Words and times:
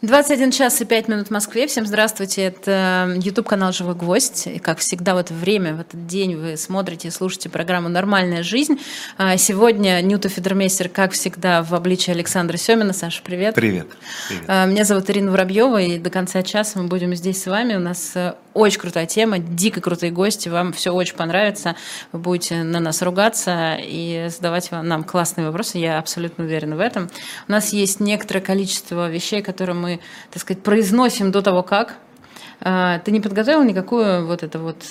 21 0.00 0.52
час 0.52 0.80
и 0.80 0.84
5 0.84 1.08
минут 1.08 1.26
в 1.26 1.30
Москве. 1.32 1.66
Всем 1.66 1.84
здравствуйте. 1.84 2.42
Это 2.42 3.16
YouTube-канал 3.16 3.72
«Живой 3.72 3.96
гвоздь». 3.96 4.46
И, 4.46 4.60
как 4.60 4.78
всегда, 4.78 5.16
в 5.16 5.18
это 5.18 5.34
время, 5.34 5.74
в 5.74 5.80
этот 5.80 6.06
день 6.06 6.36
вы 6.36 6.56
смотрите 6.56 7.08
и 7.08 7.10
слушаете 7.10 7.48
программу 7.48 7.88
«Нормальная 7.88 8.44
жизнь». 8.44 8.78
А 9.16 9.36
сегодня 9.36 10.00
Нюта 10.00 10.28
Федермейстер, 10.28 10.88
как 10.88 11.10
всегда, 11.10 11.64
в 11.64 11.74
обличии 11.74 12.12
Александра 12.12 12.56
Семина. 12.56 12.92
Саша, 12.92 13.22
привет. 13.24 13.56
Привет. 13.56 13.88
привет. 14.28 14.44
А, 14.46 14.66
меня 14.66 14.84
зовут 14.84 15.10
Ирина 15.10 15.32
Воробьева, 15.32 15.82
и 15.82 15.98
до 15.98 16.10
конца 16.10 16.44
часа 16.44 16.78
мы 16.78 16.86
будем 16.86 17.12
здесь 17.16 17.42
с 17.42 17.46
вами. 17.48 17.74
У 17.74 17.80
нас 17.80 18.12
э, 18.14 18.34
очень 18.58 18.80
крутая 18.80 19.06
тема, 19.06 19.38
дико 19.38 19.80
крутые 19.80 20.10
гости. 20.10 20.48
Вам 20.48 20.72
все 20.72 20.90
очень 20.90 21.16
понравится. 21.16 21.76
Вы 22.12 22.18
будете 22.18 22.62
на 22.62 22.80
нас 22.80 23.02
ругаться 23.02 23.78
и 23.80 24.28
задавать 24.30 24.70
нам 24.70 25.04
классные 25.04 25.46
вопросы. 25.46 25.78
Я 25.78 25.98
абсолютно 25.98 26.44
уверена 26.44 26.76
в 26.76 26.80
этом. 26.80 27.08
У 27.46 27.52
нас 27.52 27.72
есть 27.72 28.00
некоторое 28.00 28.40
количество 28.40 29.08
вещей, 29.10 29.42
которые 29.42 29.76
мы 29.76 30.00
так 30.30 30.42
сказать, 30.42 30.62
произносим 30.62 31.30
до 31.30 31.42
того, 31.42 31.62
как. 31.62 31.96
А, 32.60 32.98
ты 32.98 33.12
не 33.12 33.20
подготовил 33.20 33.62
никакую 33.62 34.26
вот 34.26 34.42
это 34.42 34.58
вот 34.58 34.82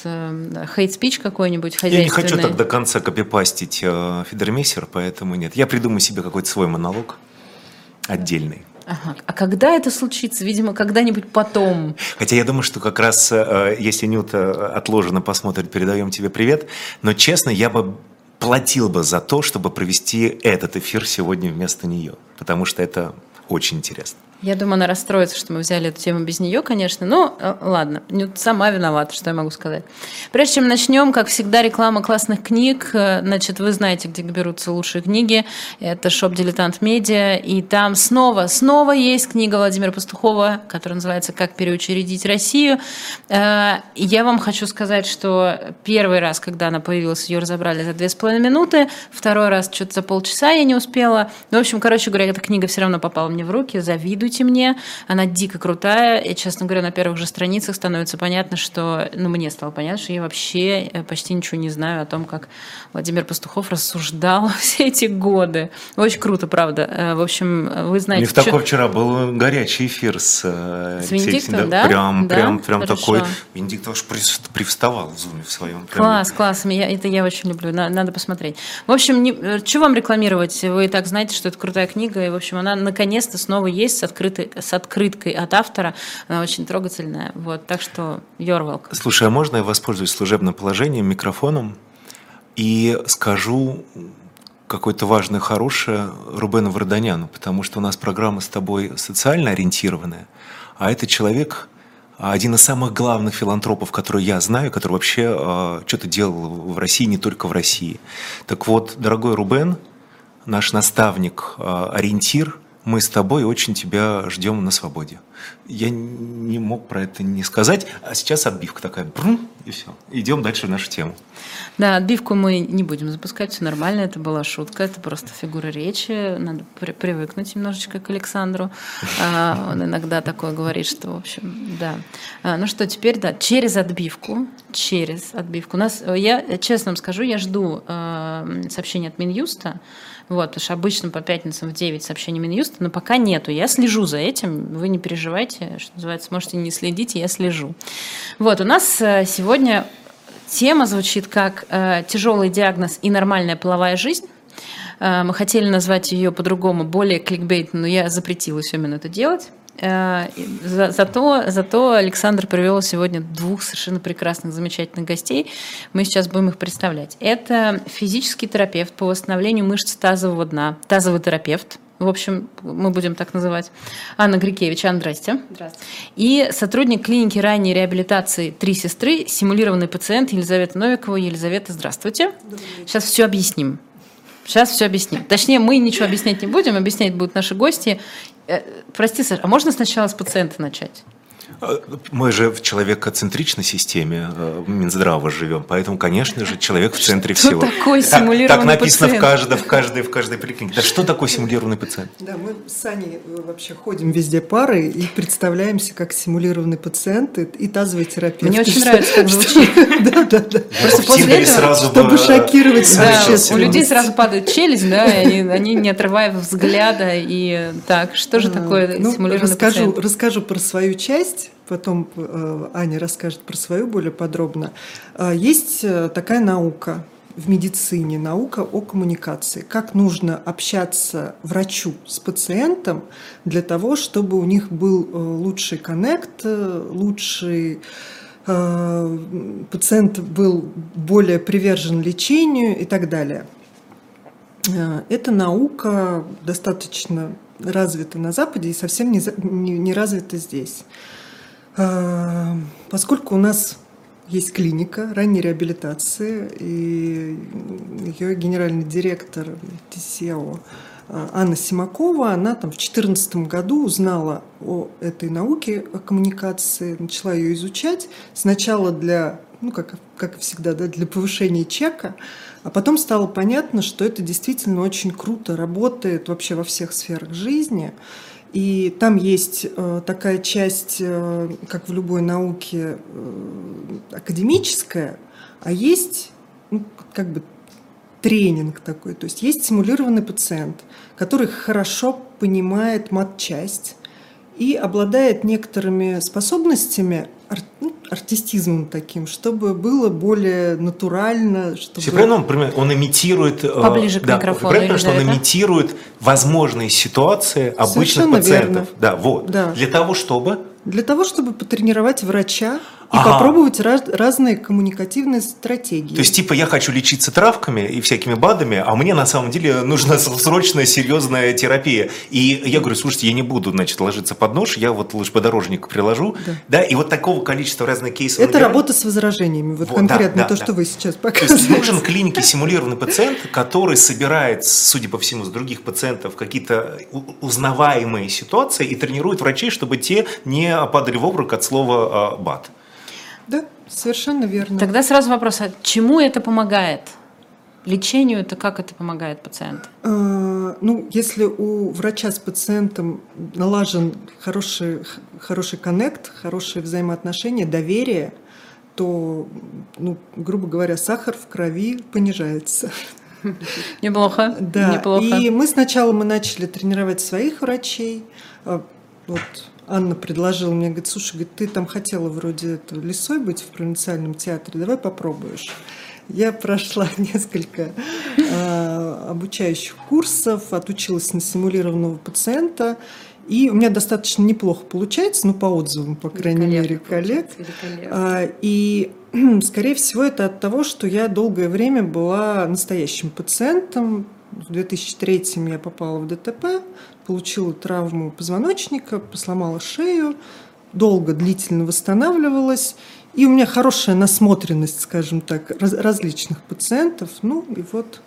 хейт-спич 0.75 1.19
какой-нибудь 1.19 1.77
Я 1.83 2.03
не 2.03 2.09
хочу 2.09 2.37
так 2.37 2.55
до 2.55 2.63
конца 2.63 3.01
копипастить 3.01 3.81
э, 3.83 4.23
Фидермессер, 4.29 4.87
поэтому 4.91 5.35
нет. 5.35 5.55
Я 5.55 5.67
придумаю 5.67 5.99
себе 5.99 6.21
какой-то 6.21 6.47
свой 6.47 6.67
монолог 6.67 7.17
отдельный. 8.07 8.66
Ага. 8.87 9.17
А 9.25 9.33
когда 9.33 9.71
это 9.75 9.91
случится? 9.91 10.45
Видимо, 10.45 10.73
когда-нибудь 10.73 11.27
потом. 11.27 11.97
Хотя 12.17 12.37
я 12.37 12.45
думаю, 12.45 12.63
что 12.63 12.79
как 12.79 12.99
раз, 12.99 13.31
э, 13.33 13.75
если 13.77 14.05
Нюта 14.05 14.73
отложено 14.73 15.19
посмотрит, 15.19 15.69
передаем 15.69 16.09
тебе 16.09 16.29
привет. 16.29 16.67
Но 17.01 17.13
честно, 17.13 17.49
я 17.49 17.69
бы 17.69 17.97
платил 18.39 18.87
бы 18.87 19.03
за 19.03 19.19
то, 19.19 19.41
чтобы 19.41 19.69
провести 19.71 20.39
этот 20.41 20.77
эфир 20.77 21.05
сегодня 21.05 21.51
вместо 21.51 21.85
нее. 21.85 22.15
Потому 22.37 22.63
что 22.63 22.81
это 22.81 23.13
очень 23.49 23.77
интересно. 23.77 24.19
Я 24.41 24.55
думаю, 24.55 24.75
она 24.75 24.85
расстроится, 24.85 25.35
что 25.35 25.51
мы 25.51 25.59
взяли 25.59 25.89
эту 25.89 25.99
тему 25.99 26.19
без 26.19 26.39
нее, 26.39 26.61
конечно. 26.61 27.07
Но 27.07 27.35
э, 27.39 27.55
ладно, 27.59 28.03
сама 28.35 28.69
виновата, 28.69 29.15
что 29.15 29.31
я 29.31 29.33
могу 29.33 29.49
сказать. 29.49 29.83
Прежде 30.31 30.55
чем 30.55 30.67
начнем, 30.67 31.11
как 31.11 31.27
всегда, 31.27 31.63
реклама 31.63 32.03
классных 32.03 32.43
книг. 32.43 32.91
Э, 32.93 33.21
значит, 33.21 33.59
вы 33.59 33.71
знаете, 33.71 34.07
где 34.07 34.21
берутся 34.21 34.71
лучшие 34.71 35.01
книги. 35.01 35.43
Это 35.79 36.11
шоп 36.11 36.35
«Дилетант 36.35 36.83
Медиа». 36.83 37.37
И 37.37 37.63
там 37.63 37.95
снова, 37.95 38.45
снова 38.45 38.91
есть 38.91 39.29
книга 39.29 39.55
Владимира 39.55 39.91
Пастухова, 39.91 40.61
которая 40.67 40.95
называется 40.95 41.33
«Как 41.33 41.55
переучредить 41.55 42.23
Россию». 42.23 42.77
Э, 43.29 43.77
я 43.95 44.23
вам 44.23 44.37
хочу 44.37 44.67
сказать, 44.67 45.07
что 45.07 45.73
первый 45.83 46.19
раз, 46.19 46.39
когда 46.39 46.67
она 46.67 46.79
появилась, 46.79 47.27
ее 47.27 47.39
разобрали 47.39 47.83
за 47.83 47.93
две 47.93 48.07
с 48.07 48.13
половиной 48.13 48.49
минуты. 48.49 48.87
Второй 49.09 49.49
раз 49.49 49.71
что-то 49.73 49.95
за 49.95 50.01
полчаса 50.03 50.51
я 50.51 50.63
не 50.63 50.75
успела. 50.75 51.31
Ну, 51.49 51.57
в 51.57 51.61
общем, 51.61 51.79
короче 51.79 52.11
говоря, 52.11 52.29
эта 52.29 52.39
книга 52.39 52.67
все 52.67 52.81
равно 52.81 52.99
попала 52.99 53.29
мне 53.29 53.43
в 53.43 53.49
руки. 53.49 53.79
Завидую 53.79 54.26
завидуйте 54.27 54.43
мне. 54.43 54.77
Она 55.07 55.25
дико 55.25 55.59
крутая. 55.59 56.19
И, 56.19 56.35
честно 56.35 56.65
говоря, 56.65 56.81
на 56.81 56.91
первых 56.91 57.17
же 57.17 57.25
страницах 57.25 57.75
становится 57.75 58.17
понятно, 58.17 58.57
что... 58.57 59.09
Ну, 59.13 59.29
мне 59.29 59.49
стало 59.49 59.71
понятно, 59.71 59.97
что 59.97 60.13
я 60.13 60.21
вообще 60.21 60.89
э, 60.93 61.03
почти 61.03 61.33
ничего 61.33 61.59
не 61.59 61.69
знаю 61.69 62.01
о 62.01 62.05
том, 62.05 62.25
как 62.25 62.49
Владимир 62.93 63.23
Пастухов 63.23 63.69
рассуждал 63.71 64.49
все 64.59 64.87
эти 64.87 65.05
годы. 65.05 65.69
Очень 65.95 66.19
круто, 66.19 66.47
правда. 66.47 66.83
Э, 66.83 67.15
в 67.15 67.21
общем, 67.21 67.89
вы 67.89 67.99
знаете... 67.99 68.25
У 68.25 68.27
них 68.27 68.33
такой 68.33 68.63
вчера 68.63 68.87
был 68.87 69.31
горячий 69.33 69.87
эфир 69.87 70.19
с... 70.19 70.41
Э, 70.43 71.01
с 71.03 71.11
Венедиктом, 71.11 71.69
да? 71.69 71.85
Прям, 71.85 72.27
да? 72.27 72.35
прям, 72.35 72.59
прям 72.59 72.81
Хорошо. 72.81 72.95
такой... 72.95 73.21
Венедикт 73.53 73.87
аж 73.87 74.03
привставал 74.53 75.09
в 75.09 75.19
зуме 75.19 75.43
в 75.43 75.51
своем. 75.51 75.87
Класс, 75.87 76.31
класс. 76.31 76.65
Я, 76.65 76.89
это 76.89 77.07
я 77.07 77.23
очень 77.23 77.49
люблю. 77.49 77.71
Надо 77.71 78.11
посмотреть. 78.11 78.57
В 78.85 78.91
общем, 78.91 79.23
не, 79.23 79.59
что 79.65 79.79
вам 79.79 79.95
рекламировать? 79.95 80.61
Вы 80.63 80.85
и 80.85 80.87
так 80.87 81.07
знаете, 81.07 81.35
что 81.35 81.49
это 81.49 81.57
крутая 81.57 81.87
книга. 81.87 82.25
И, 82.25 82.29
в 82.29 82.35
общем, 82.35 82.57
она 82.57 82.75
наконец-то 82.75 83.37
снова 83.37 83.67
есть 83.67 83.99
с 83.99 84.03
открытой, 84.17 84.51
с 84.59 84.73
открыткой 84.73 85.33
от 85.33 85.53
автора. 85.53 85.93
Она 86.27 86.41
очень 86.41 86.65
трогательная. 86.65 87.31
Вот, 87.35 87.67
так 87.67 87.81
что 87.81 88.21
you're 88.39 88.61
welcome. 88.61 88.93
Слушай, 88.95 89.27
а 89.27 89.31
можно 89.31 89.57
я 89.57 89.63
воспользуюсь 89.63 90.11
служебным 90.11 90.53
положением, 90.53 91.05
микрофоном 91.05 91.77
и 92.55 92.97
скажу 93.05 93.85
какое-то 94.67 95.05
важное, 95.05 95.39
хорошее 95.39 96.09
Рубену 96.27 96.71
Варданяну, 96.71 97.27
потому 97.27 97.63
что 97.63 97.79
у 97.79 97.81
нас 97.81 97.95
программа 97.95 98.41
с 98.41 98.47
тобой 98.47 98.93
социально 98.97 99.51
ориентированная, 99.51 100.27
а 100.77 100.91
это 100.91 101.07
человек, 101.07 101.69
один 102.17 102.55
из 102.55 102.63
самых 102.63 102.93
главных 102.93 103.35
филантропов, 103.35 103.91
который 103.91 104.23
я 104.23 104.41
знаю, 104.41 104.71
который 104.71 104.93
вообще 104.93 105.35
э, 105.37 105.81
что-то 105.85 106.07
делал 106.07 106.49
в 106.49 106.77
России, 106.79 107.05
не 107.05 107.17
только 107.17 107.47
в 107.47 107.51
России. 107.51 107.99
Так 108.47 108.67
вот, 108.67 108.95
дорогой 108.97 109.35
Рубен, 109.35 109.77
наш 110.45 110.73
наставник, 110.73 111.55
э, 111.59 111.89
ориентир– 111.93 112.57
мы 112.87 113.01
с 113.01 113.09
тобой 113.09 113.43
очень 113.43 113.73
тебя 113.73 114.29
ждем 114.29 114.63
на 114.63 114.71
свободе. 114.71 115.19
Я 115.67 115.89
не 115.89 116.57
мог 116.57 116.87
про 116.87 117.03
это 117.03 117.21
не 117.21 117.43
сказать, 117.43 117.85
а 118.01 118.15
сейчас 118.15 118.47
отбивка 118.47 118.81
такая, 118.81 119.03
брум, 119.03 119.49
и 119.65 119.71
все. 119.71 119.93
Идем 120.09 120.41
дальше 120.41 120.67
в 120.67 120.69
нашу 120.69 120.89
тему. 120.89 121.13
Да, 121.77 121.97
отбивку 121.97 122.33
мы 122.33 122.59
не 122.59 122.83
будем 122.83 123.11
запускать, 123.11 123.51
все 123.51 123.65
нормально, 123.65 123.99
это 123.99 124.19
была 124.19 124.45
шутка, 124.45 124.83
это 124.83 125.01
просто 125.01 125.27
фигура 125.27 125.67
речи, 125.67 126.37
надо 126.37 126.63
при 126.79 126.93
привыкнуть 126.93 127.53
немножечко 127.57 127.99
к 127.99 128.09
Александру. 128.09 128.71
А, 129.21 129.71
он 129.73 129.83
иногда 129.83 130.21
такое 130.21 130.53
говорит, 130.53 130.87
что, 130.87 131.09
в 131.09 131.17
общем, 131.17 131.77
да. 131.81 131.95
А, 132.41 132.55
ну 132.55 132.67
что, 132.67 132.87
теперь, 132.87 133.19
да, 133.19 133.33
через 133.33 133.75
отбивку, 133.75 134.47
через 134.71 135.35
отбивку. 135.35 135.75
У 135.75 135.79
нас, 135.79 136.01
я 136.15 136.57
честно 136.57 136.91
вам 136.91 136.95
скажу, 136.95 137.23
я 137.23 137.37
жду 137.37 137.83
э, 137.85 138.61
сообщения 138.69 139.09
от 139.09 139.19
Минюста, 139.19 139.81
вот, 140.29 140.49
потому 140.49 140.61
что 140.61 140.73
обычно 140.73 141.09
по 141.09 141.21
пятницам 141.21 141.69
в 141.69 141.73
9 141.73 142.03
сообщений 142.03 142.39
Минюста, 142.39 142.75
но 142.79 142.89
пока 142.89 143.17
нету. 143.17 143.51
Я 143.51 143.67
слежу 143.67 144.05
за 144.05 144.17
этим, 144.17 144.65
вы 144.73 144.89
не 144.89 144.99
переживайте, 144.99 145.77
что 145.77 145.91
называется, 145.95 146.29
можете 146.31 146.57
не 146.57 146.71
следить, 146.71 147.15
я 147.15 147.27
слежу. 147.27 147.73
Вот, 148.37 148.59
у 148.59 148.65
нас 148.65 149.01
э, 149.01 149.25
сегодня 149.25 149.87
тема 150.47 150.85
звучит 150.85 151.27
как 151.27 151.65
э, 151.69 152.03
«Тяжелый 152.07 152.49
диагноз 152.49 152.99
и 153.01 153.09
нормальная 153.09 153.55
половая 153.55 153.95
жизнь». 153.95 154.25
Э, 154.99 155.23
мы 155.23 155.33
хотели 155.33 155.69
назвать 155.69 156.11
ее 156.11 156.33
по-другому, 156.33 156.83
более 156.83 157.19
кликбейтно, 157.19 157.81
но 157.81 157.87
я 157.87 158.09
запретила 158.09 158.61
именно 158.73 158.95
это 158.95 159.07
делать. 159.07 159.49
Э, 159.81 160.27
за, 160.63 160.91
зато, 160.91 161.43
зато 161.47 161.91
Александр 161.91 162.47
привел 162.47 162.81
сегодня 162.81 163.21
двух 163.21 163.61
совершенно 163.61 163.99
прекрасных, 163.99 164.53
замечательных 164.53 165.07
гостей. 165.07 165.51
Мы 165.93 166.03
сейчас 166.03 166.27
будем 166.27 166.49
их 166.49 166.57
представлять. 166.57 167.17
Это 167.19 167.81
физический 167.85 168.47
терапевт 168.47 168.93
по 168.93 169.05
восстановлению 169.05 169.65
мышц 169.65 169.95
тазового 169.95 170.45
дна, 170.45 170.77
тазовый 170.87 171.19
терапевт. 171.19 171.79
В 171.99 172.07
общем, 172.07 172.49
мы 172.61 172.91
будем 172.91 173.15
так 173.15 173.33
называть. 173.33 173.71
Анна 174.17 174.37
Грикевич, 174.37 174.85
Анна, 174.85 174.99
здрасте. 174.99 175.39
Здравствуйте. 175.49 175.85
И 176.15 176.49
сотрудник 176.51 177.05
клиники 177.05 177.39
ранней 177.39 177.73
реабилитации 177.73 178.51
«Три 178.51 178.75
сестры», 178.75 179.25
симулированный 179.27 179.87
пациент 179.87 180.31
Елизавета 180.31 180.77
Новикова. 180.77 181.15
Елизавета, 181.15 181.73
здравствуйте. 181.73 182.33
Сейчас 182.85 183.05
все 183.05 183.25
объясним. 183.25 183.79
Сейчас 184.47 184.71
все 184.71 184.85
объясним. 184.85 185.25
Точнее, 185.25 185.59
мы 185.59 185.77
ничего 185.77 186.05
объяснять 186.05 186.41
не 186.41 186.47
будем, 186.47 186.77
объяснять 186.77 187.13
будут 187.13 187.35
наши 187.35 187.53
гости. 187.53 187.99
Э, 188.47 188.61
прости, 188.95 189.21
Саша, 189.21 189.41
а 189.43 189.47
можно 189.47 189.73
сначала 189.73 190.07
с 190.07 190.13
пациента 190.13 190.61
начать? 190.61 191.03
Мы 192.11 192.31
же 192.31 192.49
в 192.49 192.61
человекоцентричной 192.61 193.63
системе 193.63 194.29
э, 194.35 194.63
Минздрава 194.67 195.29
живем, 195.29 195.63
поэтому, 195.67 195.97
конечно 195.97 196.45
же, 196.45 196.57
человек 196.57 196.93
в 196.93 196.99
центре 196.99 197.35
что 197.35 197.49
всего. 197.49 197.61
Что 197.61 197.77
такое 197.77 198.01
симулированный 198.01 198.47
так, 198.47 198.57
так 198.57 198.65
написано 198.65 199.07
пациент? 199.07 199.17
в 199.17 199.21
каждой, 199.21 199.57
в 199.57 199.65
каждой, 199.65 200.01
в 200.03 200.09
каждой 200.09 200.37
поликлинике. 200.37 200.75
Да 200.75 200.81
что 200.81 201.03
такое 201.03 201.29
симулированный 201.29 201.77
пациент? 201.77 202.11
Да, 202.19 202.35
мы 202.37 202.55
с 202.67 202.85
Аней 202.85 203.19
э, 203.25 203.41
вообще 203.41 203.73
ходим 203.73 204.11
везде 204.11 204.41
пары 204.41 204.87
и 204.87 205.07
представляемся 205.07 205.93
как 205.93 206.13
симулированный 206.13 206.77
пациент 206.77 207.37
и, 207.37 207.43
и 207.43 207.67
тазовый 207.67 208.05
терапевт. 208.05 208.43
Мне 208.43 208.61
очень 208.61 208.81
нравится, 208.81 209.13
как 209.15 209.29
звучит. 209.29 209.69
Да, 209.97 210.23
да, 210.23 210.39
да. 210.39 210.59
Просто 210.81 211.03
после 211.03 211.43
этого, 211.43 211.75
чтобы 211.75 212.17
шокировать 212.17 212.95
да, 212.97 213.25
у 213.51 213.57
людей 213.57 213.83
сразу 213.85 214.13
падает 214.13 214.51
челюсть, 214.51 214.89
да, 214.89 215.05
и 215.21 215.47
они 215.47 215.75
не 215.75 215.89
отрывая 215.89 216.31
взгляда 216.31 217.11
и 217.13 217.71
так, 217.87 218.15
что 218.15 218.39
же 218.39 218.49
такое 218.49 218.97
ну, 218.99 219.11
симулированный 219.11 219.55
пациент? 219.55 219.97
Расскажу 219.97 220.41
про 220.41 220.59
свою 220.59 220.93
часть 220.93 221.36
потом 221.67 222.07
э, 222.15 222.69
Аня 222.73 222.99
расскажет 222.99 223.41
про 223.41 223.55
свою 223.57 223.87
более 223.87 224.11
подробно. 224.11 224.71
Э, 225.15 225.33
есть 225.35 225.83
э, 225.83 226.09
такая 226.09 226.39
наука 226.39 227.05
в 227.35 227.49
медицине, 227.49 228.17
наука 228.17 228.61
о 228.61 228.81
коммуникации. 228.81 229.61
Как 229.61 229.93
нужно 229.93 230.37
общаться 230.37 231.35
врачу 231.43 231.93
с 232.05 232.19
пациентом 232.19 233.03
для 233.45 233.61
того, 233.61 233.95
чтобы 233.95 234.39
у 234.39 234.45
них 234.45 234.71
был 234.71 235.07
лучший 235.13 235.77
коннект, 235.77 236.43
лучший 236.43 237.81
пациент 238.43 240.19
был 240.19 240.65
более 240.95 241.37
привержен 241.37 242.01
лечению 242.01 242.79
и 242.79 242.85
так 242.85 243.07
далее. 243.09 243.45
Эта 245.09 245.31
наука 245.31 246.23
достаточно 246.43 247.35
развита 247.59 248.17
на 248.17 248.31
Западе 248.31 248.69
и 248.69 248.73
совсем 248.73 249.11
не, 249.11 249.21
не 249.77 249.93
развита 249.93 250.37
здесь. 250.37 250.83
А, 251.77 252.57
поскольку 252.89 253.35
у 253.35 253.37
нас 253.37 253.77
есть 254.27 254.51
клиника 254.51 255.13
ранней 255.13 255.41
реабилитации, 255.41 256.49
и 256.59 257.39
ее 258.19 258.35
генеральный 258.35 258.83
директор 258.83 259.47
ТСЕО 259.91 260.59
э, 261.07 261.27
Анна 261.33 261.55
Симакова, 261.55 262.31
она 262.31 262.55
там 262.55 262.71
в 262.71 262.77
2014 262.77 263.35
году 263.47 263.85
узнала 263.85 264.43
о 264.59 264.89
этой 264.99 265.29
науке, 265.29 265.85
о 265.93 265.99
коммуникации, 265.99 266.97
начала 266.97 267.33
ее 267.33 267.53
изучать. 267.53 268.09
Сначала 268.33 268.91
для, 268.91 269.39
ну, 269.61 269.71
как, 269.71 269.95
как 270.17 270.39
всегда, 270.39 270.73
да, 270.73 270.87
для 270.87 271.05
повышения 271.05 271.63
чека, 271.63 272.15
а 272.63 272.71
потом 272.71 272.97
стало 272.97 273.27
понятно, 273.27 273.83
что 273.83 274.03
это 274.03 274.23
действительно 274.23 274.81
очень 274.81 275.11
круто 275.11 275.55
работает 275.55 276.27
вообще 276.27 276.55
во 276.55 276.63
всех 276.63 276.91
сферах 276.91 277.33
жизни. 277.33 277.93
И 278.53 278.95
там 278.99 279.17
есть 279.17 279.67
э, 279.75 280.01
такая 280.05 280.37
часть, 280.39 280.97
э, 280.99 281.49
как 281.67 281.89
в 281.89 281.93
любой 281.93 282.21
науке, 282.21 282.97
э, 282.97 283.97
академическая, 284.11 285.19
а 285.61 285.71
есть 285.71 286.31
ну, 286.71 286.83
как 287.13 287.29
бы 287.29 287.41
тренинг 288.21 288.79
такой. 288.79 289.13
То 289.13 289.25
есть 289.25 289.41
есть 289.43 289.65
симулированный 289.65 290.21
пациент, 290.21 290.83
который 291.15 291.47
хорошо 291.47 292.19
понимает 292.39 293.11
матчасть 293.11 293.95
и 294.57 294.73
обладает 294.73 295.43
некоторыми 295.43 296.19
способностями, 296.19 297.27
артистизмом 298.09 298.87
таким, 298.87 299.27
чтобы 299.27 299.73
было 299.73 300.09
более 300.09 300.75
натурально. 300.75 301.75
Чтобы... 301.77 302.11
Правильно, 302.11 302.35
он, 302.35 302.73
он 302.75 302.93
имитирует... 302.93 303.63
Э, 303.63 303.69
Поближе 303.69 304.19
к 304.19 304.25
да, 304.25 304.37
микрофону. 304.37 304.69
Правильно, 304.69 304.97
что 304.97 305.09
он 305.11 305.17
это? 305.17 305.25
имитирует 305.25 305.95
возможные 306.19 306.89
ситуации 306.89 307.69
обычных 307.69 308.25
Совершенно 308.25 308.37
пациентов. 308.37 308.73
Верно. 308.73 308.87
Да, 308.99 309.15
вот. 309.15 309.45
Да. 309.47 309.71
Для 309.71 309.87
того, 309.87 310.13
чтобы... 310.13 310.59
Для 310.85 311.03
того, 311.03 311.25
чтобы 311.25 311.51
потренировать 311.51 312.23
врача 312.23 312.79
и 313.13 313.15
ага. 313.15 313.33
попробовать 313.33 313.79
раз, 313.79 314.01
разные 314.11 314.57
коммуникативные 314.57 315.39
стратегии. 315.39 316.13
То 316.13 316.19
есть, 316.19 316.35
типа, 316.35 316.51
я 316.51 316.65
хочу 316.65 316.91
лечиться 316.91 317.31
травками 317.31 317.81
и 317.81 318.01
всякими 318.01 318.33
БАДами, 318.33 318.83
а 318.85 318.95
мне 318.97 319.13
на 319.13 319.25
самом 319.25 319.49
деле 319.49 319.81
нужна 319.83 320.17
срочная, 320.17 320.85
серьезная 320.85 321.53
терапия. 321.53 322.09
И 322.31 322.61
я 322.65 322.81
говорю, 322.81 322.97
слушайте, 322.97 323.27
я 323.27 323.33
не 323.33 323.43
буду, 323.43 323.71
значит, 323.71 324.01
ложиться 324.01 324.35
под 324.35 324.53
нож, 324.53 324.75
я 324.75 324.91
вот 324.91 325.13
лучше 325.13 325.31
подорожник 325.31 325.87
приложу. 325.87 326.35
Да. 326.45 326.53
да 326.67 326.81
и 326.81 326.95
вот 326.95 327.07
такого 327.07 327.41
количества 327.45 327.87
разных 327.87 328.13
кейсов. 328.13 328.39
Это 328.39 328.59
работа 328.59 328.91
с 328.91 329.05
возражениями, 329.05 329.73
вот, 329.75 329.87
вот 329.87 329.97
конкретно 329.97 330.43
да, 330.43 330.49
да, 330.49 330.49
то, 330.49 330.57
да. 330.57 330.63
что 330.65 330.73
вы 330.73 330.83
сейчас 330.83 331.15
показываете. 331.15 331.47
То 331.47 331.53
есть, 331.53 331.69
нужен 331.69 332.01
клинике 332.01 332.41
симулированный 332.41 332.97
пациент, 332.97 333.39
который 333.53 333.95
собирает, 333.95 334.65
судя 334.65 335.07
по 335.07 335.17
всему, 335.17 335.45
с 335.45 335.49
других 335.49 335.83
пациентов 335.83 336.35
какие-то 336.35 336.99
узнаваемые 337.39 338.27
ситуации 338.27 338.85
и 338.85 338.95
тренирует 338.95 339.39
врачей, 339.39 339.69
чтобы 339.69 339.95
те 339.95 340.25
не 340.43 340.75
падали 340.91 341.15
в 341.15 341.23
обморок 341.23 341.53
от 341.53 341.63
слова 341.63 342.33
а, 342.33 342.35
БАД. 342.35 342.69
Да, 343.47 343.65
совершенно 343.87 344.45
верно. 344.45 344.79
Тогда 344.79 345.03
сразу 345.03 345.29
вопрос, 345.29 345.61
а 345.61 345.71
чему 345.81 346.19
это 346.19 346.41
помогает? 346.41 347.01
Лечению 347.85 348.39
это 348.39 348.57
как 348.57 348.81
это 348.81 348.93
помогает 348.93 349.41
пациенту? 349.41 349.87
А, 350.03 350.77
ну, 350.81 351.07
если 351.09 351.45
у 351.45 351.91
врача 351.91 352.31
с 352.31 352.37
пациентом 352.37 353.21
налажен 353.55 354.13
хороший, 354.41 355.03
хороший 355.39 355.79
коннект, 355.79 356.29
хорошие 356.35 356.83
взаимоотношения, 356.83 357.65
доверие, 357.65 358.33
то, 358.95 359.47
ну, 359.97 360.17
грубо 360.35 360.67
говоря, 360.67 360.97
сахар 360.97 361.35
в 361.37 361.47
крови 361.47 362.03
понижается. 362.11 362.91
Неплохо. 364.01 364.57
Да. 364.59 364.95
Неплохо. 364.95 365.23
И 365.23 365.49
мы 365.49 365.67
сначала 365.67 366.11
мы 366.11 366.25
начали 366.25 366.65
тренировать 366.65 367.21
своих 367.21 367.61
врачей. 367.61 368.25
А, 368.65 368.83
вот 369.27 369.39
Анна 369.87 370.15
предложила 370.15 370.73
мне, 370.73 370.87
говорит, 370.87 371.07
слушай, 371.07 371.33
говорит, 371.33 371.55
ты 371.55 371.67
там 371.67 371.85
хотела 371.85 372.27
вроде 372.27 372.73
это, 372.73 372.95
лисой 372.95 373.39
быть 373.39 373.61
в 373.61 373.67
провинциальном 373.67 374.33
театре, 374.33 374.81
давай 374.81 374.97
попробуешь. 374.97 375.73
Я 376.27 376.51
прошла 376.51 377.07
несколько 377.17 377.93
э, 378.37 379.25
обучающих 379.29 379.95
курсов, 380.09 380.73
отучилась 380.73 381.33
на 381.33 381.39
симулированного 381.39 382.17
пациента, 382.17 382.97
и 383.47 383.69
у 383.69 383.73
меня 383.73 383.89
достаточно 383.89 384.43
неплохо 384.43 384.83
получается, 384.83 385.47
ну, 385.47 385.53
по 385.53 385.67
отзывам, 385.67 386.17
по 386.17 386.29
крайней 386.29 386.67
мере, 386.67 386.99
коллег. 386.99 387.47
А, 388.11 388.43
и, 388.61 389.11
скорее 389.63 389.95
всего, 389.95 390.23
это 390.23 390.45
от 390.45 390.59
того, 390.59 390.83
что 390.83 391.07
я 391.07 391.29
долгое 391.29 391.69
время 391.69 392.03
была 392.03 392.67
настоящим 392.67 393.29
пациентом. 393.29 394.27
В 394.57 394.71
2003 394.71 395.43
я 395.69 395.77
попала 395.77 396.19
в 396.19 396.27
ДТП, 396.27 396.81
получила 397.27 397.73
травму 397.73 398.31
позвоночника, 398.31 399.21
сломала 399.33 399.79
шею, 399.79 400.35
долго, 400.93 401.33
длительно 401.33 401.85
восстанавливалась. 401.85 402.95
И 403.35 403.45
у 403.45 403.49
меня 403.49 403.67
хорошая 403.67 404.15
насмотренность, 404.15 405.01
скажем 405.01 405.41
так, 405.41 405.69
раз, 405.79 405.93
различных 405.93 406.63
пациентов. 406.63 407.29
Ну 407.43 407.65
и 407.75 407.83
вот. 407.91 408.21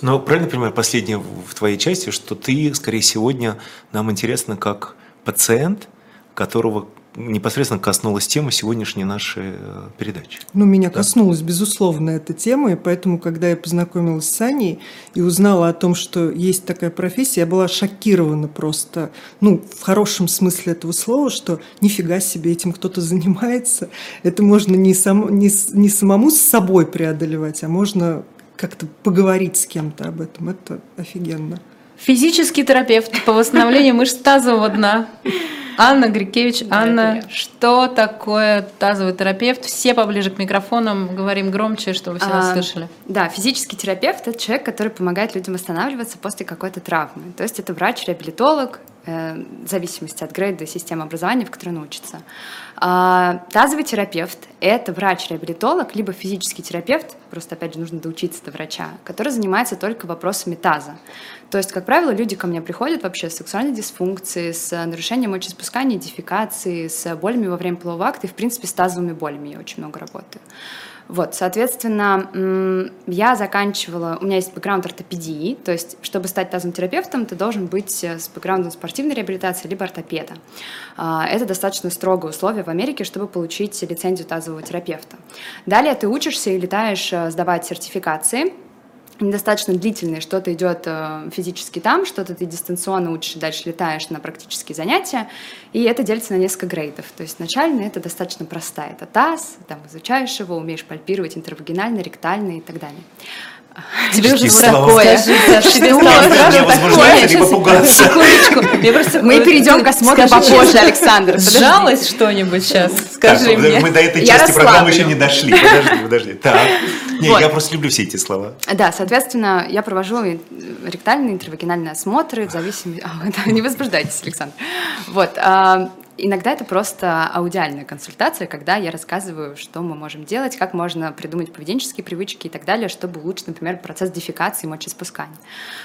Но 0.00 0.18
правильно 0.18 0.48
понимаю, 0.48 0.72
последнее 0.72 1.18
в 1.18 1.54
твоей 1.54 1.78
части, 1.78 2.10
что 2.10 2.34
ты, 2.34 2.74
скорее, 2.74 3.02
сегодня 3.02 3.58
нам 3.92 4.10
интересно 4.10 4.56
как 4.56 4.96
пациент, 5.24 5.88
которого 6.34 6.88
непосредственно 7.18 7.80
коснулась 7.80 8.26
тема 8.26 8.50
сегодняшней 8.50 9.04
нашей 9.04 9.54
э, 9.54 9.88
передачи. 9.98 10.40
Ну, 10.54 10.64
меня 10.64 10.88
да? 10.88 10.94
коснулась, 10.94 11.42
безусловно, 11.42 12.10
эта 12.10 12.32
тема, 12.32 12.72
и 12.72 12.76
поэтому, 12.76 13.18
когда 13.18 13.48
я 13.48 13.56
познакомилась 13.56 14.30
с 14.30 14.40
Аней 14.40 14.78
и 15.14 15.20
узнала 15.20 15.68
о 15.68 15.72
том, 15.72 15.94
что 15.94 16.30
есть 16.30 16.64
такая 16.64 16.90
профессия, 16.90 17.40
я 17.40 17.46
была 17.46 17.68
шокирована 17.68 18.48
просто, 18.48 19.10
ну, 19.40 19.62
в 19.78 19.82
хорошем 19.82 20.28
смысле 20.28 20.72
этого 20.72 20.92
слова, 20.92 21.30
что 21.30 21.60
нифига 21.80 22.20
себе 22.20 22.52
этим 22.52 22.72
кто-то 22.72 23.00
занимается. 23.00 23.88
Это 24.22 24.42
можно 24.42 24.74
не, 24.74 24.94
сам, 24.94 25.38
не, 25.38 25.50
не 25.72 25.88
самому 25.88 26.30
с 26.30 26.38
собой 26.38 26.86
преодолевать, 26.86 27.64
а 27.64 27.68
можно 27.68 28.24
как-то 28.56 28.86
поговорить 29.02 29.56
с 29.56 29.66
кем-то 29.66 30.08
об 30.08 30.20
этом. 30.20 30.48
Это 30.50 30.80
офигенно. 30.96 31.60
Физический 31.98 32.64
терапевт 32.64 33.24
по 33.24 33.32
восстановлению 33.32 33.94
мышц 33.94 34.14
тазового 34.14 34.68
дна. 34.68 35.08
Анна 35.80 36.08
Грикевич. 36.08 36.64
Анна, 36.70 37.22
что 37.28 37.86
такое 37.86 38.68
тазовый 38.80 39.12
терапевт? 39.12 39.64
Все 39.64 39.94
поближе 39.94 40.30
к 40.30 40.38
микрофонам, 40.38 41.14
говорим 41.14 41.52
громче, 41.52 41.92
чтобы 41.92 42.18
все 42.18 42.28
нас 42.28 42.50
а, 42.50 42.54
слышали. 42.54 42.88
Да, 43.06 43.28
физический 43.28 43.76
терапевт– 43.76 44.26
это 44.26 44.36
человек, 44.36 44.66
который 44.66 44.88
помогает 44.88 45.36
людям 45.36 45.54
восстанавливаться 45.54 46.18
после 46.18 46.44
какой-то 46.44 46.80
травмы. 46.80 47.32
То 47.36 47.44
есть 47.44 47.60
это 47.60 47.74
врач-реабилитолог, 47.74 48.80
э, 49.06 49.36
в 49.64 49.68
зависимости 49.68 50.24
от 50.24 50.32
грейда 50.32 50.66
системы 50.66 51.04
образования, 51.04 51.44
в 51.44 51.50
которой 51.52 51.70
он 51.70 51.82
учится. 51.82 52.22
Тазовый 52.80 53.82
терапевт– 53.82 54.38
это 54.60 54.92
врач-реабилитолог, 54.92 55.96
либо 55.96 56.12
физический 56.12 56.62
терапевт, 56.62 57.16
просто, 57.30 57.56
опять 57.56 57.74
же, 57.74 57.80
нужно 57.80 57.98
доучиться 57.98 58.44
до 58.44 58.52
врача, 58.52 58.90
который 59.02 59.32
занимается 59.32 59.74
только 59.74 60.06
вопросами 60.06 60.54
таза. 60.54 60.96
То 61.50 61.58
есть, 61.58 61.72
как 61.72 61.86
правило, 61.86 62.12
люди 62.12 62.36
ко 62.36 62.46
мне 62.46 62.62
приходят 62.62 63.02
вообще 63.02 63.30
с 63.30 63.36
сексуальной 63.36 63.72
дисфункцией, 63.72 64.54
с 64.54 64.70
нарушением 64.86 65.32
мочеиспускания, 65.32 65.98
дефекации, 65.98 66.86
с 66.86 67.16
болями 67.16 67.48
во 67.48 67.56
время 67.56 67.78
полового 67.78 68.06
акта 68.06 68.28
и, 68.28 68.30
в 68.30 68.34
принципе, 68.34 68.68
с 68.68 68.72
тазовыми 68.72 69.12
болями 69.12 69.48
я 69.48 69.58
очень 69.58 69.78
много 69.82 69.98
работаю. 69.98 70.40
Вот, 71.08 71.34
соответственно, 71.34 72.90
я 73.06 73.34
заканчивала, 73.34 74.18
у 74.20 74.26
меня 74.26 74.36
есть 74.36 74.52
бэкграунд 74.52 74.84
ортопедии, 74.84 75.56
то 75.64 75.72
есть, 75.72 75.96
чтобы 76.02 76.28
стать 76.28 76.50
тазовым 76.50 76.74
терапевтом, 76.74 77.24
ты 77.24 77.34
должен 77.34 77.66
быть 77.66 78.04
э, 78.04 78.18
с 78.18 78.28
бэкграундом 78.28 78.70
спортивной 78.70 79.14
реабилитации 79.14 79.68
либо 79.68 79.86
ортопеда. 79.86 80.34
А, 80.98 81.26
это 81.26 81.46
достаточно 81.46 81.88
строгое 81.88 82.30
условие 82.30 82.62
в 82.62 82.68
Америке, 82.68 83.04
чтобы 83.04 83.26
получить 83.26 83.80
лицензию 83.82 84.26
тазового 84.26 84.62
терапевта. 84.62 85.16
Далее 85.64 85.94
ты 85.94 86.08
учишься 86.08 86.50
и 86.50 86.60
летаешь 86.60 87.10
э, 87.12 87.30
сдавать 87.30 87.64
сертификации, 87.64 88.52
недостаточно 89.20 89.74
длительные, 89.74 90.20
что-то 90.20 90.52
идет 90.52 90.82
э, 90.86 91.30
физически 91.32 91.78
там, 91.78 92.06
что-то 92.06 92.34
ты 92.34 92.46
дистанционно 92.46 93.10
учишь, 93.10 93.34
дальше 93.34 93.62
летаешь 93.66 94.08
на 94.10 94.20
практические 94.20 94.76
занятия, 94.76 95.28
и 95.72 95.82
это 95.82 96.02
делится 96.02 96.32
на 96.32 96.38
несколько 96.38 96.66
грейдов. 96.66 97.06
То 97.16 97.22
есть 97.22 97.38
начально 97.38 97.82
это 97.82 98.00
достаточно 98.00 98.46
простая, 98.46 98.92
это 98.92 99.06
таз, 99.06 99.58
там 99.66 99.78
изучаешь 99.88 100.38
его, 100.40 100.56
умеешь 100.56 100.84
пальпировать 100.84 101.36
интервагинально, 101.36 102.00
ректально 102.00 102.58
и 102.58 102.60
так 102.60 102.78
далее. 102.78 103.02
Тебе 104.12 104.34
уже 104.34 104.48
такое. 104.48 105.16
Тебе 105.16 106.64
стало 106.64 107.86
Секундочку. 107.86 109.22
Мы 109.22 109.40
перейдем 109.40 109.84
к 109.84 109.88
осмотру 109.88 110.28
попозже, 110.28 110.78
Александр. 110.78 111.38
Сжалось 111.38 112.08
что-нибудь 112.08 112.64
сейчас? 112.64 112.92
Скажи 113.14 113.56
мне. 113.56 113.80
Мы 113.80 113.90
до 113.90 114.00
этой 114.00 114.26
части 114.26 114.52
программы 114.52 114.90
еще 114.90 115.04
не 115.04 115.14
дошли. 115.14 115.54
Подожди, 115.54 116.02
подожди. 116.02 116.32
Так. 116.34 116.60
Не, 117.20 117.28
я 117.28 117.48
просто 117.48 117.74
люблю 117.74 117.90
все 117.90 118.04
эти 118.04 118.16
слова. 118.16 118.54
Да, 118.72 118.92
соответственно, 118.92 119.66
я 119.68 119.82
провожу 119.82 120.22
ректальные, 120.84 121.34
интервагинальные 121.34 121.92
осмотры 121.92 122.46
в 122.46 122.52
зависимости... 122.52 123.04
Не 123.46 123.60
возбуждайтесь, 123.60 124.20
Александр. 124.22 124.54
Вот. 125.08 125.36
Иногда 126.20 126.50
это 126.50 126.64
просто 126.64 127.26
аудиальная 127.32 127.84
консультация, 127.84 128.48
когда 128.48 128.74
я 128.74 128.90
рассказываю, 128.90 129.56
что 129.56 129.82
мы 129.82 129.94
можем 129.94 130.24
делать, 130.24 130.56
как 130.56 130.74
можно 130.74 131.12
придумать 131.12 131.52
поведенческие 131.52 132.02
привычки 132.02 132.48
и 132.48 132.50
так 132.50 132.64
далее, 132.64 132.88
чтобы 132.88 133.20
улучшить, 133.20 133.46
например, 133.46 133.78
процесс 133.78 134.10
дефекации 134.10 134.66
и 134.66 134.68
мочеиспускания. 134.68 135.36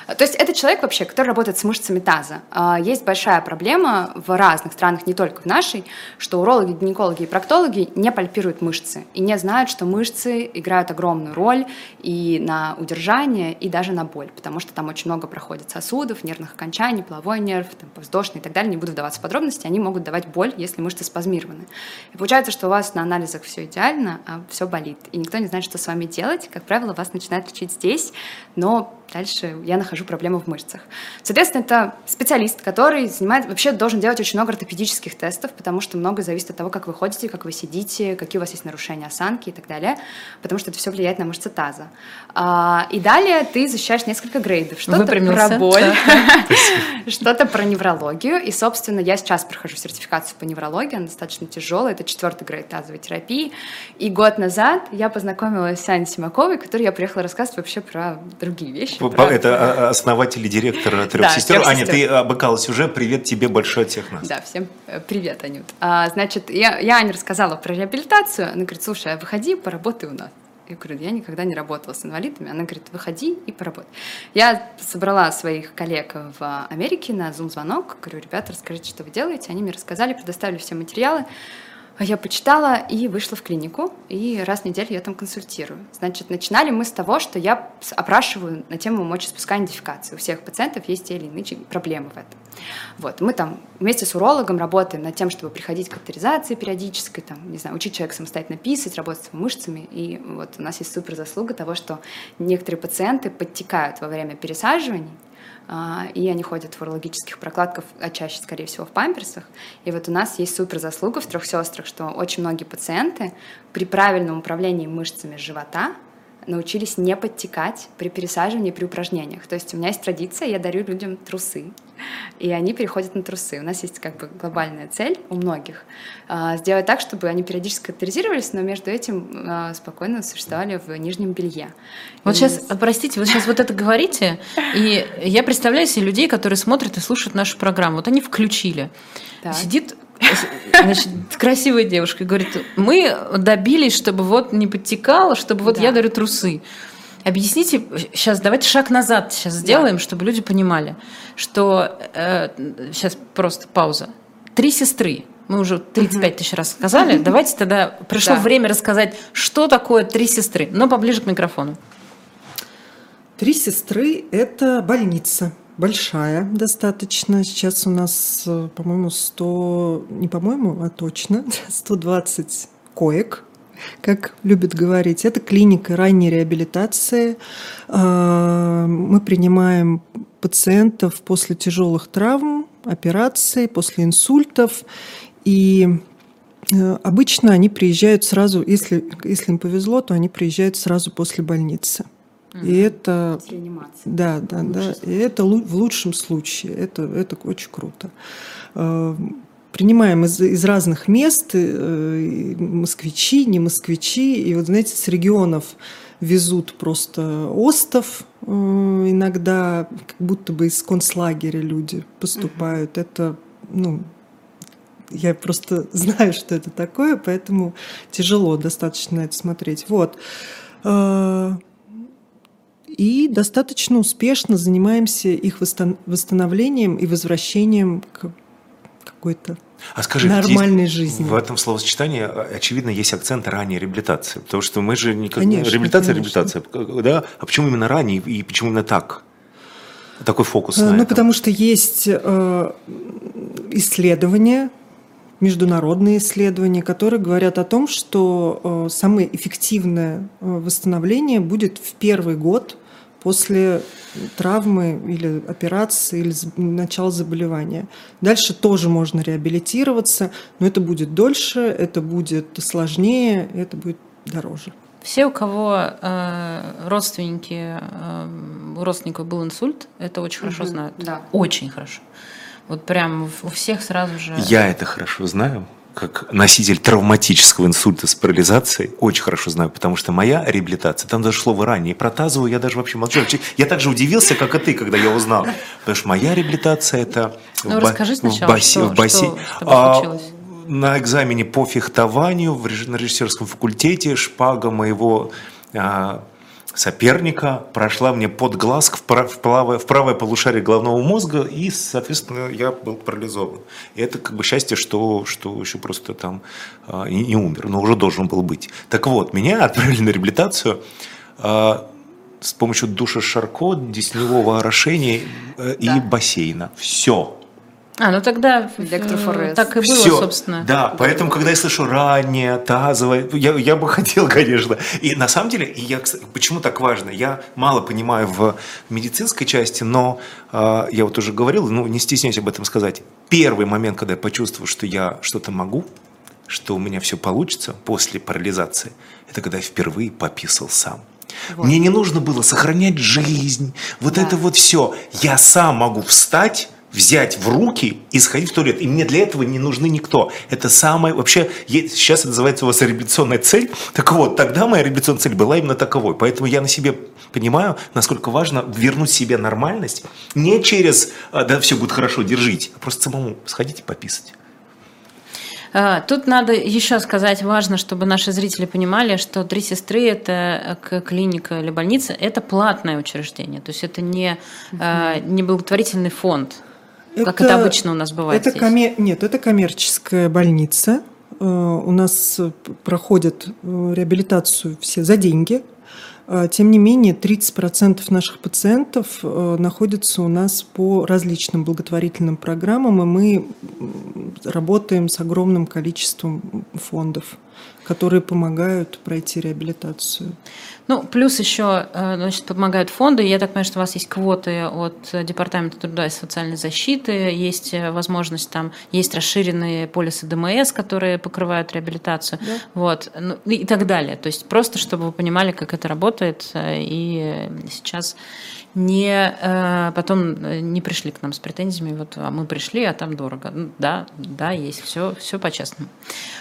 То 0.07 0.23
есть 0.23 0.33
это 0.33 0.53
человек 0.53 0.81
вообще, 0.81 1.05
который 1.05 1.27
работает 1.27 1.59
с 1.59 1.63
мышцами 1.63 1.99
таза. 1.99 2.41
А, 2.49 2.79
есть 2.79 3.05
большая 3.05 3.41
проблема 3.41 4.11
в 4.15 4.35
разных 4.35 4.73
странах, 4.73 5.05
не 5.05 5.13
только 5.13 5.43
в 5.43 5.45
нашей, 5.45 5.85
что 6.17 6.41
урологи, 6.41 6.73
гинекологи 6.73 7.23
и 7.23 7.27
проктологи 7.27 7.89
не 7.95 8.11
пальпируют 8.11 8.61
мышцы 8.61 9.05
и 9.13 9.21
не 9.21 9.37
знают, 9.37 9.69
что 9.69 9.85
мышцы 9.85 10.49
играют 10.51 10.89
огромную 10.89 11.35
роль 11.35 11.67
и 11.99 12.39
на 12.39 12.75
удержание, 12.79 13.53
и 13.53 13.69
даже 13.69 13.91
на 13.91 14.03
боль, 14.03 14.31
потому 14.35 14.59
что 14.59 14.73
там 14.73 14.87
очень 14.87 15.11
много 15.11 15.27
проходит 15.27 15.69
сосудов, 15.69 16.23
нервных 16.23 16.53
окончаний, 16.53 17.03
половой 17.03 17.39
нерв, 17.39 17.67
там, 17.75 17.89
воздушный 17.95 18.39
и 18.39 18.43
так 18.43 18.51
далее. 18.51 18.71
Не 18.71 18.77
буду 18.77 18.93
вдаваться 18.93 19.19
в 19.19 19.21
подробности, 19.21 19.67
они 19.67 19.79
могут 19.79 20.01
давать 20.03 20.22
боль, 20.27 20.53
если 20.57 20.81
мышцы 20.81 21.03
спазмированы. 21.03 21.67
И 22.13 22.17
получается, 22.17 22.51
что 22.51 22.67
у 22.67 22.69
вас 22.69 22.93
на 22.93 23.01
анализах 23.01 23.43
все 23.43 23.65
идеально, 23.65 24.21
а 24.25 24.41
все 24.49 24.67
болит. 24.67 24.97
И 25.11 25.17
никто 25.17 25.37
не 25.37 25.47
знает, 25.47 25.63
что 25.63 25.77
с 25.77 25.87
вами 25.87 26.05
делать. 26.05 26.49
Как 26.51 26.63
правило, 26.63 26.93
вас 26.93 27.13
начинают 27.13 27.47
лечить 27.47 27.71
здесь, 27.71 28.13
но 28.55 28.99
дальше 29.13 29.55
я 29.63 29.77
нахожу 29.77 30.05
проблему 30.05 30.39
в 30.39 30.47
мышцах. 30.47 30.81
Соответственно, 31.21 31.61
это 31.61 31.95
специалист, 32.05 32.61
который 32.61 33.07
занимает, 33.07 33.45
вообще 33.45 33.71
должен 33.71 33.99
делать 33.99 34.19
очень 34.19 34.39
много 34.39 34.53
ортопедических 34.53 35.15
тестов, 35.15 35.51
потому 35.51 35.81
что 35.81 35.97
многое 35.97 36.23
зависит 36.23 36.49
от 36.49 36.57
того, 36.57 36.69
как 36.69 36.87
вы 36.87 36.93
ходите, 36.93 37.29
как 37.29 37.45
вы 37.45 37.51
сидите, 37.51 38.15
какие 38.15 38.39
у 38.39 38.41
вас 38.41 38.51
есть 38.51 38.65
нарушения 38.65 39.05
осанки 39.05 39.49
и 39.49 39.51
так 39.51 39.67
далее, 39.67 39.97
потому 40.41 40.57
что 40.59 40.71
это 40.71 40.79
все 40.79 40.89
влияет 40.89 41.19
на 41.19 41.25
мышцы 41.25 41.49
таза. 41.49 41.87
А, 42.33 42.87
и 42.91 42.99
далее 42.99 43.45
ты 43.45 43.67
защищаешь 43.67 44.07
несколько 44.07 44.39
грейдов. 44.39 44.81
Что-то 44.81 45.05
про 45.05 45.59
боль, 45.59 45.93
что-то 47.07 47.45
про 47.45 47.63
неврологию. 47.63 48.41
И, 48.41 48.51
собственно, 48.51 48.99
я 48.99 49.17
сейчас 49.17 49.45
прохожу 49.45 49.75
сертификацию 49.75 50.37
по 50.39 50.45
неврологии, 50.45 50.95
она 50.95 51.05
достаточно 51.05 51.45
тяжелая, 51.45 51.93
это 51.93 52.03
четвертый 52.03 52.45
грейд 52.45 52.69
тазовой 52.69 52.97
терапии. 52.97 53.51
И 53.99 54.09
год 54.09 54.37
назад 54.37 54.87
я 54.91 55.09
познакомилась 55.09 55.79
с 55.79 55.89
Аней 55.89 56.07
Симаковой, 56.07 56.57
которой 56.57 56.83
я 56.83 56.91
приехала 56.91 57.21
рассказывать 57.23 57.57
вообще 57.57 57.81
про 57.81 58.17
другие 58.39 58.71
вещи. 58.71 58.97
Это 59.11 59.89
основатель 59.89 60.45
и 60.45 60.49
директор 60.49 61.07
трех 61.07 61.31
сестер. 61.31 61.61
Аня, 61.65 61.85
ты 61.85 62.05
обыкалась 62.05 62.69
уже. 62.69 62.87
Привет 62.87 63.23
тебе 63.23 63.47
большой 63.47 63.83
от 63.83 63.89
всех 63.89 64.11
нас. 64.11 64.27
Да, 64.27 64.41
всем 64.41 64.67
э, 64.87 64.99
привет, 64.99 65.43
Анют. 65.43 65.65
А, 65.79 66.09
значит, 66.09 66.49
я, 66.49 66.79
я 66.79 66.97
Ане 66.97 67.11
рассказала 67.11 67.55
про 67.55 67.73
реабилитацию. 67.73 68.47
Она 68.47 68.63
говорит, 68.63 68.83
слушай, 68.83 69.13
а 69.13 69.17
выходи, 69.17 69.55
поработай 69.55 70.09
у 70.09 70.13
нас. 70.13 70.29
Я 70.67 70.77
говорю, 70.77 70.97
я 70.99 71.11
никогда 71.11 71.43
не 71.43 71.55
работала 71.55 71.93
с 71.93 72.05
инвалидами. 72.05 72.49
Она 72.49 72.63
говорит, 72.63 72.83
выходи 72.93 73.33
и 73.45 73.51
поработай. 73.51 73.89
Я 74.33 74.69
собрала 74.79 75.31
своих 75.31 75.73
коллег 75.73 76.15
в 76.39 76.67
Америке 76.69 77.11
на 77.11 77.29
Zoom-звонок. 77.29 77.97
Говорю, 78.01 78.21
ребята, 78.21 78.53
расскажите, 78.53 78.89
что 78.89 79.03
вы 79.03 79.11
делаете. 79.11 79.51
Они 79.51 79.61
мне 79.61 79.71
рассказали, 79.71 80.13
предоставили 80.13 80.57
все 80.57 80.75
материалы. 80.75 81.25
А 81.95 82.03
я 82.03 82.17
почитала 82.17 82.77
и 82.77 83.07
вышла 83.07 83.37
в 83.37 83.43
клинику, 83.43 83.93
и 84.09 84.43
раз 84.45 84.61
в 84.61 84.65
неделю 84.65 84.87
я 84.89 84.99
там 84.99 85.13
консультирую. 85.13 85.79
Значит, 85.91 86.31
начинали 86.31 86.71
мы 86.71 86.85
с 86.85 86.91
того, 86.91 87.19
что 87.19 87.37
я 87.37 87.71
опрашиваю 87.95 88.65
на 88.67 88.77
тему 88.79 89.03
мочеиспускания 89.03 89.67
дефекации. 89.67 90.15
У 90.15 90.17
всех 90.17 90.41
пациентов 90.41 90.87
есть 90.87 91.05
те 91.05 91.17
или 91.17 91.25
иные 91.25 91.43
проблемы 91.69 92.09
в 92.09 92.17
этом. 92.17 92.39
Вот. 92.97 93.21
Мы 93.21 93.33
там 93.33 93.59
вместе 93.79 94.07
с 94.07 94.15
урологом 94.15 94.57
работаем 94.57 95.03
над 95.03 95.15
тем, 95.15 95.29
чтобы 95.29 95.53
приходить 95.53 95.89
к 95.89 95.97
авторизации 95.97 96.55
периодической, 96.55 97.23
там, 97.23 97.51
не 97.51 97.59
знаю, 97.59 97.75
учить 97.75 97.93
человека 97.93 98.15
самостоятельно 98.15 98.57
писать, 98.57 98.95
работать 98.95 99.25
с 99.25 99.33
мышцами. 99.33 99.87
И 99.91 100.19
вот 100.25 100.55
у 100.57 100.63
нас 100.63 100.79
есть 100.79 100.91
супер 100.93 101.15
заслуга 101.15 101.53
того, 101.53 101.75
что 101.75 101.99
некоторые 102.39 102.81
пациенты 102.81 103.29
подтекают 103.29 104.01
во 104.01 104.07
время 104.07 104.35
пересаживаний, 104.35 105.11
и 106.13 106.29
они 106.29 106.43
ходят 106.43 106.75
в 106.75 106.81
урологических 106.81 107.39
прокладках, 107.39 107.85
а 107.99 108.09
чаще, 108.09 108.41
скорее 108.41 108.65
всего, 108.65 108.85
в 108.85 108.89
памперсах. 108.89 109.45
И 109.85 109.91
вот 109.91 110.09
у 110.09 110.11
нас 110.11 110.39
есть 110.39 110.55
супер 110.55 110.79
заслуга 110.79 111.21
в 111.21 111.25
трех 111.25 111.45
сестрах, 111.45 111.85
что 111.85 112.07
очень 112.07 112.43
многие 112.43 112.65
пациенты 112.65 113.33
при 113.71 113.85
правильном 113.85 114.39
управлении 114.39 114.87
мышцами 114.87 115.37
живота 115.37 115.95
научились 116.47 116.97
не 116.97 117.15
подтекать 117.15 117.89
при 117.97 118.09
пересаживании, 118.09 118.71
при 118.71 118.85
упражнениях. 118.85 119.47
То 119.47 119.55
есть 119.55 119.73
у 119.73 119.77
меня 119.77 119.89
есть 119.89 120.01
традиция, 120.01 120.47
я 120.47 120.59
дарю 120.59 120.83
людям 120.85 121.17
трусы, 121.17 121.71
и 122.39 122.51
они 122.51 122.73
переходят 122.73 123.15
на 123.15 123.23
трусы. 123.23 123.59
У 123.59 123.63
нас 123.63 123.83
есть 123.83 123.99
как 123.99 124.17
бы 124.17 124.27
глобальная 124.27 124.87
цель 124.87 125.19
у 125.29 125.35
многих 125.35 125.85
а, 126.27 126.57
сделать 126.57 126.85
так, 126.85 126.99
чтобы 126.99 127.27
они 127.27 127.43
периодически 127.43 127.87
катаризировались, 127.87 128.53
но 128.53 128.61
между 128.61 128.91
этим 128.91 129.45
а, 129.47 129.73
спокойно 129.73 130.23
существовали 130.23 130.81
в 130.85 130.95
нижнем 130.97 131.33
белье. 131.33 131.73
Вот 132.23 132.35
и 132.35 132.37
сейчас, 132.37 132.65
простите, 132.79 133.19
вы 133.19 133.25
сейчас 133.25 133.47
вот 133.47 133.59
это 133.59 133.73
говорите, 133.73 134.39
и 134.75 135.05
я 135.23 135.43
представляю 135.43 135.87
себе 135.87 136.05
людей, 136.05 136.27
которые 136.27 136.57
смотрят 136.57 136.97
и 136.97 136.99
слушают 136.99 137.35
нашу 137.35 137.57
программу. 137.57 137.97
Вот 137.97 138.07
они 138.07 138.21
включили. 138.21 138.89
Так. 139.41 139.53
Сидит 139.53 139.95
Значит, 140.71 141.07
красивая 141.37 141.83
девушка 141.83 142.25
говорит, 142.25 142.49
мы 142.75 143.15
добились, 143.37 143.95
чтобы 143.95 144.23
вот 144.23 144.53
не 144.53 144.67
подтекало, 144.67 145.35
чтобы 145.35 145.63
вот 145.63 145.75
да. 145.75 145.83
я 145.83 145.91
дарю 145.91 146.09
трусы. 146.09 146.61
Объясните, 147.23 147.83
сейчас 148.13 148.41
давайте 148.41 148.67
шаг 148.67 148.89
назад 148.89 149.31
сейчас 149.33 149.53
сделаем, 149.53 149.95
да. 149.95 150.01
чтобы 150.01 150.25
люди 150.25 150.41
понимали, 150.41 150.95
что 151.35 151.99
э, 152.13 152.49
сейчас 152.91 153.17
просто 153.33 153.67
пауза. 153.67 154.09
Три 154.55 154.71
сестры. 154.71 155.23
Мы 155.47 155.59
уже 155.59 155.77
35 155.79 156.35
тысяч 156.37 156.53
раз 156.53 156.71
сказали. 156.71 157.17
Давайте 157.23 157.55
тогда 157.57 157.87
пришло 158.07 158.35
да. 158.35 158.41
время 158.41 158.69
рассказать, 158.69 159.15
что 159.33 159.67
такое 159.67 160.05
три 160.05 160.25
сестры, 160.25 160.69
но 160.71 160.87
поближе 160.87 161.21
к 161.21 161.25
микрофону. 161.25 161.75
Три 163.37 163.53
сестры– 163.53 164.23
это 164.31 164.81
больница 164.81 165.53
большая 165.77 166.43
достаточно. 166.43 167.43
Сейчас 167.43 167.87
у 167.87 167.89
нас, 167.89 168.43
э, 168.45 168.69
по-моему, 168.75 169.09
100, 169.09 170.05
не 170.09 170.27
по-моему, 170.27 170.83
а 170.83 170.89
точно, 170.89 171.45
120 171.67 172.69
коек, 172.93 173.43
как 174.01 174.35
любят 174.43 174.73
говорить. 174.73 175.25
Это 175.25 175.39
клиника 175.39 175.95
ранней 175.95 176.29
реабилитации. 176.29 177.37
А, 177.87 178.85
мы 178.87 179.19
принимаем 179.19 180.01
пациентов 180.41 181.21
после 181.21 181.55
тяжелых 181.55 182.07
травм, 182.07 182.67
операций, 182.85 183.67
после 183.67 184.03
инсультов. 184.03 184.83
И 185.45 185.87
э, 186.71 186.97
обычно 187.03 187.51
они 187.53 187.69
приезжают 187.69 188.23
сразу, 188.23 188.63
если, 188.65 189.03
если 189.23 189.51
им 189.51 189.57
повезло, 189.57 190.01
то 190.01 190.13
они 190.13 190.29
приезжают 190.29 190.75
сразу 190.75 191.11
после 191.11 191.43
больницы. 191.43 192.05
И 192.61 192.77
это, 192.77 193.39
да, 194.05 194.39
да, 194.39 194.61
да, 194.61 194.95
и 195.01 195.11
это 195.15 195.43
в 195.43 195.75
лучшем 195.75 196.13
случае, 196.13 196.73
это, 196.73 197.01
это 197.03 197.35
очень 197.43 197.69
круто. 197.71 198.11
Э, 198.75 199.15
принимаем 199.71 200.23
из, 200.25 200.39
из 200.39 200.63
разных 200.63 201.07
мест, 201.07 201.51
э, 201.53 202.55
москвичи, 202.59 203.45
не 203.45 203.59
москвичи, 203.59 204.35
и 204.39 204.53
вот 204.53 204.67
знаете, 204.67 204.95
с 204.95 205.07
регионов 205.07 205.75
везут 206.19 206.75
просто 206.75 207.47
остов, 207.47 208.23
э, 208.41 208.45
иногда 208.45 209.87
как 210.07 210.15
будто 210.19 210.53
бы 210.53 210.67
из 210.67 210.83
концлагеря 210.83 211.59
люди 211.59 212.05
поступают. 212.19 212.99
Это, 212.99 213.35
ну, 213.71 214.03
я 215.09 215.33
просто 215.33 215.87
знаю, 215.91 216.33
что 216.33 216.53
это 216.53 216.69
такое, 216.69 217.17
поэтому 217.17 217.73
тяжело 218.11 218.57
достаточно 218.57 219.21
это 219.21 219.35
смотреть. 219.35 219.85
Вот 219.89 220.19
и 222.97 223.27
достаточно 223.27 223.97
успешно 223.97 224.57
занимаемся 224.57 225.29
их 225.29 225.61
восстановлением 225.61 226.97
и 226.97 227.05
возвращением 227.05 228.03
к 228.11 228.31
какой-то 229.03 229.57
а 229.95 230.03
скажи, 230.03 230.27
нормальной 230.27 230.87
жизни. 230.87 231.23
В 231.23 231.33
этом 231.33 231.57
словосочетании, 231.57 232.21
а, 232.21 232.47
очевидно, 232.55 232.89
есть 232.89 233.13
акцент 233.13 233.47
ранней 233.47 233.79
реабилитации. 233.79 234.39
Потому 234.39 234.61
что 234.61 234.81
мы 234.81 234.95
же 234.95 235.13
никак... 235.13 235.43
Конечно, 235.43 235.71
реабилитация, 235.71 236.13
конечно. 236.13 236.39
реабилитация. 236.39 237.03
Да? 237.03 237.23
А 237.39 237.45
почему 237.45 237.67
именно 237.67 237.87
ранее 237.87 238.17
и 238.17 238.43
почему 238.43 238.69
именно 238.69 238.83
так? 238.83 239.23
Такой 240.23 240.45
фокус 240.45 240.77
на 240.77 240.89
Ну, 240.89 240.95
этом? 240.95 241.07
потому 241.07 241.33
что 241.33 241.49
есть 241.49 242.03
э, 242.07 242.71
исследования, 243.71 244.69
международные 245.39 246.19
исследования, 246.19 246.81
которые 246.81 247.19
говорят 247.19 247.57
о 247.57 247.65
том, 247.65 247.87
что 247.87 248.61
э, 248.63 248.89
самое 248.89 249.33
эффективное 249.35 250.19
э, 250.19 250.45
восстановление 250.45 251.41
будет 251.41 251.77
в 251.77 251.95
первый 251.95 252.37
год 252.37 252.77
после 253.23 253.81
травмы 254.37 255.01
или 255.07 255.43
операции 255.47 256.19
или 256.19 256.33
начала 256.57 257.09
заболевания. 257.09 257.87
Дальше 258.21 258.53
тоже 258.53 258.89
можно 258.89 259.21
реабилитироваться, 259.21 260.31
но 260.59 260.67
это 260.67 260.81
будет 260.81 261.13
дольше, 261.13 261.61
это 261.61 262.01
будет 262.01 262.47
сложнее, 262.59 263.49
это 263.53 263.77
будет 263.77 263.97
дороже. 264.25 264.73
Все, 265.01 265.25
у 265.25 265.31
кого 265.31 265.77
э, 266.01 266.61
родственники, 266.87 267.77
э, 267.81 268.27
у 268.77 268.83
родственников 268.83 269.25
был 269.25 269.43
инсульт, 269.43 269.87
это 269.99 270.21
очень 270.21 270.39
хорошо 270.39 270.65
знают. 270.65 270.93
Да. 270.97 271.21
Очень 271.33 271.69
хорошо. 271.69 272.01
Вот 272.69 272.85
прям 272.85 273.29
у 273.43 273.49
всех 273.49 273.81
сразу 273.81 274.17
же. 274.17 274.33
Я 274.47 274.67
это 274.67 274.85
хорошо 274.85 275.27
знаю, 275.27 275.65
как 275.93 276.31
носитель 276.31 276.77
травматического 276.77 277.67
инсульта 277.67 278.07
с 278.07 278.15
парализацией, 278.15 278.91
очень 278.99 279.23
хорошо 279.23 279.51
знаю, 279.51 279.69
потому 279.69 279.95
что 279.95 280.11
моя 280.11 280.43
реабилитация, 280.45 281.07
там 281.07 281.21
даже 281.21 281.39
слово 281.39 281.65
ранее, 281.65 281.93
про 281.93 282.09
тазовую 282.09 282.51
я 282.51 282.59
даже 282.59 282.77
вообще 282.77 282.97
молчу. 282.97 283.21
Я 283.57 283.65
также 283.65 283.89
удивился, 283.89 284.35
как 284.35 284.55
и 284.55 284.59
ты, 284.59 284.73
когда 284.73 284.97
я 284.97 285.11
узнал. 285.11 285.47
Потому 285.79 285.95
что 285.95 286.07
моя 286.07 286.33
реабилитация 286.33 287.01
это 287.01 287.37
ну, 287.63 287.79
в, 287.79 287.83
расскажи 287.83 288.15
сначала, 288.15 288.49
в, 288.49 288.53
баси, 288.53 288.71
что, 288.71 288.85
в 288.85 288.95
бассейн. 288.95 289.37
Что 289.57 289.65
а, 289.67 290.19
на 290.67 290.97
экзамене 290.97 291.45
по 291.45 291.65
фехтованию 291.65 292.55
в, 292.55 292.65
на 292.89 292.95
режиссерском 292.95 293.47
факультете 293.47 294.15
шпага 294.15 294.71
моего 294.71 295.31
а, 295.73 296.23
соперника 296.73 297.63
прошла 297.73 298.13
мне 298.13 298.29
под 298.29 298.55
глаз 298.55 298.89
в, 298.89 299.03
правое, 299.03 299.77
в 299.77 299.85
правое 299.85 300.15
полушарие 300.15 300.61
головного 300.61 301.01
мозга, 301.01 301.41
и, 301.41 301.69
соответственно, 301.69 302.49
я 302.49 302.71
был 302.71 302.95
парализован. 302.95 303.61
И 303.95 304.01
это 304.01 304.19
как 304.19 304.35
бы 304.35 304.43
счастье, 304.43 304.75
что, 304.75 305.25
что 305.25 305.59
еще 305.59 305.77
просто 305.77 306.13
там 306.13 306.41
а, 306.87 307.07
не, 307.07 307.23
не 307.23 307.35
умер, 307.35 307.69
но 307.69 307.81
уже 307.81 307.95
должен 307.95 308.27
был 308.27 308.41
быть. 308.41 308.69
Так 308.89 309.07
вот, 309.07 309.33
меня 309.33 309.63
отправили 309.63 310.01
на 310.01 310.09
реабилитацию 310.09 310.81
а, 311.37 311.89
с 312.39 312.53
помощью 312.53 312.89
душа 312.89 313.21
Шарко, 313.21 313.75
десневого 313.75 314.59
орошения 314.59 315.21
э, 315.57 315.75
и 315.79 315.87
да. 315.87 316.01
бассейна. 316.01 316.71
Все. 316.75 317.37
А, 317.99 318.09
ну 318.09 318.21
тогда 318.21 318.71
Электрофорез. 318.77 319.55
так 319.55 319.77
и 319.77 319.81
было, 319.81 319.95
Все. 319.95 320.19
собственно. 320.19 320.63
Да, 320.63 320.95
поэтому, 320.97 321.29
когда 321.29 321.51
я 321.51 321.55
слышу 321.55 321.85
ранее, 321.85 322.57
тазовое, 322.57 323.29
я, 323.33 323.53
я 323.53 323.75
бы 323.75 323.87
хотел, 323.89 324.27
конечно. 324.27 324.77
И 325.01 325.15
на 325.15 325.27
самом 325.27 325.51
деле, 325.51 325.71
я, 325.75 326.01
почему 326.33 326.59
так 326.59 326.81
важно? 326.81 327.11
Я 327.11 327.41
мало 327.55 327.81
понимаю 327.81 328.27
в 328.27 328.55
медицинской 328.89 329.45
части, 329.45 329.83
но 329.83 330.19
э, 330.51 330.87
я 330.91 331.03
вот 331.05 331.17
уже 331.19 331.33
говорил, 331.33 331.67
ну 331.69 331.85
не 331.85 331.99
стесняюсь 331.99 332.37
об 332.39 332.47
этом 332.47 332.65
сказать. 332.65 333.03
Первый 333.29 333.67
момент, 333.67 333.97
когда 333.97 334.13
я 334.13 334.17
почувствовал, 334.17 334.65
что 334.65 334.87
я 334.87 335.19
что-то 335.21 335.51
могу, 335.51 335.85
что 336.47 336.75
у 336.75 336.79
меня 336.79 336.99
все 336.99 337.15
получится 337.15 337.75
после 337.85 338.19
парализации, 338.19 338.91
это 339.29 339.41
когда 339.41 339.57
я 339.57 339.63
впервые 339.63 340.09
пописал 340.09 340.67
сам. 340.67 341.01
Вот. 341.55 341.65
Мне 341.65 341.77
не 341.77 341.89
нужно 341.89 342.21
было 342.21 342.41
сохранять 342.41 342.97
жизнь, 342.97 343.73
вот 343.99 344.13
да. 344.13 344.23
это 344.23 344.35
вот 344.35 344.55
все. 344.55 344.95
Я 345.21 345.37
сам 345.37 345.77
могу 345.77 346.01
встать 346.01 346.69
взять 346.93 347.37
в 347.37 347.49
руки 347.49 347.99
и 348.11 348.19
сходить 348.19 348.51
в 348.51 348.53
туалет. 348.53 348.81
И 348.81 348.87
мне 348.87 349.03
для 349.03 349.23
этого 349.23 349.43
не 349.43 349.59
нужны 349.59 349.87
никто. 349.87 350.31
Это 350.49 350.69
самое... 350.69 351.13
Вообще, 351.13 351.49
сейчас 351.67 352.19
это 352.19 352.29
называется 352.29 352.65
у 352.65 352.67
вас 352.67 352.81
реабилитационная 352.81 353.39
цель. 353.39 353.71
Так 353.93 354.11
вот, 354.13 354.35
тогда 354.35 354.67
моя 354.67 354.83
реабилитационная 354.83 355.21
цель 355.21 355.33
была 355.33 355.57
именно 355.57 355.75
таковой. 355.75 356.15
Поэтому 356.15 356.47
я 356.47 356.61
на 356.61 356.67
себе 356.67 356.95
понимаю, 357.31 357.77
насколько 357.93 358.29
важно 358.29 358.63
вернуть 358.75 359.09
себе 359.09 359.37
нормальность. 359.37 360.05
Не 360.35 360.63
через 360.63 361.11
«А, 361.31 361.43
«да, 361.43 361.59
все 361.59 361.75
будет 361.75 361.91
хорошо, 361.91 362.21
держите», 362.21 362.69
а 362.75 362.79
просто 362.79 363.03
самому 363.03 363.35
сходить 363.45 363.79
и 363.79 363.83
пописать. 363.83 364.33
А, 365.73 366.01
тут 366.01 366.27
надо 366.27 366.53
еще 366.53 366.99
сказать, 366.99 367.41
важно, 367.41 367.77
чтобы 367.77 368.05
наши 368.05 368.31
зрители 368.31 368.65
понимали, 368.65 369.17
что 369.17 369.43
«Три 369.43 369.61
сестры»– 369.61 370.07
это 370.07 370.77
клиника 371.05 371.59
или 371.59 371.71
больница, 371.71 372.13
это 372.13 372.41
платное 372.41 372.97
учреждение, 372.97 373.59
то 373.59 373.71
есть 373.71 373.83
это 373.83 374.01
не, 374.01 374.37
угу. 374.71 374.83
не 375.25 375.41
благотворительный 375.41 376.11
фонд. 376.11 376.61
Это, 377.15 377.25
как 377.25 377.41
это 377.41 377.55
обычно 377.55 377.91
у 377.91 377.95
нас 377.95 378.11
бывает 378.11 378.41
это 378.41 378.51
здесь? 378.51 378.61
Коммер... 378.61 378.93
Нет, 378.97 379.23
это 379.23 379.37
коммерческая 379.37 380.29
больница. 380.29 381.03
Э, 381.39 381.45
у 381.45 381.91
нас 381.91 382.39
проходят 382.83 383.47
э, 383.47 383.93
реабилитацию 383.95 384.77
все 384.79 385.03
за 385.03 385.17
деньги. 385.17 385.63
Э, 386.27 386.47
тем 386.49 386.71
не 386.71 386.77
менее, 386.79 387.13
30% 387.13 388.01
наших 388.09 388.39
пациентов 388.39 389.19
находятся 389.23 390.21
у 390.21 390.27
нас 390.27 390.63
по 390.63 391.05
различным 391.05 391.63
благотворительным 391.63 392.37
программам, 392.37 393.01
и 393.01 393.05
мы 393.05 393.47
работаем 394.43 395.09
с 395.09 395.19
огромным 395.19 395.67
количеством 395.67 396.65
фондов 396.73 397.37
которые 397.83 398.21
помогают 398.21 398.97
пройти 398.99 399.41
реабилитацию. 399.41 400.35
Ну, 400.87 401.03
плюс 401.03 401.39
еще, 401.39 401.87
э, 401.93 402.15
значит, 402.15 402.45
помогают 402.45 402.89
фонды. 402.89 403.23
Я 403.23 403.39
так 403.39 403.51
понимаю, 403.51 403.65
что 403.65 403.79
у 403.79 403.81
вас 403.81 403.93
есть 403.95 404.09
квоты 404.09 404.65
от 404.65 405.09
Департамента 405.23 405.77
труда 405.77 406.05
и 406.05 406.09
социальной 406.09 406.57
защиты, 406.57 407.11
есть 407.11 407.73
э, 407.73 407.91
возможность 407.91 408.49
там, 408.49 408.71
есть 408.91 409.15
расширенные 409.15 409.87
полисы 409.87 410.25
ДМС, 410.25 410.71
которые 410.71 411.17
покрывают 411.17 411.73
реабилитацию, 411.73 412.39
да. 412.45 412.57
вот, 412.73 413.11
ну, 413.19 413.37
и 413.45 413.65
так 413.65 413.85
далее. 413.85 414.17
То 414.17 414.27
есть 414.27 414.45
просто, 414.47 414.77
чтобы 414.77 415.05
вы 415.05 415.11
понимали, 415.11 415.51
как 415.51 415.73
это 415.73 415.87
работает, 415.87 416.49
э, 416.53 416.81
и 416.81 417.49
сейчас 417.69 418.15
не 418.75 419.91
потом 419.95 420.71
не 420.71 420.81
пришли 420.81 421.11
к 421.11 421.21
нам 421.21 421.33
с 421.33 421.39
претензиями, 421.39 421.95
вот, 421.95 422.13
а 422.15 422.31
мы 422.31 422.45
пришли, 422.45 422.83
а 422.83 422.93
там 422.93 423.15
дорого. 423.15 423.51
Ну, 423.53 423.69
да, 423.77 424.07
да, 424.17 424.51
есть, 424.51 424.81
все, 424.81 425.15
все 425.19 425.39
по-честному. 425.39 425.89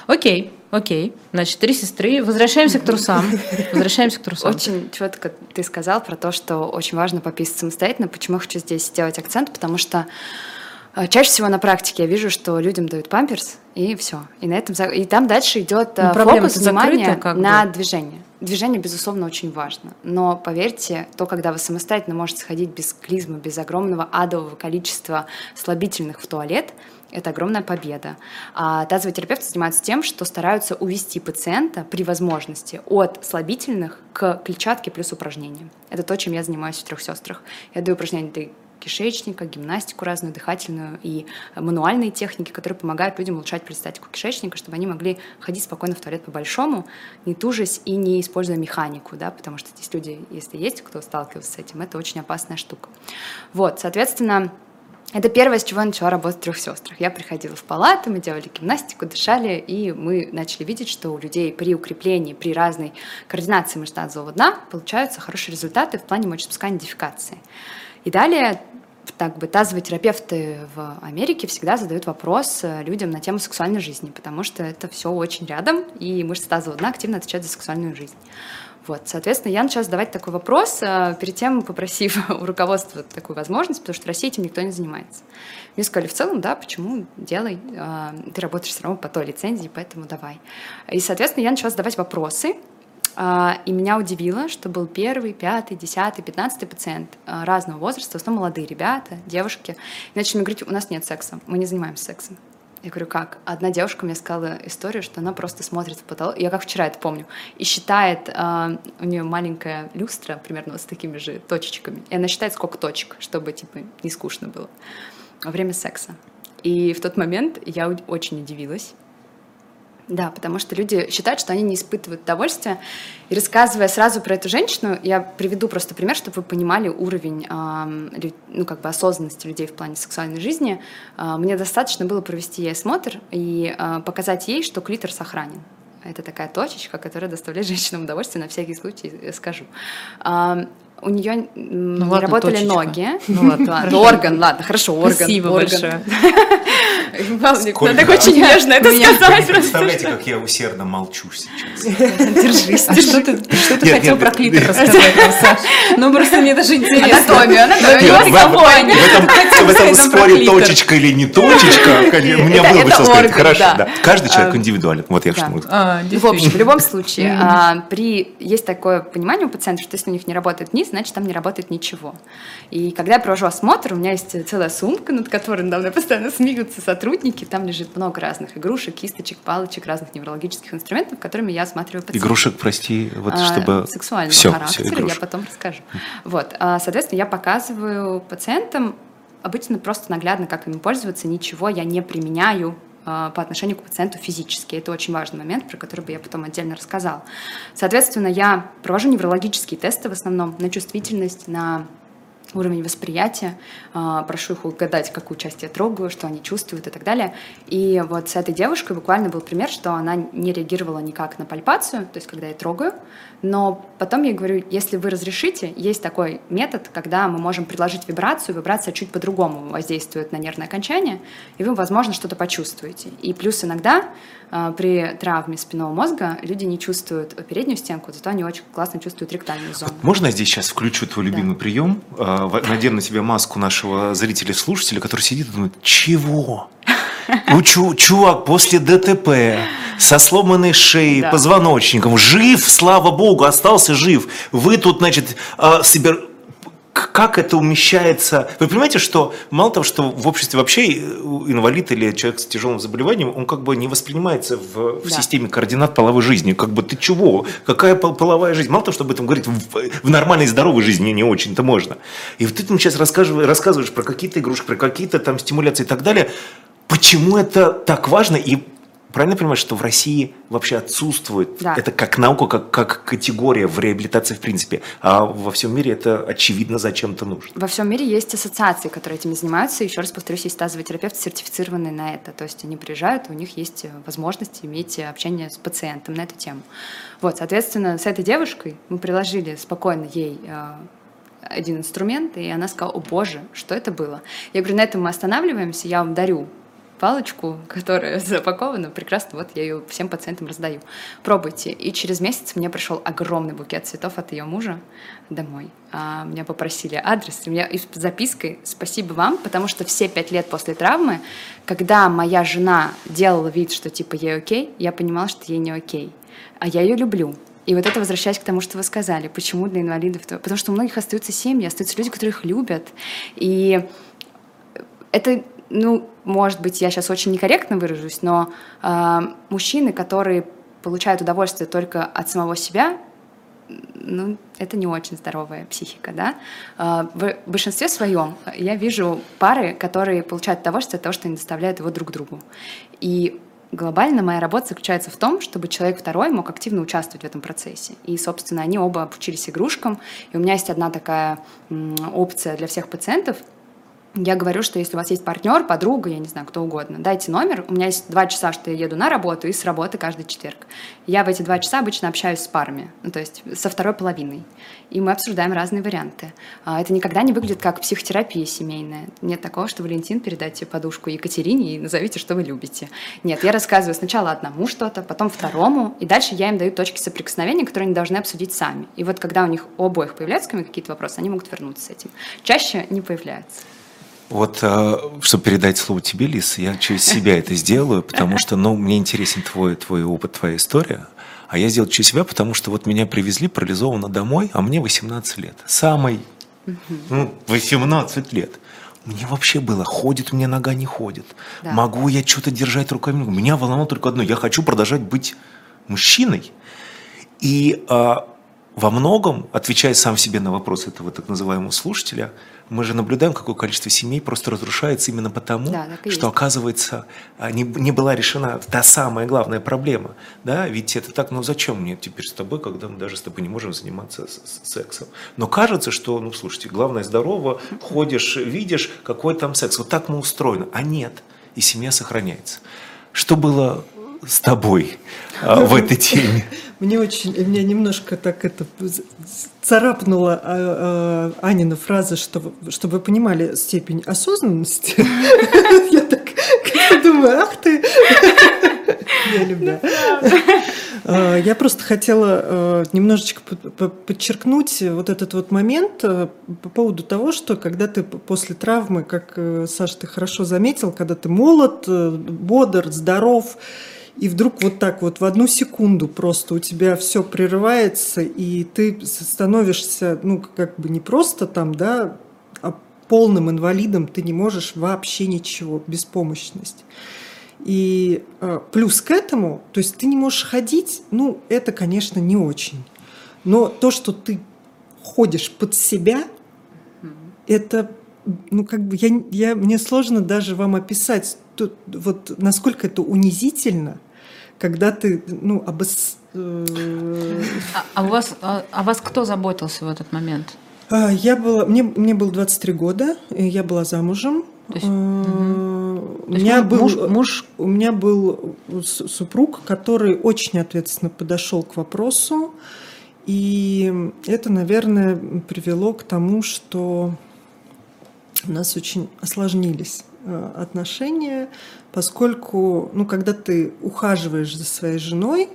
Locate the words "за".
77.45-77.52, 524.57-524.65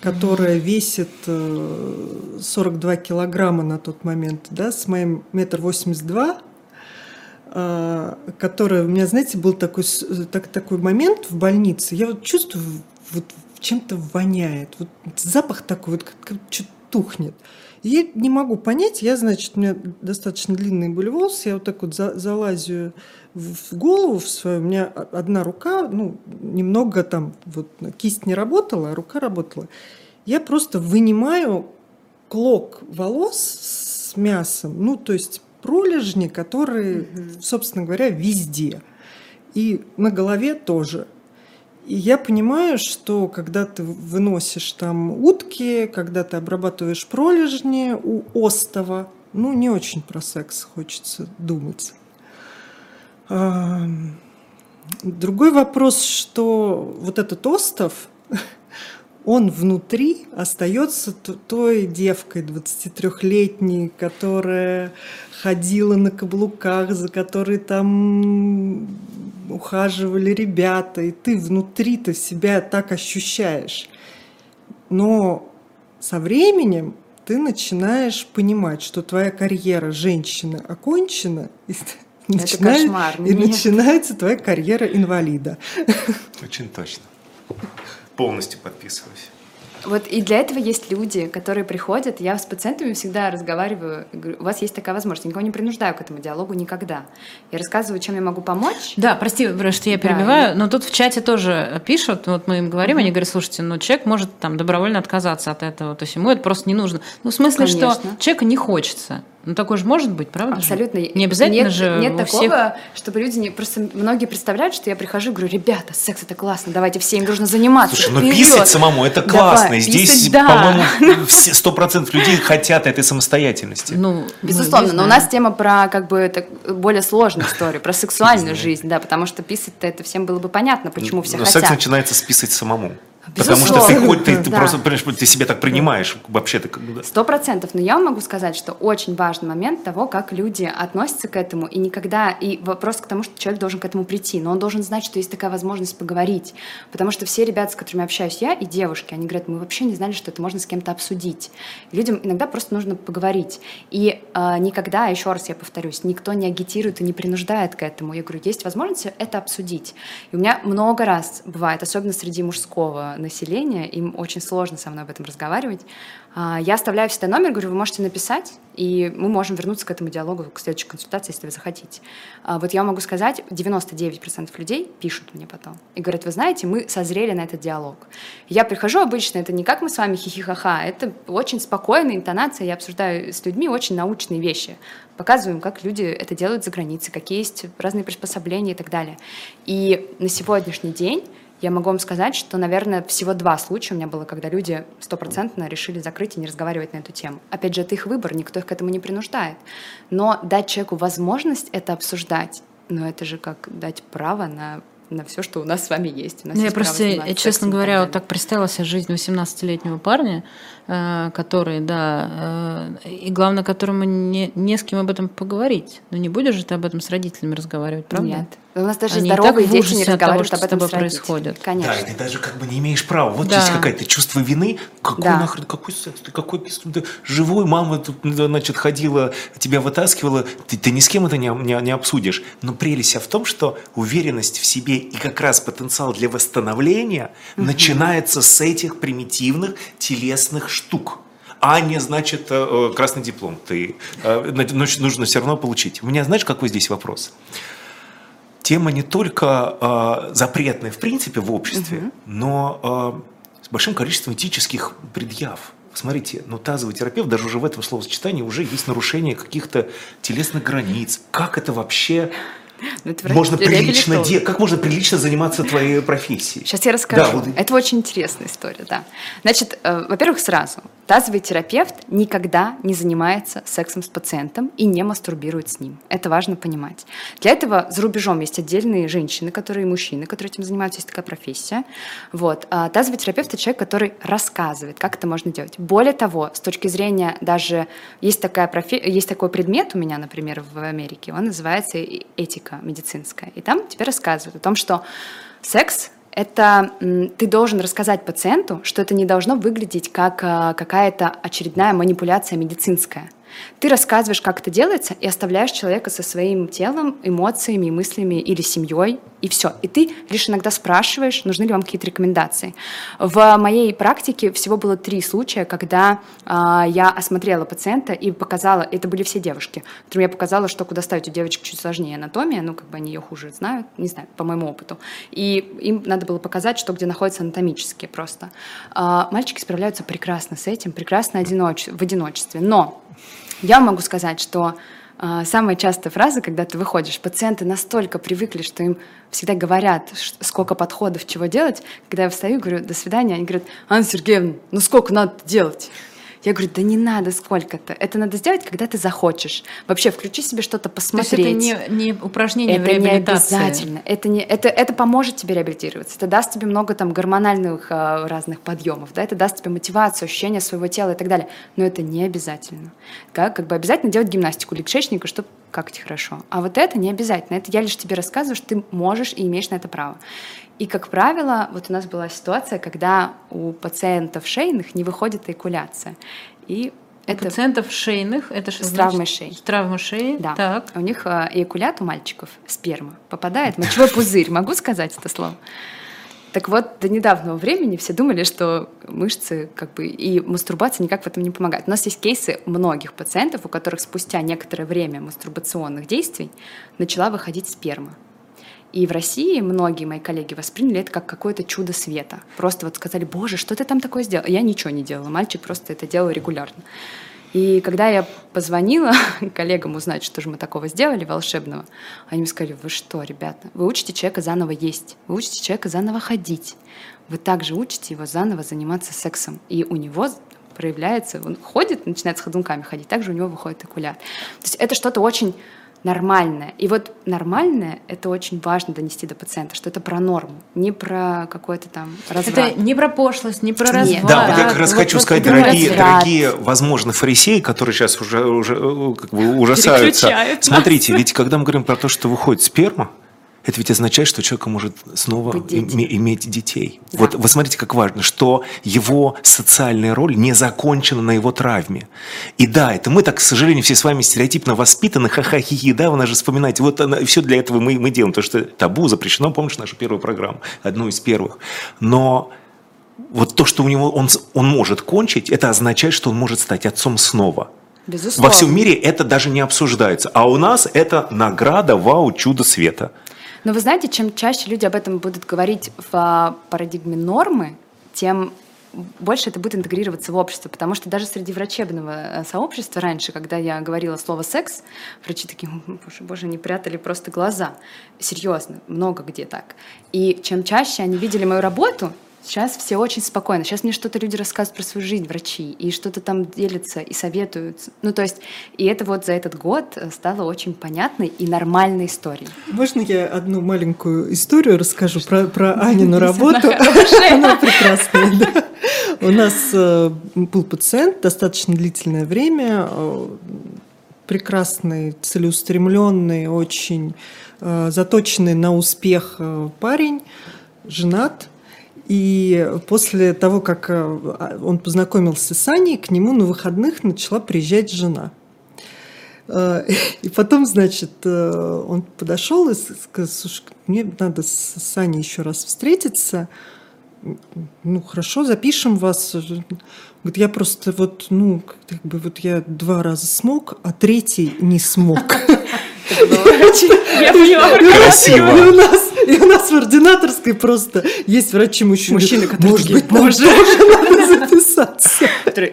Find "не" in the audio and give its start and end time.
18.14-18.28, 28.26-28.34, 49.54-49.70, 95.44-95.50, 106.68-106.74, 108.44-108.56, 111.14-111.24, 113.38-113.50, 149.84-149.94, 156.32-156.46, 157.04-157.12, 179.52-179.64, 196.40-196.46, 198.90-198.98, 214.04-214.52, 214.54-214.76, 216.18-216.28, 219.94-220.04, 222.68-222.78, 231.36-231.48, 231.48-231.74, 231.82-231.90, 241.80-241.98, 248.92-249.02, 272.82-272.94, 274.86-275.02, 299.14-299.24, 323.96-324.08, 346.82-346.96, 351.90-352.04, 352.04-352.12, 352.94-353.06, 354.28-354.40, 362.00-362.24, 366.98-367.10, 374.94-375.04, 391.42-391.50, 404.90-405.02, 430.74-430.92, 432.80-432.94, 433.62-433.72, 450.36-450.54, 469.50-469.60, 544.60-544.80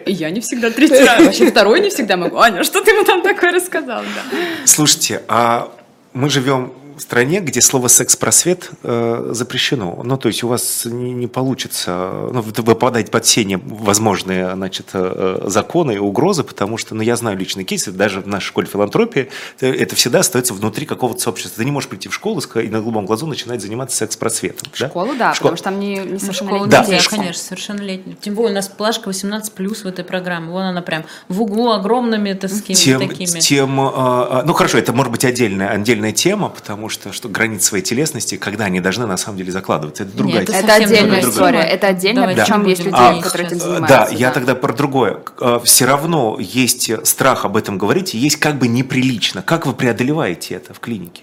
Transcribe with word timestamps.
Я 0.06 0.30
не 0.30 0.40
всегда 0.40 0.70
третий 0.70 1.04
раз, 1.04 1.24
вообще 1.24 1.50
второй 1.50 1.80
не 1.80 1.90
всегда 1.90 2.16
могу. 2.16 2.38
Аня, 2.38 2.62
что 2.64 2.80
ты 2.80 2.92
ему 2.92 3.04
там 3.04 3.22
такое 3.22 3.52
рассказал? 3.52 4.02
Да. 4.02 4.38
Слушайте, 4.64 5.22
а 5.28 5.72
мы 6.12 6.30
живем 6.30 6.72
стране, 7.00 7.40
где 7.40 7.60
слово 7.60 7.88
секс-просвет 7.88 8.70
э, 8.82 9.30
запрещено. 9.32 10.00
Ну, 10.04 10.16
то 10.16 10.28
есть 10.28 10.42
у 10.42 10.48
вас 10.48 10.84
не, 10.84 11.12
не 11.12 11.26
получится, 11.26 12.10
ну, 12.32 12.40
вы 12.42 12.52
вы 12.56 12.74
попадаете 12.74 13.10
под 13.10 13.24
все 13.24 13.38
возможные, 13.56 14.54
значит, 14.54 14.88
э, 14.92 15.42
законы 15.46 15.92
и 15.92 15.98
угрозы, 15.98 16.42
потому 16.44 16.76
что, 16.76 16.94
ну, 16.94 17.02
я 17.02 17.16
знаю 17.16 17.38
личные 17.38 17.64
кейсы, 17.64 17.92
даже 17.92 18.20
в 18.20 18.26
нашей 18.26 18.46
школе 18.46 18.66
филантропии, 18.66 19.28
э, 19.60 19.72
это 19.72 19.94
всегда 19.94 20.20
остается 20.20 20.54
внутри 20.54 20.86
какого-то 20.86 21.20
сообщества. 21.20 21.58
Ты 21.58 21.64
не 21.64 21.70
можешь 21.70 21.88
прийти 21.88 22.08
в 22.08 22.14
школу 22.14 22.40
и 22.40 22.68
на 22.68 22.80
голубом 22.80 23.06
глазу 23.06 23.26
начинать 23.26 23.62
заниматься 23.62 23.96
секс-просветом. 23.96 24.68
В 24.72 24.76
школу, 24.76 25.12
да, 25.18 25.34
Школу. 25.34 25.54
потому 25.54 25.56
что 25.56 25.64
там 25.64 25.80
не, 25.80 25.96
не 25.96 26.12
Ну, 26.12 26.18
совершеннолетние 26.18 26.68
Да. 26.70 26.98
школу. 27.00 27.20
конечно, 27.20 27.42
совершеннолетний. 27.42 28.16
Тем 28.20 28.34
более 28.34 28.52
у 28.52 28.54
нас 28.56 28.68
плашка 28.68 29.08
18 29.08 29.52
плюс 29.52 29.84
в 29.84 29.86
этой 29.86 30.04
программе. 30.04 30.50
Вон 30.50 30.62
она 30.62 30.82
прям 30.82 31.04
в 31.28 31.42
углу 31.42 31.70
огромными 31.70 32.32
такими. 32.32 32.74
тем, 32.74 33.08
такими. 33.08 33.40
тем, 33.40 33.80
а, 33.80 34.42
ну 34.44 34.52
хорошо, 34.52 34.78
это 34.78 34.92
может 34.92 35.12
быть 35.12 35.24
отдельная, 35.24 35.68
отдельная 35.70 36.12
тема, 36.12 36.48
потому 36.48 36.87
что, 36.88 37.12
что 37.12 37.28
границы 37.28 37.66
своей 37.66 37.84
телесности, 37.84 38.36
когда 38.36 38.64
они 38.64 38.80
должны 38.80 39.06
на 39.06 39.16
самом 39.16 39.38
деле 39.38 39.52
закладываться, 39.52 40.04
это 40.04 40.16
другая 40.16 40.40
Нет. 40.40 40.50
Это 40.50 40.58
совсем 40.60 40.84
отдельная 40.84 41.20
другая 41.22 41.30
история, 41.30 41.62
тема. 41.62 41.72
это 41.72 41.86
отдельно, 41.86 42.20
Давайте 42.20 42.42
причем 42.42 42.66
есть 42.66 42.84
люди, 42.84 42.94
говорить 42.94 43.22
которые 43.22 43.46
этим 43.48 43.60
занимаются. 43.60 43.88
Да, 43.88 44.08
я 44.10 44.30
тогда 44.30 44.54
про 44.54 44.72
другое. 44.72 45.22
Все 45.64 45.84
равно 45.84 46.36
есть 46.38 46.90
страх 47.06 47.44
об 47.44 47.56
этом 47.56 47.78
говорить, 47.78 48.14
и 48.14 48.18
есть 48.18 48.36
как 48.36 48.58
бы 48.58 48.68
неприлично. 48.68 49.42
Как 49.42 49.66
вы 49.66 49.74
преодолеваете 49.74 50.54
это 50.54 50.74
в 50.74 50.80
клинике? 50.80 51.22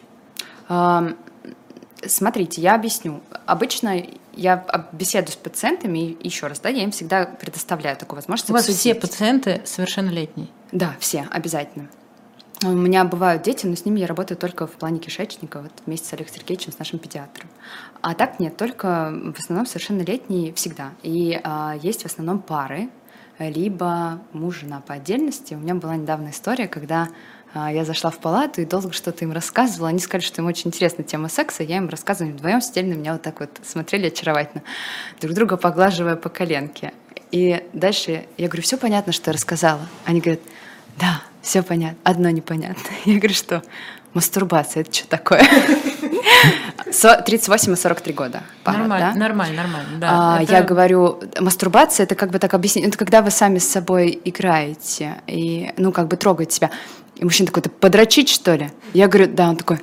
Смотрите, 2.07 2.61
я 2.61 2.75
объясню. 2.75 3.21
Обычно 3.45 4.03
я 4.33 4.65
беседую 4.91 5.31
с 5.31 5.35
пациентами, 5.35 6.11
и 6.11 6.27
еще 6.27 6.47
раз, 6.47 6.59
да, 6.59 6.69
я 6.69 6.83
им 6.83 6.91
всегда 6.91 7.25
предоставляю 7.25 7.97
такую 7.97 8.17
возможность 8.17 8.49
У 8.49 8.53
вас 8.53 8.63
обсудить. 8.63 8.79
все 8.79 8.93
пациенты 8.93 9.61
совершеннолетние. 9.65 10.49
Да, 10.71 10.95
все, 10.99 11.25
обязательно. 11.31 11.87
У 12.65 12.71
меня 12.71 13.03
бывают 13.05 13.43
дети, 13.43 13.67
но 13.67 13.75
с 13.75 13.85
ними 13.85 13.99
я 13.99 14.07
работаю 14.07 14.39
только 14.39 14.65
в 14.65 14.71
плане 14.71 14.97
кишечника, 14.97 15.61
вот 15.61 15.71
вместе 15.85 16.07
с 16.07 16.13
Олегом 16.13 16.33
Сергеевичем, 16.33 16.71
с 16.71 16.79
нашим 16.79 16.97
педиатром. 16.97 17.47
А 18.01 18.15
так 18.15 18.39
нет, 18.39 18.57
только 18.57 19.13
в 19.35 19.39
основном 19.39 19.67
совершеннолетние 19.67 20.51
всегда. 20.53 20.89
И 21.03 21.39
а, 21.43 21.75
есть 21.79 22.01
в 22.01 22.05
основном 22.07 22.39
пары, 22.39 22.89
либо 23.37 24.19
муж, 24.33 24.61
жена 24.61 24.81
по 24.81 24.95
отдельности. 24.95 25.53
У 25.53 25.57
меня 25.57 25.75
была 25.75 25.95
недавно 25.95 26.29
история, 26.29 26.67
когда 26.67 27.09
а, 27.53 27.71
я 27.71 27.85
зашла 27.85 28.09
в 28.09 28.17
палату 28.17 28.61
и 28.61 28.65
долго 28.65 28.91
что-то 28.93 29.25
им 29.25 29.31
рассказывала. 29.31 29.89
Они 29.89 29.99
сказали, 29.99 30.25
что 30.25 30.41
им 30.41 30.47
очень 30.47 30.69
интересна 30.69 31.03
тема 31.03 31.29
секса. 31.29 31.61
Я 31.61 31.77
им 31.77 31.87
рассказывала, 31.87 32.33
вдвоем 32.33 32.61
сидели 32.61 32.93
на 32.93 32.97
меня 32.97 33.13
вот 33.13 33.21
так 33.21 33.41
вот, 33.41 33.51
смотрели 33.63 34.07
очаровательно, 34.07 34.63
друг 35.21 35.35
друга 35.35 35.57
поглаживая 35.57 36.15
по 36.15 36.29
коленке. 36.29 36.93
И 37.29 37.63
дальше 37.73 38.25
я 38.37 38.47
говорю, 38.47 38.63
все 38.63 38.77
понятно, 38.77 39.13
что 39.13 39.29
я 39.29 39.33
рассказала. 39.33 39.81
Они 40.05 40.19
говорят, 40.19 40.41
да, 40.97 41.21
все 41.45 41.61
понятно, 41.61 41.97
одно 42.03 42.29
непонятно. 42.31 42.81
Я 43.05 43.17
говорю, 43.19 43.35
что 43.35 43.61
мастурбация, 44.13 44.81
это 44.81 44.91
что 44.93 45.07
такое? 45.07 45.43
Со- 46.91 47.21
38 47.21 47.73
и 47.73 47.75
43 47.75 48.13
года. 48.13 48.41
пара, 48.63 48.77
нормально, 48.79 49.11
да? 49.13 49.19
нормально, 49.19 49.55
нормально. 49.61 49.89
Да. 49.99 50.07
А, 50.37 50.41
Это- 50.43 50.51
Я 50.53 50.63
говорю, 50.63 51.19
мастурбация 51.39 52.05
это 52.05 52.15
как 52.15 52.31
бы 52.31 52.39
так 52.39 52.53
объяснить, 52.53 52.85
это 52.87 52.97
когда 52.97 53.21
вы 53.21 53.29
сами 53.31 53.59
с 53.59 53.69
собой 53.69 54.19
играете 54.25 55.15
и, 55.27 55.71
ну, 55.77 55.91
как 55.91 56.07
бы 56.07 56.17
трогаете 56.17 56.55
себя. 56.55 56.71
И 57.15 57.23
мужчина 57.23 57.47
такой, 57.47 57.63
ты 57.63 57.69
подрочить, 57.69 58.29
что 58.29 58.55
ли? 58.55 58.71
Я 58.93 59.07
говорю, 59.07 59.31
да, 59.31 59.49
он 59.49 59.55
такой, 59.55 59.79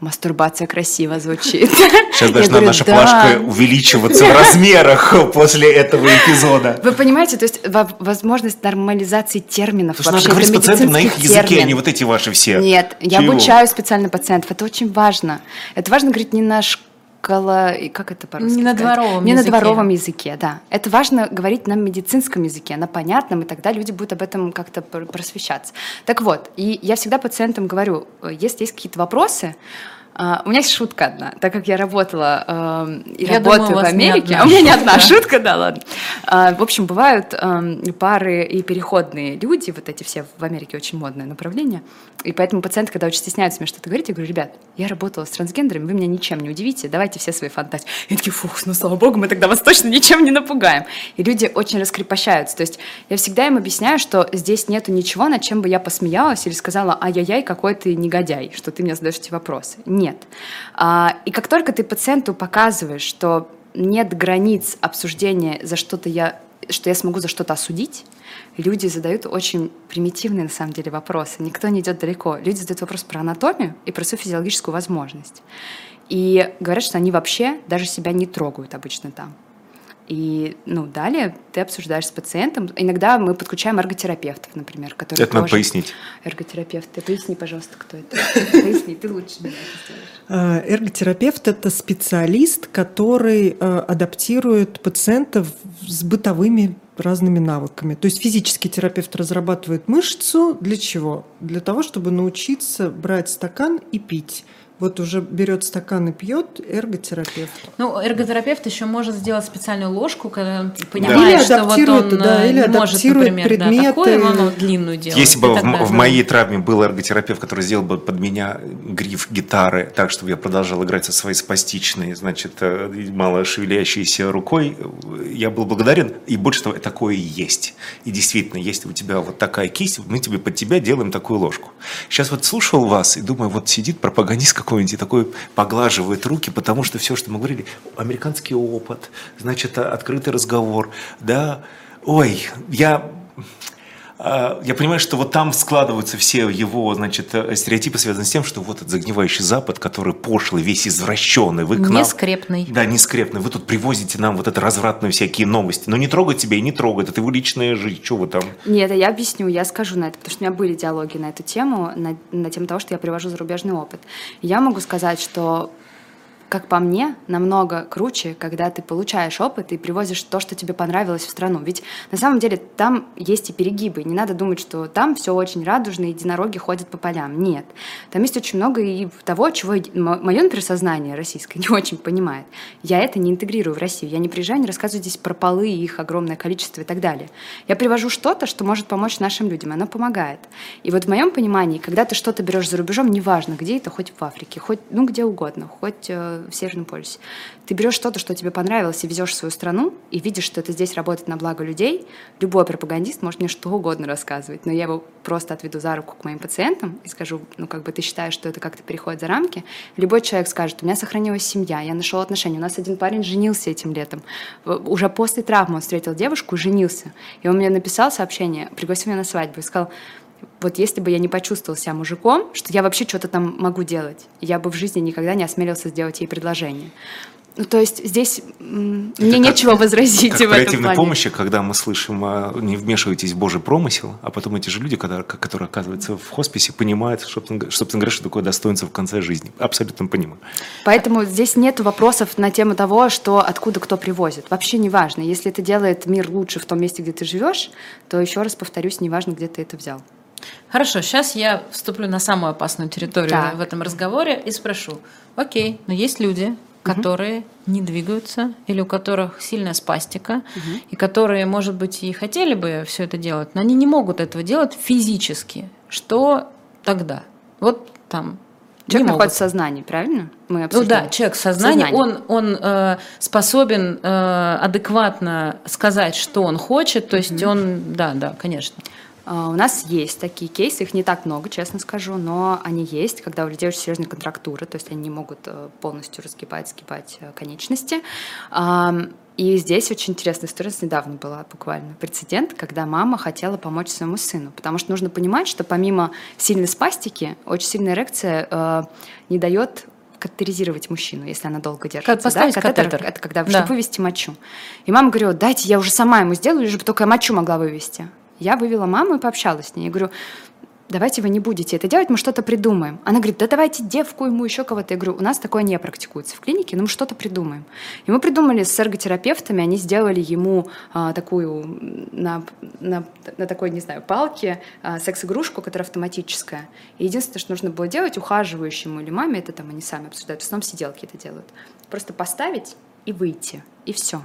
мастурбация 0.00 0.66
красиво 0.66 1.18
звучит. 1.20 1.70
Сейчас 1.70 2.28
Я 2.28 2.34
должна 2.34 2.60
наша 2.60 2.84
«Да». 2.84 2.92
плашка 2.94 3.40
увеличиваться 3.40 4.24
в 4.24 4.32
размерах 4.32 5.14
после 5.32 5.72
этого 5.72 6.06
эпизода. 6.08 6.80
Вы 6.82 6.92
понимаете, 6.92 7.36
то 7.36 7.44
есть 7.44 7.66
во- 7.66 7.88
возможность 7.98 8.62
нормализации 8.62 9.38
терминов 9.40 9.96
Потому 9.98 10.18
что 10.18 10.28
надо 10.28 10.30
говорить 10.30 10.48
с 10.48 10.50
это 10.50 10.60
пациентом 10.60 10.92
на 10.92 11.00
их 11.00 11.16
языке, 11.18 11.40
а 11.40 11.44
термин. 11.44 11.66
не 11.68 11.74
вот 11.74 11.88
эти 11.88 12.04
ваши 12.04 12.32
все. 12.32 12.58
Нет, 12.58 12.96
я 13.00 13.20
Чего? 13.20 13.32
обучаю 13.32 13.66
специально 13.68 14.08
пациентов. 14.08 14.50
Это 14.50 14.64
очень 14.64 14.92
важно. 14.92 15.40
Это 15.74 15.90
важно 15.90 16.10
говорить 16.10 16.32
не 16.32 16.42
на 16.42 16.62
шкала... 16.62 16.85
и 17.72 17.88
Как 17.88 18.12
это 18.12 18.26
по-русски 18.26 18.56
Не 18.56 18.62
на 18.62 18.74
дворовом 18.74 19.24
Не 19.24 19.32
языке. 19.32 19.50
на 19.50 19.58
дворовом 19.58 19.88
языке, 19.88 20.36
да. 20.40 20.60
Это 20.70 20.90
важно 20.90 21.28
говорить 21.30 21.66
на 21.66 21.74
медицинском 21.74 22.42
языке, 22.44 22.76
на 22.76 22.86
понятном, 22.86 23.42
и 23.42 23.44
тогда 23.44 23.72
люди 23.72 23.90
будут 23.92 24.12
об 24.12 24.22
этом 24.22 24.52
как-то 24.52 24.80
пр- 24.82 25.06
просвещаться. 25.06 25.72
Так 26.04 26.22
вот, 26.22 26.50
и 26.56 26.78
я 26.82 26.94
всегда 26.96 27.18
пациентам 27.18 27.66
говорю, 27.66 28.06
э, 28.22 28.30
если 28.38 28.62
есть 28.64 28.74
какие-то 28.74 28.98
вопросы, 28.98 29.56
а, 30.18 30.40
у 30.46 30.48
меня 30.48 30.60
есть 30.60 30.72
шутка 30.72 31.06
одна, 31.06 31.34
так 31.40 31.52
как 31.52 31.68
я 31.68 31.76
работала 31.76 32.42
эм, 32.48 33.00
и 33.02 33.26
Я 33.26 33.34
работаю 33.34 33.68
думаю, 33.68 33.76
у 33.76 33.82
в 33.82 33.84
Америке, 33.84 34.36
а 34.40 34.42
у 34.44 34.46
меня 34.46 34.62
не 34.62 34.70
одна 34.70 34.98
шутка, 34.98 35.38
да, 35.38 35.56
ладно. 35.56 35.82
А, 36.26 36.54
В 36.54 36.62
общем, 36.62 36.86
бывают 36.86 37.34
эм, 37.34 37.82
пары 37.98 38.42
и 38.44 38.62
переходные 38.62 39.36
люди, 39.36 39.72
вот 39.72 39.90
эти 39.90 40.04
все 40.04 40.24
в 40.38 40.42
Америке 40.42 40.78
очень 40.78 40.98
модное 40.98 41.26
направление, 41.26 41.82
и 42.24 42.32
поэтому 42.32 42.62
пациенты, 42.62 42.92
когда 42.92 43.08
очень 43.08 43.18
стесняются 43.18 43.60
мне 43.60 43.66
что-то 43.66 43.90
говорить, 43.90 44.08
я 44.08 44.14
говорю, 44.14 44.28
ребят, 44.28 44.54
я 44.78 44.88
работала 44.88 45.26
с 45.26 45.30
трансгендерами, 45.30 45.84
вы 45.84 45.92
меня 45.92 46.06
ничем 46.06 46.40
не 46.40 46.48
удивите, 46.48 46.88
давайте 46.88 47.18
все 47.18 47.32
свои 47.32 47.50
фантазии. 47.50 47.86
И 48.08 48.16
такие, 48.16 48.32
фух, 48.32 48.64
ну 48.64 48.72
слава 48.72 48.96
богу, 48.96 49.18
мы 49.18 49.28
тогда 49.28 49.48
вас 49.48 49.60
точно 49.60 49.88
ничем 49.88 50.24
не 50.24 50.30
напугаем. 50.30 50.86
И 51.16 51.22
люди 51.22 51.50
очень 51.54 51.78
раскрепощаются. 51.78 52.56
То 52.56 52.62
есть 52.62 52.78
я 53.10 53.16
всегда 53.16 53.46
им 53.46 53.58
объясняю, 53.58 53.98
что 53.98 54.28
здесь 54.32 54.68
нету 54.68 54.92
ничего, 54.92 55.28
над 55.28 55.42
чем 55.42 55.60
бы 55.60 55.68
я 55.68 55.78
посмеялась 55.78 56.46
или 56.46 56.54
сказала, 56.54 56.98
ай-яй-яй, 57.00 57.42
какой 57.42 57.74
ты 57.74 57.94
негодяй, 57.94 58.50
что 58.54 58.70
ты 58.70 58.82
мне 58.82 58.94
задаешь 58.94 59.16
эти 59.16 59.30
вопросы. 59.30 59.78
Нет. 59.84 60.05
А, 60.74 61.16
И 61.24 61.30
как 61.30 61.48
только 61.48 61.72
ты 61.72 61.82
пациенту 61.84 62.34
показываешь, 62.34 63.02
что 63.02 63.50
нет 63.74 64.16
границ 64.16 64.78
обсуждения 64.80 65.60
за 65.62 65.76
что-то 65.76 66.08
я 66.08 66.40
что 66.68 66.90
я 66.90 66.94
смогу 66.94 67.20
за 67.20 67.28
что-то 67.28 67.52
осудить, 67.52 68.04
люди 68.56 68.86
задают 68.88 69.26
очень 69.26 69.70
примитивные 69.88 70.44
на 70.44 70.50
самом 70.50 70.72
деле 70.72 70.90
вопросы. 70.90 71.36
Никто 71.38 71.68
не 71.68 71.80
идет 71.80 72.00
далеко. 72.00 72.38
Люди 72.38 72.56
задают 72.58 72.80
вопрос 72.80 73.04
про 73.04 73.20
анатомию 73.20 73.74
и 73.84 73.92
про 73.92 74.02
свою 74.04 74.20
физиологическую 74.20 74.72
возможность. 74.72 75.42
И 76.08 76.52
говорят, 76.60 76.84
что 76.84 76.98
они 76.98 77.10
вообще 77.10 77.60
даже 77.68 77.86
себя 77.86 78.12
не 78.12 78.26
трогают 78.26 78.74
обычно 78.74 79.10
там. 79.10 79.34
И 80.08 80.56
ну, 80.66 80.86
далее 80.86 81.36
ты 81.52 81.60
обсуждаешь 81.60 82.06
с 82.06 82.10
пациентом. 82.10 82.70
Иногда 82.76 83.18
мы 83.18 83.34
подключаем 83.34 83.78
эрготерапевтов, 83.78 84.54
например, 84.54 84.94
которые 84.94 85.24
Это 85.24 85.34
надо 85.34 85.44
тоже- 85.46 85.56
пояснить. 85.56 85.92
Эрготерапевт. 86.24 86.88
Ты 86.92 87.00
поясни, 87.00 87.34
пожалуйста, 87.34 87.76
кто 87.76 87.96
это. 87.96 88.16
Поясни, 88.52 88.94
ты 88.94 89.12
лучше 89.12 89.36
меня 89.40 89.54
это 89.54 89.84
сделаешь. 89.84 90.08
А, 90.28 90.62
Эрготерапевт– 90.66 91.48
это 91.48 91.70
специалист, 91.70 92.66
который 92.68 93.56
э, 93.58 93.78
адаптирует 93.88 94.80
пациентов 94.80 95.48
с 95.86 96.02
бытовыми 96.02 96.76
разными 96.96 97.38
навыками. 97.38 97.94
То 97.94 98.06
есть 98.06 98.20
физический 98.22 98.68
терапевт 98.68 99.14
разрабатывает 99.16 99.88
мышцу 99.88 100.56
для 100.60 100.76
чего? 100.76 101.26
Для 101.40 101.60
того, 101.60 101.82
чтобы 101.82 102.10
научиться 102.10 102.90
брать 102.90 103.28
стакан 103.28 103.80
и 103.92 103.98
пить. 103.98 104.44
Вот 104.78 105.00
уже 105.00 105.20
берет 105.22 105.64
стакан 105.64 106.08
и 106.08 106.12
пьет 106.12 106.60
эрготерапевт. 106.68 107.50
Ну, 107.78 107.98
эрготерапевт 107.98 108.66
еще 108.66 108.84
может 108.84 109.14
сделать 109.14 109.44
специальную 109.44 109.90
ложку, 109.90 110.28
когда 110.28 110.60
он 110.60 110.72
понимает, 110.90 111.48
да. 111.48 111.62
что 111.62 111.64
вот 111.64 112.12
он 112.12 112.18
да, 112.18 112.44
э, 112.44 112.50
или 112.50 112.66
может, 112.66 113.02
например, 113.02 113.48
предметы. 113.48 113.82
да, 113.82 113.88
такое, 113.88 114.22
он 114.22 114.50
длинную 114.54 114.98
делать. 114.98 115.18
Если 115.18 115.38
бы 115.38 115.54
в, 115.54 115.62
в 115.62 115.90
моей 115.92 116.22
травме 116.24 116.58
был 116.58 116.82
эрготерапевт, 116.82 117.40
который 117.40 117.62
сделал 117.62 117.84
бы 117.84 117.96
под 117.96 118.20
меня 118.20 118.60
гриф 118.62 119.28
гитары, 119.30 119.90
так, 119.94 120.10
чтобы 120.10 120.30
я 120.30 120.36
продолжал 120.36 120.84
играть 120.84 121.06
со 121.06 121.12
своей 121.12 121.36
спастичной, 121.36 122.14
значит, 122.14 122.56
э, 122.60 122.90
мало 123.10 123.46
шевелящейся 123.46 124.30
рукой, 124.30 124.76
я 125.32 125.48
был 125.50 125.64
благодарен. 125.64 126.12
И 126.26 126.36
больше 126.36 126.62
того, 126.62 126.76
такое 126.76 127.14
и 127.14 127.18
есть. 127.18 127.74
И 128.04 128.10
действительно, 128.10 128.58
если 128.58 128.88
у 128.88 128.92
тебя 128.92 129.20
вот 129.20 129.38
такая 129.38 129.68
кисть, 129.68 130.00
мы 130.06 130.18
тебе 130.18 130.38
под 130.38 130.54
тебя 130.54 130.80
делаем 130.80 131.10
такую 131.10 131.40
ложку. 131.40 131.70
Сейчас 132.10 132.30
вот 132.30 132.44
слушал 132.44 132.84
вас 132.84 133.16
и 133.16 133.22
думаю, 133.22 133.48
вот 133.48 133.70
сидит 133.70 134.00
пропагандист 134.00 134.65
какой-нибудь 134.66 134.94
и 134.94 134.96
такой 134.96 135.32
поглаживает 135.54 136.26
руки, 136.26 136.50
потому 136.50 136.82
что 136.82 136.98
все, 136.98 137.14
что 137.14 137.30
мы 137.30 137.38
говорили, 137.38 137.64
американский 137.96 138.54
опыт, 138.54 139.10
значит, 139.38 139.78
открытый 139.78 140.32
разговор, 140.32 140.90
да, 141.20 141.62
ой, 142.04 142.48
я 142.68 143.10
я 144.18 144.74
понимаю, 144.74 144.98
что 144.98 145.16
вот 145.16 145.30
там 145.30 145.52
складываются 145.52 146.16
все 146.16 146.48
его, 146.48 146.94
значит, 146.94 147.34
э, 147.34 147.54
стереотипы, 147.54 147.98
связанные 147.98 148.24
с 148.24 148.30
тем, 148.30 148.44
что 148.44 148.62
вот 148.62 148.78
этот 148.78 148.88
загнивающий 148.88 149.44
Запад, 149.44 149.78
который 149.78 150.14
пошлый, 150.14 150.62
весь 150.62 150.88
извращенный, 150.88 151.64
вы 151.64 151.76
к 151.76 151.80
нам... 151.80 152.02
Нескрепный. 152.02 152.66
Да, 152.68 152.86
нескрепный. 152.86 153.40
Вы 153.40 153.50
тут 153.50 153.66
привозите 153.66 154.18
нам 154.18 154.36
вот 154.36 154.48
это 154.48 154.60
развратные 154.60 155.12
всякие 155.12 155.46
новости. 155.46 155.84
Но 155.90 155.96
не 155.96 156.08
трогать 156.08 156.38
тебя 156.38 156.56
и 156.56 156.62
не 156.62 156.72
трогать. 156.72 157.10
Это 157.10 157.20
его 157.20 157.30
личная 157.30 157.76
жизнь. 157.76 158.02
Что 158.02 158.16
вы 158.16 158.26
там? 158.26 158.42
Нет, 158.64 158.90
я 158.92 159.08
объясню, 159.08 159.48
я 159.48 159.64
скажу 159.64 159.98
на 159.98 160.06
это, 160.06 160.18
потому 160.18 160.32
что 160.32 160.44
у 160.44 160.46
меня 160.46 160.56
были 160.56 160.74
диалоги 160.74 161.18
на 161.18 161.28
эту 161.28 161.42
тему, 161.42 161.92
на, 161.94 162.16
на 162.32 162.50
тему 162.50 162.66
того, 162.66 162.80
что 162.80 162.94
я 162.94 162.98
привожу 162.98 163.28
зарубежный 163.28 163.74
опыт. 163.74 164.00
Я 164.40 164.60
могу 164.60 164.80
сказать, 164.80 165.20
что 165.20 165.70
как 166.48 166.68
по 166.68 166.78
мне, 166.78 167.16
намного 167.26 167.82
круче, 167.82 168.36
когда 168.38 168.70
ты 168.70 168.82
получаешь 168.82 169.40
опыт 169.40 169.72
и 169.72 169.78
привозишь 169.78 170.22
то, 170.22 170.38
что 170.38 170.54
тебе 170.54 170.74
понравилось 170.74 171.24
в 171.24 171.30
страну. 171.30 171.60
Ведь 171.60 171.82
на 172.12 172.18
самом 172.18 172.38
деле 172.38 172.56
там 172.56 173.08
есть 173.16 173.50
и 173.50 173.52
перегибы. 173.52 174.04
Не 174.04 174.14
надо 174.14 174.34
думать, 174.34 174.60
что 174.60 174.86
там 174.86 175.16
все 175.16 175.34
очень 175.34 175.64
радужно, 175.64 176.04
и 176.04 176.08
единороги 176.08 176.58
ходят 176.58 176.88
по 176.88 176.98
полям. 176.98 177.42
Нет. 177.42 177.64
Там 178.10 178.22
есть 178.22 178.36
очень 178.36 178.58
много 178.58 178.80
и 178.80 179.08
того, 179.24 179.50
чего 179.50 179.72
мое, 179.94 180.42
например, 180.42 180.62
сознание 180.62 181.14
российское 181.16 181.58
не 181.58 181.68
очень 181.68 181.98
понимает. 181.98 182.46
Я 182.82 183.00
это 183.00 183.18
не 183.18 183.30
интегрирую 183.30 183.74
в 183.74 183.78
Россию. 183.78 184.12
Я 184.12 184.18
не 184.18 184.28
приезжаю, 184.28 184.60
не 184.60 184.66
рассказываю 184.66 185.02
здесь 185.02 185.16
про 185.16 185.34
полы, 185.34 185.68
их 185.68 185.98
огромное 185.98 186.36
количество 186.36 186.82
и 186.82 186.84
так 186.84 187.00
далее. 187.00 187.28
Я 187.66 187.74
привожу 187.76 188.08
что-то, 188.08 188.46
что 188.46 188.64
может 188.64 188.86
помочь 188.86 189.18
нашим 189.18 189.48
людям, 189.48 189.70
и 189.70 189.74
оно 189.74 189.86
помогает. 189.86 190.40
И 190.84 190.90
вот 190.90 191.04
в 191.04 191.08
моем 191.08 191.30
понимании, 191.30 191.78
когда 191.78 192.04
ты 192.04 192.14
что-то 192.14 192.42
берешь 192.42 192.70
за 192.70 192.76
рубежом, 192.76 193.10
неважно, 193.10 193.54
где 193.54 193.78
это, 193.78 193.90
хоть 193.90 194.12
в 194.16 194.22
Африке, 194.22 194.60
хоть, 194.60 194.78
ну, 194.90 195.04
где 195.06 195.24
угодно, 195.24 195.68
хоть 195.68 196.06
э, 196.08 196.35
в 196.38 196.52
Северном 196.52 196.84
полюсе. 196.84 197.18
Ты 197.66 197.74
берешь 197.74 197.94
что-то, 197.94 198.18
что 198.18 198.34
тебе 198.34 198.50
понравилось, 198.50 199.02
и 199.04 199.06
везешь 199.06 199.30
в 199.30 199.34
свою 199.34 199.50
страну, 199.50 199.94
и 200.10 200.20
видишь, 200.20 200.44
что 200.44 200.60
это 200.60 200.72
здесь 200.72 200.94
работает 200.94 201.28
на 201.28 201.36
благо 201.36 201.64
людей. 201.64 202.06
Любой 202.40 202.64
пропагандист 202.64 203.22
может 203.22 203.40
мне 203.40 203.48
что 203.48 203.70
угодно 203.70 204.06
рассказывать, 204.06 204.66
но 204.66 204.72
я 204.72 204.84
его 204.84 205.04
просто 205.22 205.54
отведу 205.54 205.80
за 205.80 205.96
руку 205.96 206.14
к 206.20 206.24
моим 206.24 206.38
пациентам 206.38 207.00
и 207.04 207.08
скажу, 207.08 207.40
ну, 207.56 207.66
как 207.66 207.82
бы 207.82 207.92
ты 207.92 208.02
считаешь, 208.02 208.34
что 208.34 208.48
это 208.48 208.60
как-то 208.60 208.82
переходит 208.82 209.20
за 209.20 209.26
рамки. 209.26 209.64
Любой 209.96 210.20
человек 210.20 210.48
скажет, 210.48 210.82
у 210.82 210.86
меня 210.86 210.96
сохранилась 210.96 211.44
семья, 211.44 211.80
я 211.80 211.94
нашел 211.94 212.20
отношения. 212.20 212.58
У 212.58 212.62
нас 212.62 212.78
один 212.78 212.96
парень 212.96 213.22
женился 213.22 213.70
этим 213.70 213.92
летом. 213.92 214.22
Уже 214.64 215.08
после 215.08 215.42
травмы 215.42 215.76
он 215.76 215.80
встретил 215.80 216.14
девушку 216.14 216.56
женился. 216.56 217.12
И 217.42 217.48
он 217.48 217.56
мне 217.56 217.70
написал 217.70 218.10
сообщение, 218.10 218.68
пригласил 218.76 219.12
меня 219.12 219.18
на 219.18 219.24
свадьбу 219.24 219.60
и 219.60 219.62
сказал, 219.62 219.90
вот 220.60 220.78
если 220.78 221.00
бы 221.00 221.10
я 221.10 221.18
не 221.18 221.28
почувствовал 221.28 221.76
себя 221.76 221.94
мужиком, 221.94 222.50
что 222.54 222.72
я 222.72 222.82
вообще 222.82 223.04
что-то 223.06 223.28
там 223.28 223.56
могу 223.58 223.82
делать, 223.82 224.26
я 224.40 224.58
бы 224.58 224.70
в 224.70 224.74
жизни 224.74 225.00
никогда 225.00 225.34
не 225.34 225.44
осмелился 225.44 225.88
сделать 225.88 226.20
ей 226.20 226.26
предложение. 226.26 226.90
Ну, 227.58 227.64
то 227.64 227.80
есть 227.80 228.04
здесь 228.04 228.42
мне 228.58 229.12
как, 229.16 229.40
нечего 229.40 229.76
возразить 229.76 230.32
как 230.32 230.48
в 230.48 230.52
этом 230.52 230.82
плане. 230.82 230.96
помощи, 230.96 231.30
когда 231.30 231.62
мы 231.62 231.72
слышим, 231.72 232.22
а, 232.22 232.52
не 232.54 232.76
вмешивайтесь 232.76 233.32
в 233.32 233.38
Божий 233.38 233.60
промысел, 233.60 234.16
а 234.20 234.30
потом 234.30 234.56
эти 234.56 234.68
же 234.68 234.78
люди, 234.78 234.96
которые, 234.96 235.24
которые 235.24 235.66
оказываются 235.66 236.18
в 236.18 236.28
хосписе, 236.28 236.74
понимают, 236.74 237.22
собственно, 237.22 237.70
собственно 237.70 238.00
говоря, 238.00 238.10
что 238.10 238.24
такое 238.24 238.42
достоинство 238.42 238.86
в 238.88 238.92
конце 238.92 239.22
жизни. 239.22 239.52
Абсолютно 239.58 240.06
понимаю. 240.06 240.38
Поэтому 240.84 241.24
здесь 241.24 241.56
нет 241.56 241.80
вопросов 241.80 242.36
на 242.36 242.50
тему 242.50 242.74
того, 242.74 243.08
что 243.08 243.38
откуда 243.38 243.80
кто 243.80 243.96
привозит. 243.96 244.50
Вообще 244.50 244.76
не 244.76 244.90
важно. 244.90 245.22
Если 245.22 245.50
это 245.50 245.62
делает 245.62 246.04
мир 246.04 246.30
лучше 246.30 246.60
в 246.60 246.66
том 246.66 246.78
месте, 246.78 247.02
где 247.02 247.12
ты 247.12 247.24
живешь, 247.24 247.70
то 248.10 248.20
еще 248.20 248.42
раз 248.42 248.54
повторюсь, 248.54 249.00
не 249.00 249.08
важно, 249.08 249.32
где 249.32 249.48
ты 249.48 249.62
это 249.62 249.78
взял. 249.78 250.02
Хорошо, 250.68 251.00
сейчас 251.00 251.34
я 251.34 251.62
вступлю 251.70 252.08
на 252.08 252.18
самую 252.18 252.50
опасную 252.50 252.90
территорию 252.90 253.30
так. 253.30 253.54
в 253.54 253.60
этом 253.60 253.82
разговоре 253.82 254.40
и 254.44 254.50
спрошу: 254.50 255.00
Окей, 255.36 255.80
но 255.86 255.94
есть 255.94 256.20
люди, 256.20 256.56
которые 256.82 257.38
угу. 257.38 257.46
не 257.66 257.82
двигаются 257.82 258.52
или 258.66 258.80
у 258.80 258.86
которых 258.86 259.40
сильная 259.40 259.74
спастика, 259.74 260.42
угу. 260.54 260.80
и 260.90 260.96
которые, 260.96 261.46
может 261.46 261.74
быть, 261.74 262.02
и 262.02 262.12
хотели 262.12 262.54
бы 262.54 262.84
все 262.86 263.04
это 263.04 263.16
делать, 263.18 263.54
но 263.54 263.60
они 263.60 263.74
не 263.74 263.86
могут 263.86 264.20
этого 264.20 264.44
делать 264.44 264.76
физически. 264.80 265.68
Что 265.88 266.48
тогда? 266.84 267.24
Вот 267.60 267.90
там 268.08 268.38
Человек 268.88 269.08
находится 269.08 269.36
в 269.36 269.38
сознании, 269.38 269.82
правильно? 269.82 270.30
Мы 270.48 270.64
обсуждаем. 270.64 271.02
ну 271.02 271.06
да, 271.06 271.10
человек 271.10 271.34
в 271.34 271.40
сознании, 271.40 271.92
он, 271.92 272.18
он 272.28 272.56
э, 272.60 272.98
способен 273.18 273.98
э, 274.00 274.58
адекватно 274.60 275.56
сказать, 275.64 276.14
что 276.14 276.44
он 276.44 276.56
хочет, 276.56 277.08
то 277.08 277.16
есть 277.16 277.32
mm-hmm. 277.32 277.46
он, 277.46 277.94
да, 277.94 278.12
да, 278.14 278.36
конечно. 278.38 278.76
А, 279.26 279.48
у 279.48 279.54
нас 279.54 279.86
есть 279.88 280.20
такие 280.20 280.48
кейсы, 280.48 280.84
их 280.84 280.94
не 280.94 281.02
так 281.02 281.26
много, 281.26 281.48
честно 281.48 281.78
скажу, 281.80 282.14
но 282.16 282.60
они 282.62 282.84
есть, 282.84 283.20
когда 283.22 283.44
у 283.44 283.48
людей 283.48 283.68
очень 283.68 283.80
серьезные 283.80 284.08
контрактуры, 284.08 284.66
то 284.66 284.76
есть 284.76 284.90
они 284.90 285.02
не 285.02 285.10
могут 285.10 285.40
э, 285.46 285.68
полностью 285.80 286.22
разгибать, 286.22 286.68
сгибать 286.68 287.18
э, 287.20 287.32
конечности. 287.34 288.02
И 289.36 289.58
здесь 289.58 289.90
очень 289.90 290.14
интересная 290.14 290.48
история, 290.48 290.72
недавно 290.80 291.16
была 291.16 291.44
буквально 291.50 291.94
прецедент, 292.00 292.54
когда 292.54 292.86
мама 292.86 293.18
хотела 293.18 293.58
помочь 293.58 293.88
своему 293.88 294.16
сыну, 294.16 294.50
потому 294.50 294.78
что 294.78 294.90
нужно 294.90 295.10
понимать, 295.10 295.46
что 295.46 295.62
помимо 295.62 296.12
сильной 296.38 296.68
спастики, 296.68 297.36
очень 297.44 297.66
сильная 297.66 297.92
эрекция 297.92 298.48
э, 298.50 298.82
не 299.28 299.38
дает 299.38 299.86
катетеризировать 300.18 300.88
мужчину, 300.88 301.26
если 301.26 301.48
она 301.48 301.58
долго 301.58 301.88
держится. 301.88 302.16
Поставить 302.16 302.54
да? 302.54 302.62
катетер. 302.62 302.84
катетер. 302.90 303.06
Это 303.08 303.20
когда, 303.20 303.44
да. 303.44 303.50
чтобы 303.50 303.68
вывести 303.68 304.00
мочу. 304.00 304.34
И 304.86 304.92
мама 304.92 305.10
говорила, 305.10 305.34
дайте, 305.34 305.68
я 305.68 305.78
уже 305.78 305.90
сама 305.90 306.20
ему 306.20 306.32
сделаю, 306.34 306.62
лишь 306.62 306.76
бы 306.76 306.84
только 306.84 307.02
я 307.02 307.06
мочу 307.06 307.34
могла 307.34 307.58
вывести. 307.58 308.08
Я 308.38 308.56
вывела 308.56 308.86
маму 308.86 309.16
и 309.16 309.18
пообщалась 309.18 309.68
с 309.68 309.76
ней. 309.76 309.84
Я 309.84 309.90
говорю, 309.90 310.10
давайте 310.88 311.22
вы 311.22 311.28
не 311.28 311.40
будете 311.40 311.76
это 311.76 311.88
делать, 311.88 312.10
мы 312.10 312.16
что-то 312.16 312.42
придумаем. 312.42 313.00
Она 313.04 313.18
говорит, 313.18 313.38
да 313.38 313.46
давайте 313.46 313.82
девку 313.82 314.26
ему, 314.26 314.44
еще 314.44 314.64
кого-то. 314.64 314.94
Я 314.94 315.00
говорю, 315.00 315.18
у 315.18 315.22
нас 315.22 315.38
такое 315.38 315.62
не 315.62 315.78
практикуется 315.78 316.36
в 316.36 316.40
клинике, 316.40 316.76
но 316.76 316.82
мы 316.82 316.88
что-то 316.88 317.14
придумаем. 317.14 317.64
И 318.06 318.10
мы 318.10 318.20
придумали 318.20 318.62
с 318.62 318.78
эрготерапевтами, 318.78 319.62
они 319.62 319.76
сделали 319.76 320.20
ему 320.20 320.68
а, 320.92 321.12
такую, 321.12 322.08
на, 322.12 322.44
на, 322.80 323.04
на 323.36 323.46
такой, 323.46 323.70
не 323.70 323.80
знаю, 323.80 324.02
палке 324.02 324.62
а, 324.82 324.98
секс-игрушку, 324.98 325.62
которая 325.62 325.86
автоматическая. 325.86 326.68
И 326.98 327.04
единственное, 327.04 327.40
что 327.40 327.52
нужно 327.52 327.70
было 327.70 327.88
делать 327.88 328.16
ухаживающему 328.18 329.00
или 329.00 329.10
маме, 329.10 329.40
это 329.40 329.52
там 329.52 329.70
они 329.70 329.80
сами 329.80 330.08
обсуждают, 330.08 330.42
в 330.42 330.44
основном 330.44 330.62
сиделки 330.62 331.04
это 331.04 331.18
делают, 331.18 331.46
просто 331.90 332.12
поставить 332.12 332.76
и 333.04 333.12
выйти, 333.12 333.62
и 333.84 333.92
все. 333.92 334.22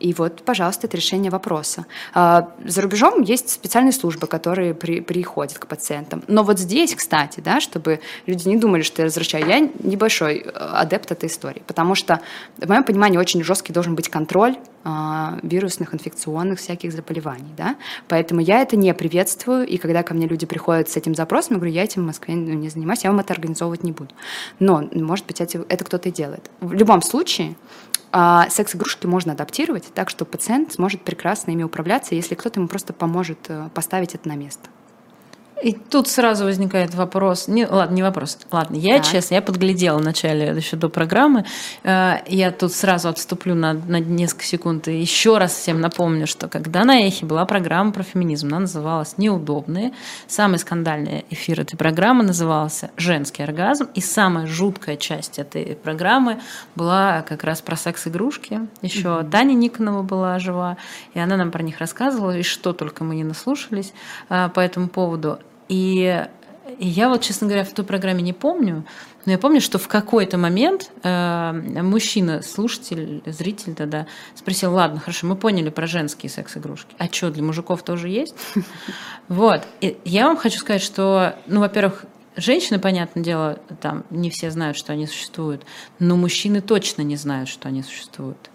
И 0.00 0.12
вот, 0.12 0.42
пожалуйста, 0.42 0.86
это 0.86 0.96
решение 0.96 1.30
вопроса. 1.30 1.86
А, 2.14 2.50
за 2.64 2.82
рубежом 2.82 3.22
есть 3.22 3.50
специальные 3.50 3.92
службы, 3.92 4.26
которые 4.26 4.74
при, 4.74 5.00
приходят 5.00 5.58
к 5.58 5.66
пациентам. 5.66 6.22
Но 6.28 6.42
вот 6.42 6.58
здесь, 6.58 6.94
кстати, 6.94 7.40
да, 7.40 7.60
чтобы 7.60 8.00
люди 8.26 8.48
не 8.48 8.56
думали, 8.56 8.82
что 8.82 9.02
я 9.02 9.06
возвращаю, 9.06 9.46
я 9.46 9.60
небольшой 9.60 10.38
э, 10.38 10.48
адепт 10.50 11.10
этой 11.12 11.28
истории, 11.28 11.62
потому 11.66 11.94
что, 11.94 12.20
в 12.58 12.68
моем 12.68 12.84
понимании, 12.84 13.18
очень 13.18 13.42
жесткий 13.42 13.72
должен 13.72 13.94
быть 13.94 14.08
контроль 14.08 14.56
а, 14.88 15.38
вирусных, 15.42 15.94
инфекционных 15.94 16.60
всяких 16.60 16.92
заболеваний. 16.92 17.52
Да? 17.56 17.74
Поэтому 18.06 18.40
я 18.40 18.62
это 18.62 18.76
не 18.76 18.94
приветствую, 18.94 19.66
и 19.66 19.78
когда 19.78 20.04
ко 20.04 20.14
мне 20.14 20.28
люди 20.28 20.46
приходят 20.46 20.88
с 20.88 20.96
этим 20.96 21.14
запросом, 21.14 21.54
я 21.54 21.58
говорю, 21.58 21.74
я 21.74 21.82
этим 21.82 22.02
в 22.02 22.06
Москве 22.06 22.34
не 22.34 22.68
занимаюсь, 22.68 23.02
я 23.02 23.10
вам 23.10 23.18
это 23.18 23.32
организовывать 23.32 23.82
не 23.82 23.90
буду. 23.90 24.10
Но, 24.60 24.88
может 24.92 25.26
быть, 25.26 25.40
это, 25.40 25.64
это 25.68 25.84
кто-то 25.84 26.08
и 26.08 26.12
делает. 26.12 26.50
В 26.60 26.72
любом 26.72 27.02
случае, 27.02 27.56
а 28.18 28.48
секс-игрушки 28.48 29.06
можно 29.06 29.32
адаптировать 29.32 29.92
так, 29.92 30.08
что 30.08 30.24
пациент 30.24 30.72
сможет 30.72 31.02
прекрасно 31.02 31.50
ими 31.50 31.64
управляться, 31.64 32.14
если 32.14 32.34
кто-то 32.34 32.58
ему 32.60 32.66
просто 32.66 32.94
поможет 32.94 33.38
э, 33.48 33.68
поставить 33.74 34.14
это 34.14 34.26
на 34.26 34.36
место. 34.36 34.70
И 35.62 35.72
тут 35.72 36.06
сразу 36.06 36.44
возникает 36.44 36.94
вопрос, 36.94 37.48
не, 37.48 37.66
ладно, 37.66 37.94
не 37.94 38.02
вопрос, 38.02 38.38
ладно, 38.52 38.76
я 38.76 38.98
так. 38.98 39.06
честно, 39.06 39.36
я 39.36 39.42
подглядела 39.42 39.96
вначале 39.96 40.48
еще 40.48 40.76
до 40.76 40.90
программы, 40.90 41.46
э, 41.82 42.18
я 42.26 42.50
тут 42.50 42.72
сразу 42.72 43.08
отступлю 43.08 43.54
на, 43.54 43.72
на 43.72 43.98
несколько 43.98 44.44
секунд 44.44 44.86
и 44.88 45.00
еще 45.00 45.38
раз 45.38 45.54
всем 45.54 45.80
напомню, 45.80 46.26
что 46.26 46.48
когда 46.48 46.84
на 46.84 47.00
Эхе 47.00 47.24
была 47.24 47.46
программа 47.46 47.92
про 47.92 48.02
феминизм, 48.02 48.48
она 48.48 48.60
называлась 48.60 49.16
«Неудобные», 49.16 49.92
самый 50.26 50.58
скандальный 50.58 51.24
эфир 51.30 51.62
этой 51.62 51.76
программы 51.76 52.22
назывался 52.22 52.90
«Женский 52.98 53.42
оргазм», 53.42 53.88
и 53.94 54.02
самая 54.02 54.46
жуткая 54.46 54.96
часть 54.96 55.38
этой 55.38 55.74
программы 55.74 56.38
была 56.74 57.22
как 57.22 57.44
раз 57.44 57.62
про 57.62 57.76
секс-игрушки, 57.76 58.60
еще 58.82 59.08
mm-hmm. 59.08 59.30
Таня 59.30 59.54
Никонова 59.54 60.02
была 60.02 60.38
жива, 60.38 60.76
и 61.14 61.18
она 61.18 61.38
нам 61.38 61.50
про 61.50 61.62
них 61.62 61.78
рассказывала, 61.78 62.36
и 62.36 62.42
что 62.42 62.74
только 62.74 63.04
мы 63.04 63.14
не 63.14 63.24
наслушались 63.24 63.94
э, 64.28 64.50
по 64.50 64.60
этому 64.60 64.88
поводу. 64.88 65.38
И 65.68 66.26
И 66.78 66.88
я 66.88 67.08
вот, 67.08 67.22
честно 67.22 67.46
говоря, 67.46 67.64
в 67.64 67.72
той 67.72 67.84
программе 67.84 68.22
не 68.22 68.32
помню, 68.32 68.84
но 69.24 69.32
я 69.32 69.38
помню, 69.38 69.60
что 69.60 69.78
в 69.78 69.88
какой-то 69.88 70.36
момент 70.36 70.90
э, 71.02 71.52
мужчина, 71.82 72.42
слушатель, 72.42 73.22
зритель 73.24 73.74
тогда 73.74 74.06
спросил, 74.34 74.72
ладно, 74.72 75.00
хорошо, 75.00 75.26
мы 75.26 75.36
поняли 75.36 75.70
про 75.70 75.86
женские 75.86 76.28
секс-игрушки. 76.28 76.94
А 76.98 77.06
что, 77.06 77.30
для 77.30 77.42
мужиков 77.42 77.82
тоже 77.82 78.08
есть? 78.08 78.34
Вот. 79.28 79.66
И 79.80 79.96
я 80.04 80.28
вам 80.28 80.36
хочу 80.36 80.60
сказать, 80.60 80.82
что, 80.82 81.34
ну, 81.48 81.58
во-первых, 81.58 82.04
женщины, 82.36 82.78
понятное 82.78 83.24
дело, 83.24 83.58
там 83.80 84.04
не 84.10 84.30
все 84.30 84.52
знают, 84.52 84.76
что 84.76 84.92
они 84.92 85.08
существуют, 85.08 85.64
но 85.98 86.16
мужчины 86.16 86.60
точно 86.60 87.02
не 87.02 87.16
знают, 87.16 87.48
что 87.48 87.66
они 87.66 87.82
существуют. 87.82 88.50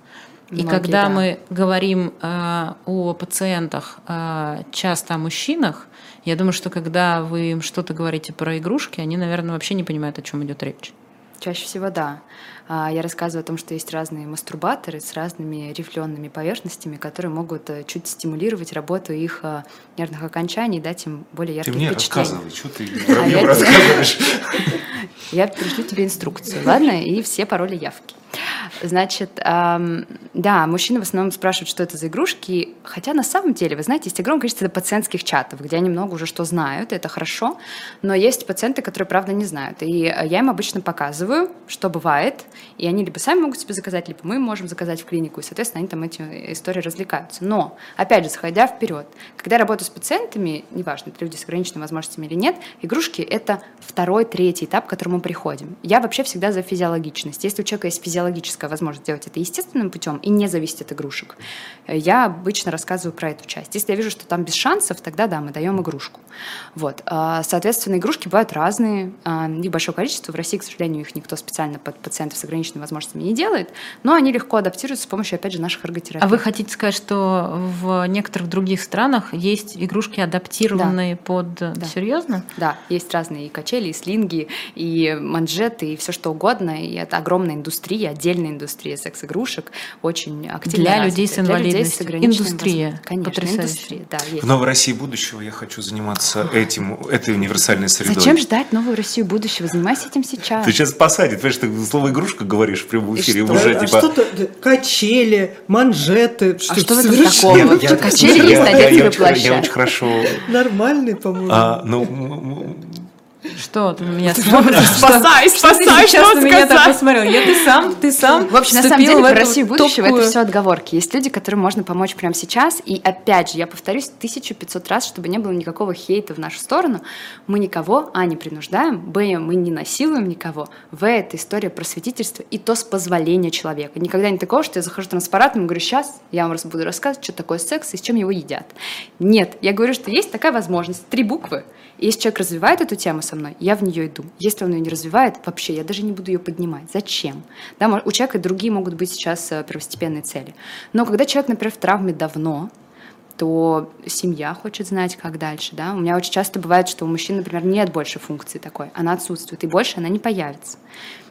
И 0.49 0.55
Многие, 0.55 0.69
когда 0.69 1.03
да. 1.03 1.09
мы 1.09 1.39
говорим 1.49 2.13
э, 2.21 2.73
о 2.85 3.13
пациентах, 3.13 3.99
э, 4.07 4.63
часто 4.71 5.15
о 5.15 5.17
мужчинах, 5.17 5.87
я 6.25 6.35
думаю, 6.35 6.53
что 6.53 6.69
когда 6.69 7.21
вы 7.23 7.51
им 7.51 7.61
что-то 7.61 7.93
говорите 7.93 8.33
про 8.33 8.57
игрушки, 8.57 8.99
они, 9.01 9.17
наверное, 9.17 9.53
вообще 9.53 9.73
не 9.73 9.83
понимают, 9.83 10.19
о 10.19 10.21
чем 10.21 10.43
идет 10.43 10.61
речь. 10.63 10.93
Чаще 11.39 11.65
всего 11.65 11.89
да. 11.89 12.21
А, 12.67 12.91
Я 12.91 13.01
рассказываю 13.01 13.41
о 13.43 13.45
том, 13.47 13.57
что 13.57 13.73
есть 13.73 13.91
разные 13.91 14.27
мастурбаторы 14.27 15.01
с 15.01 15.13
разными 15.13 15.73
рифлеными 15.73 16.27
поверхностями, 16.27 16.97
которые 16.97 17.31
могут 17.31 17.67
э, 17.71 17.83
чуть 17.87 18.07
стимулировать 18.07 18.73
работу 18.73 19.11
их 19.11 19.39
э, 19.41 19.63
нервных 19.97 20.21
окончаний 20.21 20.77
и 20.77 20.81
дать 20.81 21.07
им 21.07 21.25
более 21.31 21.63
Ты 21.63 21.71
яркие 21.71 21.75
мне 21.77 21.89
впечатления. 21.89 22.29
рассказывай, 22.29 22.51
что 22.51 22.69
ты 22.69 22.87
А 23.23 23.27
я 23.27 23.43
рассказываешь. 23.45 24.17
Я 25.31 25.47
пришлю 25.47 25.83
тебе 25.83 26.05
инструкцию, 26.05 26.61
ладно? 26.65 27.03
И 27.03 27.21
все 27.23 27.45
пароли 27.47 27.75
явки. 27.75 28.13
Значит, 28.81 29.39
ам, 29.43 30.05
да, 30.33 30.65
мужчины 30.67 30.99
в 30.99 31.03
основном 31.03 31.31
спрашивают, 31.31 31.69
что 31.69 31.83
это 31.83 31.97
за 31.97 32.07
игрушки, 32.07 32.69
хотя 32.83 33.13
на 33.13 33.23
самом 33.23 33.53
деле, 33.53 33.75
вы 33.75 33.83
знаете, 33.83 34.05
есть 34.05 34.19
огромное 34.19 34.41
количество 34.41 34.67
пациентских 34.69 35.23
чатов, 35.23 35.61
где 35.61 35.77
они 35.77 35.89
много 35.89 36.15
уже 36.15 36.25
что 36.25 36.43
знают, 36.45 36.91
и 36.91 36.95
это 36.95 37.09
хорошо, 37.09 37.57
но 38.01 38.13
есть 38.13 38.47
пациенты, 38.47 38.81
которые, 38.81 39.07
правда, 39.07 39.33
не 39.33 39.45
знают. 39.45 39.81
И 39.81 40.05
э, 40.05 40.27
я 40.27 40.39
им 40.39 40.49
обычно 40.49 40.81
показываю, 40.81 41.51
что 41.67 41.89
бывает, 41.89 42.45
и 42.77 42.87
они 42.87 43.03
либо 43.05 43.19
сами 43.19 43.41
могут 43.41 43.59
себе 43.59 43.73
заказать, 43.73 44.07
либо 44.07 44.19
мы 44.23 44.39
можем 44.39 44.67
заказать 44.67 45.01
в 45.01 45.05
клинику, 45.05 45.39
и, 45.39 45.43
соответственно, 45.43 45.79
они 45.79 45.87
там 45.87 46.03
эти 46.03 46.21
истории 46.51 46.81
развлекаются. 46.81 47.43
Но, 47.43 47.77
опять 47.97 48.23
же, 48.23 48.29
заходя 48.29 48.67
вперед, 48.67 49.07
когда 49.37 49.55
я 49.55 49.59
работаю 49.59 49.85
с 49.85 49.89
пациентами, 49.89 50.65
неважно, 50.71 51.09
это 51.09 51.23
люди 51.23 51.35
с 51.35 51.43
ограниченными 51.43 51.81
возможностями 51.81 52.25
или 52.27 52.35
нет, 52.35 52.55
игрушки— 52.81 53.21
это 53.29 53.61
второй, 53.79 54.25
третий 54.25 54.65
этап, 54.65 54.85
к 54.85 54.89
которому 54.89 55.17
мы 55.17 55.21
приходим. 55.21 55.75
Я 55.83 55.99
вообще 55.99 56.23
всегда 56.23 56.51
за 56.51 56.61
физиологичность. 56.61 57.43
Если 57.43 57.61
у 57.61 57.65
человека 57.65 57.87
есть 57.87 58.03
физиологическая 58.03 58.60
возможность 58.69 59.05
сделать 59.05 59.27
это 59.27 59.39
естественным 59.39 59.89
путем 59.89 60.17
и 60.17 60.29
не 60.29 60.47
зависеть 60.47 60.81
от 60.81 60.91
игрушек, 60.93 61.37
э, 61.87 61.97
я 61.97 62.25
обычно 62.25 62.71
рассказываю 62.71 63.13
про 63.13 63.31
эту 63.31 63.47
часть. 63.47 63.75
Если 63.75 63.91
я 63.91 63.97
вижу, 63.97 64.09
что 64.09 64.25
там 64.25 64.43
без 64.43 64.53
шансов, 64.53 65.01
тогда 65.01 65.27
да, 65.27 65.41
мы 65.41 65.51
даем 65.51 65.79
игрушку. 65.81 66.19
Вот. 66.75 67.01
А, 67.05 67.43
Соответственно, 67.43 67.95
игрушки 67.95 68.27
бывают 68.27 68.53
разные, 68.53 69.11
их 69.61 69.71
большое 69.71 69.93
количество. 69.93 70.31
В 70.31 70.35
России, 70.35 70.57
к 70.57 70.63
сожалению, 70.63 71.01
их 71.01 71.15
никто 71.15 71.35
специально 71.35 71.79
под 71.79 71.97
пациентов 71.99 72.39
с 72.39 72.43
ограниченными 72.43 72.81
возможностями 72.81 73.23
не 73.23 73.33
делает, 73.33 73.71
но 74.03 74.13
они 74.13 74.31
легко 74.31 74.57
адаптируются 74.57 75.03
с 75.03 75.07
помощью, 75.07 75.35
опять 75.35 75.53
же, 75.53 75.61
наших 75.61 75.83
эрготерапий. 75.83 76.25
А 76.25 76.29
вы 76.29 76.37
хотите 76.37 76.71
сказать, 76.71 76.95
что 76.95 77.71
в 77.81 78.05
некоторых 78.07 78.47
других 78.47 78.81
странах 78.81 79.33
есть 79.33 79.75
игрушки, 79.75 80.19
адаптированные 80.19 81.17
под... 81.17 81.59
Серьезно? 81.93 82.45
Да, 82.55 82.77
есть 82.87 83.13
разные 83.13 83.47
и 83.47 83.49
качели, 83.49 83.89
и 83.89 83.93
слинги, 83.93 84.47
и 84.75 85.17
манжеты, 85.19 85.93
и 85.93 85.95
все 85.97 86.11
что 86.11 86.31
угодно. 86.31 86.83
И 86.83 86.93
это 86.93 87.17
огромная 87.17 87.55
индустрия, 87.55 88.11
отдельная 88.11 88.50
индустрия 88.51 88.97
секс-игрушек, 88.97 89.71
очень 90.01 90.47
активно 90.49 90.85
Для 90.85 91.05
людей 91.05 91.27
с 91.27 91.31
Для 91.31 91.41
людей 91.43 91.55
инвалидностью. 91.71 92.05
ограниченными 92.05 92.47
Индустрия. 92.49 93.01
Конечно, 93.03 93.31
Потрясающе. 93.31 93.61
индустрия, 93.63 94.01
да, 94.09 94.17
есть. 94.31 94.43
В 94.43 94.47
новой 94.47 94.65
России 94.67 94.93
будущего 94.93 95.41
я 95.41 95.51
хочу 95.51 95.81
заниматься 95.81 96.47
этим, 96.53 96.93
этой 97.09 97.33
универсальной 97.33 97.89
средой. 97.89 98.15
Зачем 98.15 98.37
ждать 98.37 98.71
новую 98.71 98.95
Россию 98.95 99.25
будущего? 99.25 99.67
Занимайся 99.67 100.07
этим 100.07 100.23
сейчас. 100.23 100.65
Ты 100.65 100.71
сейчас 100.71 100.93
посадит, 100.93 101.41
понимаешь, 101.41 101.57
ты 101.57 101.85
слово 101.85 102.09
игрушка 102.09 102.43
говоришь 102.45 102.81
в 102.83 102.87
прямом 102.87 103.15
эфире 103.19 103.43
что? 103.45 103.53
уже 103.53 103.75
а 103.75 103.85
типа. 103.85 103.97
что-то 103.99 104.25
качели, 104.61 105.57
манжеты, 105.67 106.57
что, 106.59 106.73
А 106.73 106.79
что 106.79 106.95
в 106.95 106.99
этом 106.99 107.23
такого? 107.23 107.57
Я- 107.57 107.89
я- 107.89 107.95
Качели 107.97 108.37
я- 108.37 108.43
есть, 108.43 108.51
я- 108.51 108.63
надеть 108.63 108.97
я 108.97 109.07
очень. 109.07 109.43
Я 109.45 109.63
хорошо. 109.63 110.11
нормальный, 110.47 111.15
по-моему. 111.15 111.49
а, 111.51 111.81
ну, 111.85 112.75
Что 113.57 113.93
ты 113.93 114.03
на 114.03 114.11
меня 114.11 114.35
смотришь? 114.35 114.87
Спасай, 114.97 115.49
ты 115.49 115.57
спасай, 115.57 116.07
что 116.07 116.35
на 116.35 116.41
меня 116.41 116.67
так 116.67 116.85
посмотрел? 116.85 117.23
Я 117.23 117.43
ты 117.43 117.63
сам, 117.63 117.95
ты 117.95 118.11
сам 118.11 118.47
В 118.51 118.55
общем, 118.55 118.75
на 118.77 118.83
самом 118.83 118.99
деле, 118.99 119.17
в 119.17 119.21
про 119.21 119.33
Россию 119.33 119.65
будущего 119.65 120.05
это 120.05 120.15
топкую- 120.15 120.29
все 120.29 120.39
отговорки. 120.41 120.95
Есть 120.95 121.13
люди, 121.13 121.29
которым 121.29 121.59
можно 121.61 121.83
помочь 121.83 122.15
прямо 122.15 122.35
сейчас. 122.35 122.81
И 122.85 123.01
опять 123.03 123.51
же, 123.51 123.57
я 123.57 123.65
повторюсь 123.65 124.07
1500 124.15 124.87
раз, 124.89 125.07
чтобы 125.07 125.27
не 125.27 125.39
было 125.39 125.51
никакого 125.51 125.93
хейта 125.93 126.33
в 126.35 126.37
нашу 126.37 126.59
сторону. 126.59 127.01
Мы 127.47 127.59
никого, 127.59 128.11
а, 128.13 128.25
не 128.25 128.35
принуждаем, 128.35 128.99
б, 128.99 129.39
мы 129.39 129.55
не 129.55 129.71
насилуем 129.71 130.27
никого. 130.27 130.69
В, 130.91 131.05
это 131.07 131.37
история 131.37 131.69
просветительства, 131.69 132.43
и 132.51 132.57
то 132.57 132.75
с 132.75 132.83
позволения 132.83 133.51
человека. 133.51 133.99
Никогда 133.99 134.29
не 134.29 134.37
такого, 134.37 134.63
что 134.63 134.79
я 134.79 134.83
захожу 134.83 135.09
там 135.09 135.19
с 135.19 135.27
аппаратом 135.27 135.63
и 135.63 135.65
говорю, 135.65 135.81
сейчас 135.81 136.21
я 136.31 136.47
вам 136.47 136.57
буду 136.65 136.83
рассказывать, 136.83 137.23
что 137.23 137.33
такое 137.33 137.57
секс 137.57 137.93
и 137.93 137.97
с 137.97 138.01
чем 138.01 138.15
его 138.15 138.29
едят. 138.29 138.65
Нет, 139.19 139.57
я 139.61 139.73
говорю, 139.73 139.93
что 139.93 140.11
есть 140.11 140.31
такая 140.31 140.51
возможность, 140.51 141.07
три 141.07 141.23
буквы. 141.23 141.63
Если 142.01 142.19
человек 142.19 142.39
развивает 142.39 142.81
эту 142.81 142.95
тему 142.95 143.21
со 143.21 143.35
мной, 143.35 143.55
я 143.59 143.75
в 143.75 143.83
нее 143.83 144.07
иду. 144.07 144.25
Если 144.39 144.65
он 144.65 144.73
ее 144.73 144.79
не 144.79 144.89
развивает, 144.89 145.35
вообще 145.45 145.75
я 145.75 145.83
даже 145.83 146.01
не 146.01 146.11
буду 146.11 146.31
ее 146.31 146.39
поднимать. 146.39 146.91
Зачем? 146.91 147.43
Да, 147.79 148.01
у 148.03 148.11
человека 148.11 148.39
другие 148.39 148.73
могут 148.73 148.95
быть 148.95 149.11
сейчас 149.11 149.51
э, 149.51 149.63
первостепенные 149.63 150.23
цели. 150.23 150.55
Но 150.93 151.05
когда 151.05 151.25
человек, 151.25 151.49
например, 151.49 151.71
в 151.71 151.77
травме 151.77 152.11
давно, 152.11 152.71
то 153.37 153.91
семья 154.05 154.53
хочет 154.53 154.87
знать, 154.87 155.15
как 155.15 155.37
дальше. 155.37 155.75
Да? 155.75 155.93
У 155.93 155.99
меня 155.99 156.15
очень 156.15 156.31
часто 156.31 156.59
бывает, 156.59 156.87
что 156.87 157.05
у 157.05 157.07
мужчин, 157.07 157.37
например, 157.37 157.65
нет 157.65 157.91
больше 157.91 158.19
функции 158.19 158.59
такой, 158.59 158.91
она 158.93 159.13
отсутствует, 159.13 159.63
и 159.63 159.67
больше 159.67 159.97
она 159.97 160.09
не 160.09 160.19
появится. 160.19 160.77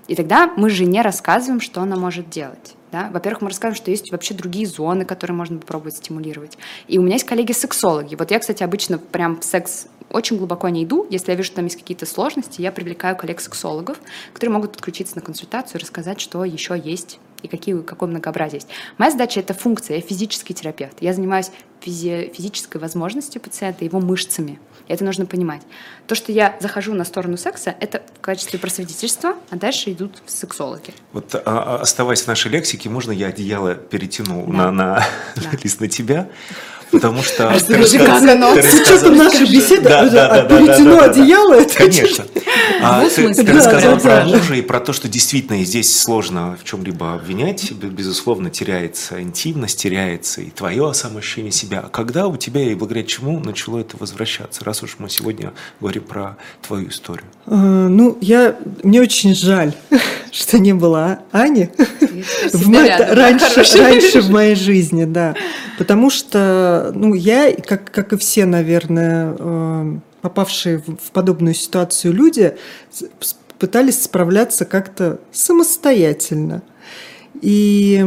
И 0.08 0.14
тогда 0.16 0.52
мы 0.56 0.70
жене 0.70 1.02
рассказываем, 1.02 1.60
что 1.60 1.82
она 1.82 1.96
может 1.96 2.28
делать. 2.28 2.74
Да? 2.90 3.10
Во-первых, 3.12 3.42
мы 3.42 3.48
рассказываем, 3.50 3.76
что 3.76 3.90
есть 3.90 4.10
вообще 4.10 4.34
другие 4.34 4.66
зоны, 4.66 5.04
которые 5.04 5.36
можно 5.36 5.58
попробовать 5.58 5.96
стимулировать. 5.96 6.58
И 6.88 6.98
у 6.98 7.02
меня 7.02 7.14
есть 7.14 7.26
коллеги-сексологи. 7.26 8.16
Вот 8.16 8.30
я, 8.32 8.40
кстати, 8.40 8.64
обычно 8.64 8.98
прям 8.98 9.40
в 9.40 9.44
секс 9.44 9.86
очень 10.10 10.36
глубоко 10.36 10.68
не 10.68 10.84
иду. 10.84 11.06
Если 11.08 11.30
я 11.30 11.36
вижу, 11.36 11.46
что 11.46 11.56
там 11.56 11.66
есть 11.66 11.76
какие-то 11.76 12.06
сложности, 12.06 12.60
я 12.60 12.72
привлекаю 12.72 13.16
коллег-сексологов, 13.16 13.98
которые 14.32 14.54
могут 14.54 14.72
подключиться 14.72 15.14
на 15.14 15.22
консультацию 15.22 15.78
и 15.78 15.82
рассказать, 15.82 16.20
что 16.20 16.44
еще 16.44 16.76
есть 16.76 17.20
и 17.42 17.48
какие, 17.48 17.80
какое 17.82 18.08
многообразие 18.08 18.56
есть. 18.58 18.68
Моя 18.98 19.10
задача— 19.10 19.40
это 19.40 19.54
функция, 19.54 19.96
я 19.96 20.02
физический 20.02 20.54
терапевт. 20.54 20.96
Я 21.00 21.12
занимаюсь 21.14 21.50
физи- 21.80 22.32
физической 22.34 22.78
возможностью 22.78 23.40
пациента, 23.40 23.84
его 23.84 24.00
мышцами. 24.00 24.58
И 24.88 24.92
это 24.92 25.04
нужно 25.04 25.24
понимать. 25.26 25.62
То, 26.06 26.14
что 26.14 26.32
я 26.32 26.56
захожу 26.60 26.94
на 26.94 27.04
сторону 27.04 27.36
секса, 27.36 27.74
это 27.80 28.02
в 28.16 28.20
качестве 28.20 28.58
просветительства, 28.58 29.36
а 29.50 29.56
дальше 29.56 29.92
идут 29.92 30.22
сексологи. 30.26 30.92
Вот 31.12 31.34
а, 31.34 31.42
а, 31.44 31.76
оставаясь 31.82 32.22
в 32.22 32.26
нашей 32.28 32.50
лексике, 32.50 32.88
можно 32.88 33.12
я 33.12 33.28
одеяло 33.28 33.74
перетяну 33.74 34.44
Да. 34.46 34.52
на, 34.52 34.70
на 34.72 35.04
Да. 35.36 35.42
лист 35.62 35.80
на 35.80 35.88
тебя? 35.88 36.28
Потому 36.90 37.22
что... 37.22 37.50
Расскажи, 37.50 37.98
как 37.98 38.22
оно. 38.22 38.54
да, 40.28 40.42
перетяну 40.42 40.90
да, 40.96 41.00
да, 41.00 41.06
да. 41.06 41.10
одеяло, 41.10 41.54
это 41.54 41.74
Конечно. 41.74 42.26
А, 42.82 43.04
ты, 43.08 43.52
рассказала 43.52 43.98
про 43.98 44.24
мужа 44.24 44.54
и 44.54 44.62
про 44.62 44.80
то, 44.80 44.92
что 44.92 45.08
действительно 45.08 45.62
здесь 45.64 45.98
сложно 45.98 46.58
в 46.60 46.64
чем-либо 46.64 47.14
обвинять. 47.14 47.72
Бе- 47.72 47.88
Безусловно, 47.88 48.50
теряется 48.50 49.22
интимность, 49.22 49.78
теряется 49.78 50.40
и 50.40 50.50
твое 50.50 50.92
самоощущение 50.94 51.52
себя. 51.52 51.80
А 51.80 51.88
когда 51.88 52.26
у 52.26 52.36
тебя 52.36 52.62
и 52.62 52.74
благодаря 52.74 53.04
чему 53.04 53.38
начало 53.40 53.78
это 53.78 53.96
возвращаться? 53.98 54.64
Раз 54.64 54.82
уж 54.82 54.96
мы 54.98 55.08
сегодня 55.08 55.52
говорим 55.80 56.02
про 56.04 56.36
твою 56.66 56.88
историю. 56.88 57.26
А, 57.50 57.88
Ну, 57.88 58.16
я, 58.20 58.56
мне 58.84 59.00
очень 59.00 59.34
жаль, 59.34 59.72
что 60.32 60.58
не 60.60 60.72
было 60.72 61.18
А- 61.32 61.42
Ани 61.42 61.68
в 62.52 62.68
мо- 62.68 62.86
раньше, 63.10 63.64
раньше 63.76 64.20
в 64.22 64.30
моей 64.30 64.54
жизни, 64.54 65.04
да. 65.04 65.34
Потому 65.76 66.10
что, 66.10 66.92
ну, 66.94 67.14
я, 67.14 67.52
как, 67.52 67.90
как 67.90 68.12
и 68.12 68.16
все, 68.16 68.46
наверное, 68.46 69.34
э, 69.36 69.94
попавшие 70.22 70.78
в, 70.78 71.10
подобную 71.12 71.54
ситуацию 71.54 72.14
люди, 72.14 72.54
пытались 73.58 74.02
справляться 74.04 74.64
как-то 74.64 75.18
самостоятельно. 75.32 76.62
И 77.42 78.04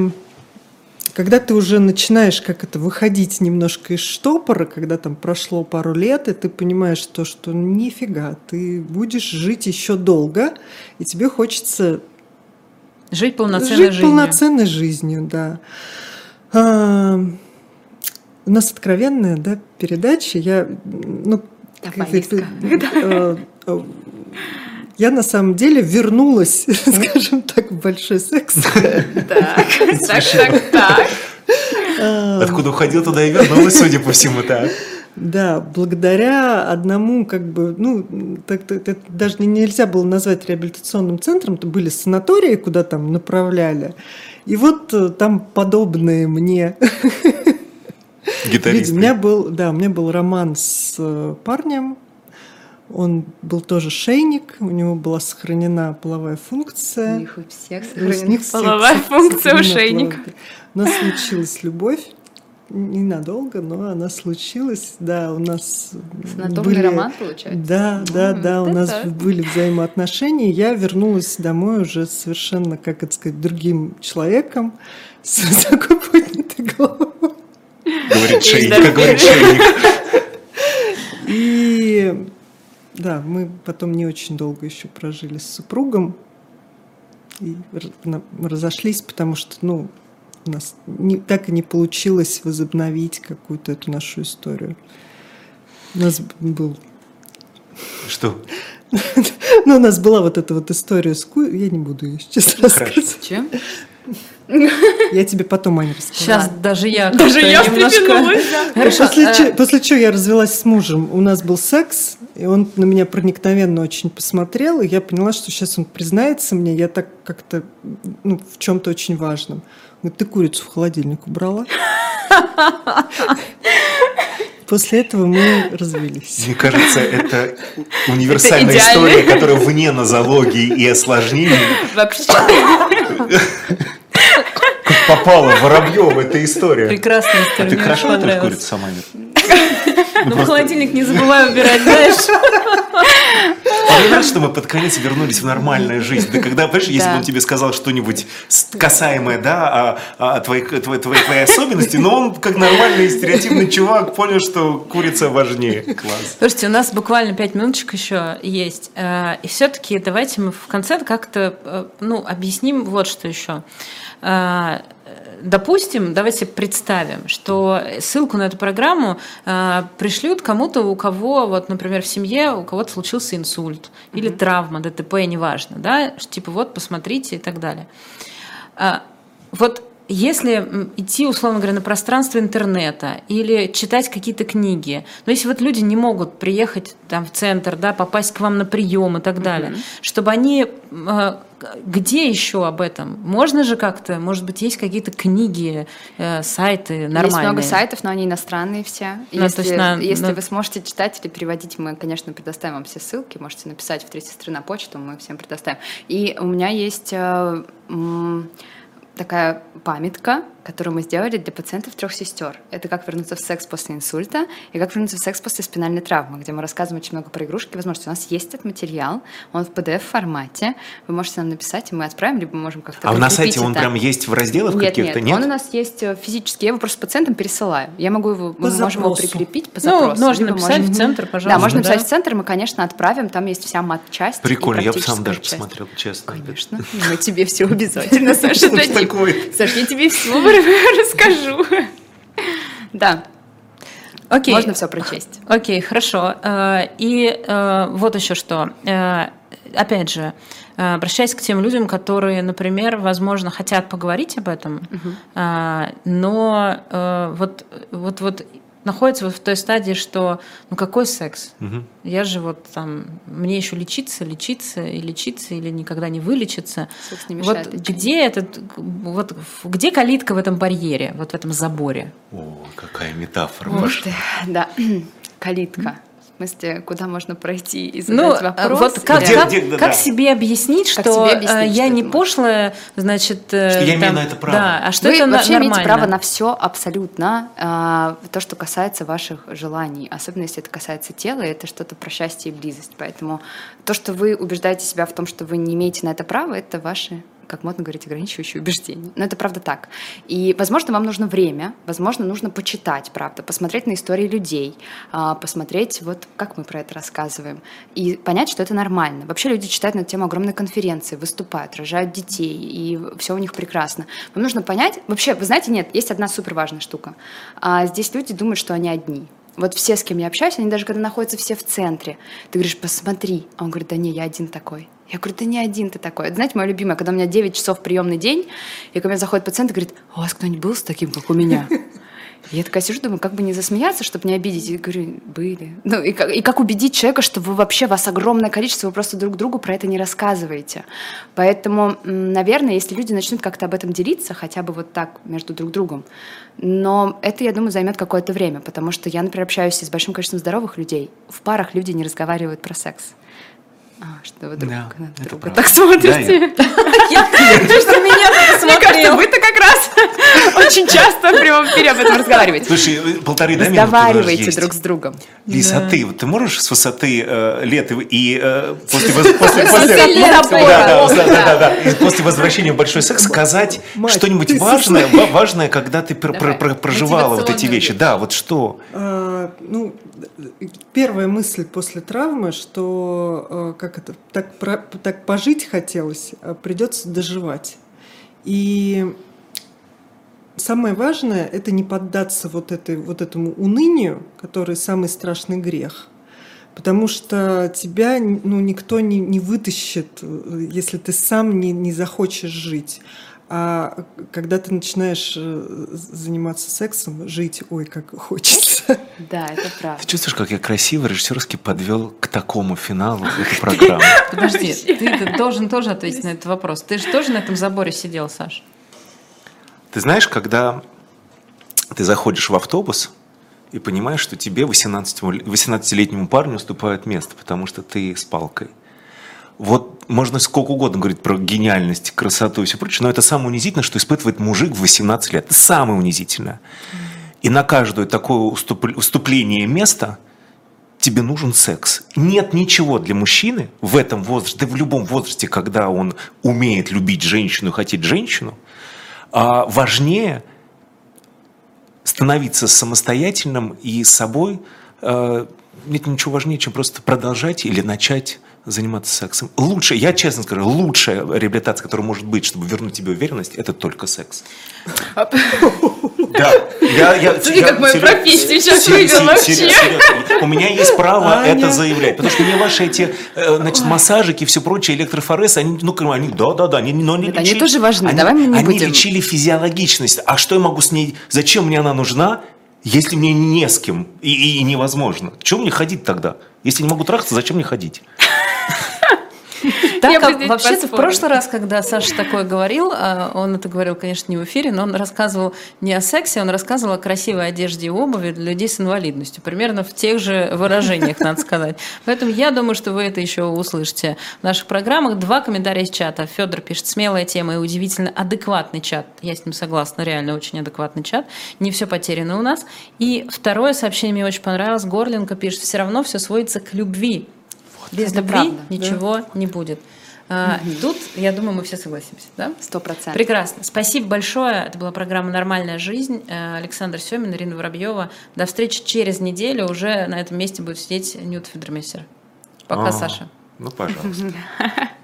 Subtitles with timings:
[1.14, 6.28] когда ты уже начинаешь как это выходить немножко из штопора, когда там прошло пару лет,
[6.28, 10.54] и ты понимаешь то, что нифига, ты будешь жить еще долго,
[11.00, 12.02] и тебе хочется
[13.12, 14.10] Жить полноценной жить жизнью.
[14.10, 15.60] полноценной жизнью, да.
[16.52, 17.20] А,
[18.46, 20.40] у нас откровенная, да, передача.
[20.40, 21.44] Я, ну,
[21.84, 22.34] Давай, как
[22.96, 23.38] э,
[23.68, 23.82] э,
[24.98, 28.56] я на самом деле вернулась, скажем так, в большой секс.
[28.56, 31.08] Так, так, так, так.
[32.42, 34.70] Откуда уходил, туда и вернулась, судя по всему, так.
[35.16, 41.58] Да, благодаря одному, как бы, ну, так, так, так, даже нельзя было назвать реабилитационным центром,
[41.58, 43.94] то были санатории, куда там направляли.
[44.48, 46.76] И вот э, там подобные мне
[48.52, 48.94] Гитаристы.
[48.94, 51.98] У меня был, да, у меня был роман с э, парнем.
[52.94, 57.16] Он был тоже шейник, у него была сохранена половая функция.
[57.18, 60.18] У них у всех У них сохранена всех половая функция у шейника.
[60.18, 60.36] половая.
[60.76, 62.00] У нас случилась любовь.
[62.70, 64.96] Ненадолго, но она случилась.
[65.00, 65.92] Да, у нас
[66.36, 66.82] Санаторный были...
[66.86, 67.60] роман, получается?
[67.68, 69.08] Да, да, М, да, у это нас так.
[69.12, 70.50] были взаимоотношения.
[70.50, 74.74] Я вернулась домой уже совершенно, как это сказать, другим человеком
[75.22, 77.34] с высоко поднятой головой.
[77.86, 79.62] Говорит шейник, говорит шейник.
[82.96, 86.16] Да, мы потом не очень долго еще прожили с супругом.
[87.40, 87.58] И
[88.40, 89.90] разошлись, потому что, ну,
[90.46, 94.76] у нас не, так и не получилось возобновить какую-то эту нашу историю.
[95.96, 96.78] У нас был...
[98.08, 98.40] Что?
[99.66, 101.42] Ну, у нас была вот эта вот история с ку...
[101.44, 103.20] Я не буду ее сейчас рассказывать.
[103.22, 103.50] Чем?
[104.48, 106.20] Я тебе потом, Аня, расскажу.
[106.20, 108.08] Сейчас даже я Даже я немножко...
[108.08, 108.74] да.
[108.74, 112.70] Хорошо, После, э, после чего я развелась с мужем, у нас был секс, и он
[112.76, 117.08] на меня проникновенно очень посмотрел, и я поняла, что сейчас он признается мне, я так
[117.24, 117.64] как-то
[118.24, 119.60] ну, в чем-то очень важном.
[119.60, 121.66] Он говорит, ты курицу в холодильник убрала?
[124.68, 126.46] После этого мы развелись.
[126.46, 127.56] Мне кажется, это
[128.08, 131.60] универсальная Это история, которая вне нозологии и осложнений.
[131.96, 132.24] Вообще.
[134.84, 136.88] Как попала Воробьева эта история.
[136.88, 137.70] Прекрасная А история.
[137.70, 138.88] ты мне хорошо готовишь курицу сама?
[140.26, 142.16] Ну, в холодильник не забывай убирать, знаешь.
[142.94, 146.32] А нравится, что мы под конец вернулись в нормальную жизнь.
[146.32, 147.12] Ты когда, понимаешь, если Да.
[147.14, 148.26] бы он тебе сказал что-нибудь
[148.78, 155.30] касаемое, да, о, твоей, твоей, особенности, но он, как нормальный стереотипный чувак, понял, что курица
[155.30, 155.82] важнее.
[155.82, 156.36] Класс.
[156.40, 158.92] Слушайте, у нас буквально пять минуточек еще есть.
[158.96, 163.64] Э, И все-таки давайте мы в конце как-то э, ну, объясним вот что еще.
[165.44, 171.70] Э, Допустим, давайте представим, что ссылку на эту программу э, пришлют кому-то, у кого, вот,
[171.70, 177.36] например, в семье у кого-то случился инсульт или травма, ДТП, неважно, да, типа вот посмотрите
[177.36, 177.88] и так далее.
[178.76, 179.04] А,
[179.52, 179.84] Вот
[180.14, 185.80] если идти, условно говоря, на пространство интернета или читать какие-то книги, но если вот люди
[185.82, 189.76] не могут приехать там в центр, да, попасть к вам на прием и так далее,
[190.02, 191.34] чтобы они э,
[191.86, 193.18] где еще об этом?
[193.24, 195.88] Можно же как-то, может быть, есть какие-то книги,
[196.18, 197.24] э, сайты нормальные?
[197.24, 199.20] Есть много сайтов, но они иностранные все.
[199.32, 202.84] Ну, если есть на- если на- вы сможете читать или переводить, мы, конечно, предоставим вам
[202.84, 203.38] все ссылки.
[203.38, 205.78] Можете написать в «Три сестры» на почту, мы всем предоставим.
[206.10, 208.50] И у меня есть э, м,
[209.16, 212.60] такая памятка, которую мы сделали для пациентов трех сестер.
[212.72, 216.40] Это как вернуться в секс после инсульта и как вернуться в секс после спинальной травмы,
[216.40, 217.76] где мы рассказываем очень много про игрушки.
[217.76, 218.08] Возможности.
[218.08, 220.76] У нас есть этот материал, он в PDF-формате.
[221.08, 223.72] Вы можете нам написать, и мы отправим, либо мы можем как-то А на сайте он
[223.72, 223.82] это.
[223.82, 225.20] прям есть в разделах Нет, каких-то?
[225.22, 227.90] нет, он у нас есть э, физически, я его просто пациентам пересылаю.
[227.98, 229.22] Я могу его, мы По можем его запросу.
[229.22, 230.22] прикрепить по Ну, запросу.
[230.24, 231.50] можно либо написать можем- в центр, пожалуйста.
[231.50, 231.90] Да, можно да.
[231.90, 234.42] написать в центр, мы, конечно, отправим, там есть вся мат-часть.
[234.42, 235.52] Прикольно, я бы сам даже часть.
[235.58, 236.34] посмотрел, честно.
[236.34, 238.94] Конечно, мы тебе все обязательно, Саша, дадим.
[238.96, 239.36] такое?
[239.58, 241.66] Саш, я тебе все расскажу.
[242.94, 243.24] Да,
[244.30, 244.54] Окей.
[244.54, 245.42] можно все прочесть.
[245.48, 246.36] Окей, хорошо.
[246.44, 248.70] Э, И э, вот еще что.
[248.86, 249.28] Э,
[249.76, 250.34] Опять же,
[250.76, 254.82] обращаясь к тем людям, которые, например, возможно, хотят поговорить об этом,
[255.34, 258.46] э, но вот, вот, вот
[258.86, 261.54] находятся вот в той стадии, что ну какой секс?
[261.60, 261.88] Мгм.
[262.04, 266.90] Я же вот там, мне еще лечиться, лечиться и лечиться или никогда не вылечиться.
[267.10, 267.86] Секс не Вот мешает лечению.
[267.98, 272.12] где этот, вот где калитка в этом барьере, вот в этом заборе?
[272.32, 274.04] О, какая метафора пошла.
[274.04, 274.14] ты,
[274.52, 274.70] да,
[275.40, 276.00] калитка.
[276.34, 278.80] В смысле, куда можно пройти и Ну, задать вопрос?
[278.80, 279.94] вот как, Где- как, где- да, как да.
[279.94, 283.54] себе объяснить, Как что себе объяснить, э, я что не пошлая, значит...
[283.54, 284.58] э, Что я имею там- на это право.
[284.58, 285.74] Да, а что Вы это вообще нормально?
[285.76, 291.14] имеете право на все абсолютно, а, то, что касается ваших желаний, особенно если это касается
[291.14, 292.94] тела, это что-то про счастье и близость.
[292.98, 293.40] Поэтому
[293.86, 296.80] то, что вы убеждаете себя в том, что вы не имеете на это права, это
[296.80, 299.12] ваши как модно говорить, ограничивающие убеждения.
[299.16, 299.90] Но это правда так.
[300.28, 304.78] И, возможно, вам нужно время, возможно, нужно почитать, правда, посмотреть на истории людей,
[305.12, 307.62] а, посмотреть, вот как мы про это рассказываем,
[307.96, 309.26] и понять, что это нормально.
[309.26, 314.06] Вообще люди читают на тему огромные конференции, выступают, рожают детей, и все у них прекрасно.
[314.36, 317.16] Вам нужно понять, вообще, вы знаете, нет, есть одна супер важная штука.
[317.60, 319.28] А здесь люди думают, что они одни.
[319.56, 322.18] Вот все, с кем я общаюсь, они даже когда находятся все в центре,
[322.50, 324.90] ты говоришь, посмотри, а он говорит, да не, я один такой.
[325.10, 326.28] Я говорю, да не один ты такой.
[326.28, 328.48] Это, знаете, мое любимое, когда у меня 9 часов приемный день,
[328.94, 331.30] и ко мне заходит пациент и говорит, а у вас кто-нибудь был с таким, как
[331.30, 331.68] у меня?
[332.52, 334.70] Я такая сижу, думаю, как бы не засмеяться, чтобы не обидеть.
[334.70, 335.76] И говорю, были.
[335.84, 339.18] Ну, и как, и как убедить человека, что вы вообще, вас огромное количество, вы просто
[339.18, 340.84] друг другу про это не рассказываете.
[341.36, 345.72] Поэтому, наверное, если люди начнут как-то об этом делиться, хотя бы вот так между друг
[345.72, 346.04] другом,
[346.58, 350.40] но это, я думаю, займет какое-то время, потому что я, например, общаюсь с большим количеством
[350.40, 351.10] здоровых людей.
[351.30, 353.14] В парах люди не разговаривают про секс.
[354.02, 356.50] А, что вы друг да, на друга так смотрите.
[356.50, 359.16] Ты что меня смотрел.
[359.16, 359.92] Вы-то как раз
[360.58, 362.66] очень часто в прямом эфире об этом разговариваете.
[362.66, 365.16] Слушай, полторы да, Разговаривайте друг с другом.
[365.46, 369.34] Лиз, а ты, ты можешь с высоты э, лет и э, после после
[372.00, 377.94] после возвращения в большой секс сказать что-нибудь важное, важное, когда ты проживала вот эти вещи.
[377.94, 378.80] Да, вот что?
[378.94, 379.96] А, ну,
[380.94, 384.54] первая мысль после травмы, что как это так
[385.04, 387.78] так пожить хотелось, а придется доживать.
[388.46, 389.14] И
[390.56, 396.08] самое важное– это не поддаться вот, этой, вот этому унынию, который самый страшный грех.
[396.76, 403.02] Потому что тебя ну, никто не, не вытащит, если ты сам не, не захочешь жить.
[403.50, 408.98] А когда ты начинаешь э, заниматься сексом, жить, ой, как хочется.
[409.30, 410.02] Да, это правда.
[410.02, 414.04] Ты чувствуешь, как я красиво режиссерски подвел к такому финалу этой программы?
[414.32, 416.82] Подожди, ты должен тоже ответить на этот вопрос.
[416.82, 418.64] Ты же тоже на этом заборе сидел, Саш?
[419.92, 420.82] Ты знаешь, когда
[421.96, 423.12] ты заходишь в автобус
[423.72, 428.70] и понимаешь, что тебе, 18-летнему парню, уступают место, потому что ты с палкой.
[429.58, 433.84] Вот можно сколько угодно говорить про гениальность, красоту и все прочее, но это самое унизительное,
[433.84, 435.48] что испытывает мужик в 18 лет.
[435.50, 436.62] Самое унизительное.
[437.42, 440.18] И на каждое такое уступление места
[441.00, 442.04] тебе нужен секс.
[442.16, 447.22] Нет ничего для мужчины в этом возрасте, да в любом возрасте, когда он умеет любить
[447.22, 448.58] женщину и хотеть женщину–
[449.34, 450.44] а важнее
[452.04, 454.60] становиться самостоятельным и собой.
[455.02, 455.48] Э,
[455.88, 459.50] нет ничего важнее, чем просто продолжать или начать заниматься сексом.
[459.58, 464.08] Лучше, я честно скажу, лучшая реабилитация, которая может быть, чтобы вернуть тебе уверенность, это только
[464.08, 464.44] секс.
[466.34, 466.52] Да,
[466.82, 469.72] я, я, Смотри, я, как мою профессию сейчас вывел вообще.
[470.42, 474.46] У меня есть право это заявлять, потому что мне ваши эти, э, значит, массажики и
[474.48, 478.18] все прочее, электрофорез, они, ну, они, да, да, да, но они, они тоже важны, они,
[478.18, 480.22] давай мы не они лечили физиологичность.
[480.26, 482.42] А что я могу с ней, зачем мне она нужна,
[482.84, 485.34] если мне не с кем и, и невозможно?
[485.42, 486.38] Чего мне ходить тогда?
[486.64, 488.02] Если не могу трахаться, зачем мне ходить?
[490.04, 494.32] Так, а вообще-то в прошлый раз, когда Саша такое говорил, а, он это говорил, конечно,
[494.32, 497.90] не в эфире, но он рассказывал не о сексе, он рассказывал о красивой одежде и
[497.90, 499.42] обуви для людей с инвалидностью.
[499.42, 501.78] Примерно в тех же выражениях, надо сказать.
[502.06, 505.20] Поэтому я думаю, что вы это еще услышите в наших программах.
[505.20, 506.26] Два комментария из чата.
[506.26, 509.06] Федор пишет, смелая тема и удивительно адекватный чат.
[509.22, 511.26] Я с ним согласна, реально очень адекватный чат.
[511.60, 512.66] Не все потеряно у нас.
[513.00, 514.86] И второе сообщение мне очень понравилось.
[514.86, 517.28] Горленко пишет, все равно все сводится к любви.
[517.92, 519.26] Без это любви правда, ничего да?
[519.34, 519.80] не будет.
[520.30, 522.54] А, Тут, я думаю, мы все согласимся, да?
[522.60, 523.14] Сто процентов.
[523.14, 523.64] Прекрасно.
[523.64, 524.64] Спасибо большое.
[524.66, 526.24] Это была программа «Нормальная жизнь».
[526.28, 528.10] Э, Александр Семин, Ирина Воробьева.
[528.36, 529.70] До встречи через неделю.
[529.70, 532.06] Уже на этом месте будет сидеть Нют Федермессер.
[532.68, 533.30] Пока, а, Саша.
[533.60, 534.34] Ну, пожалуйста.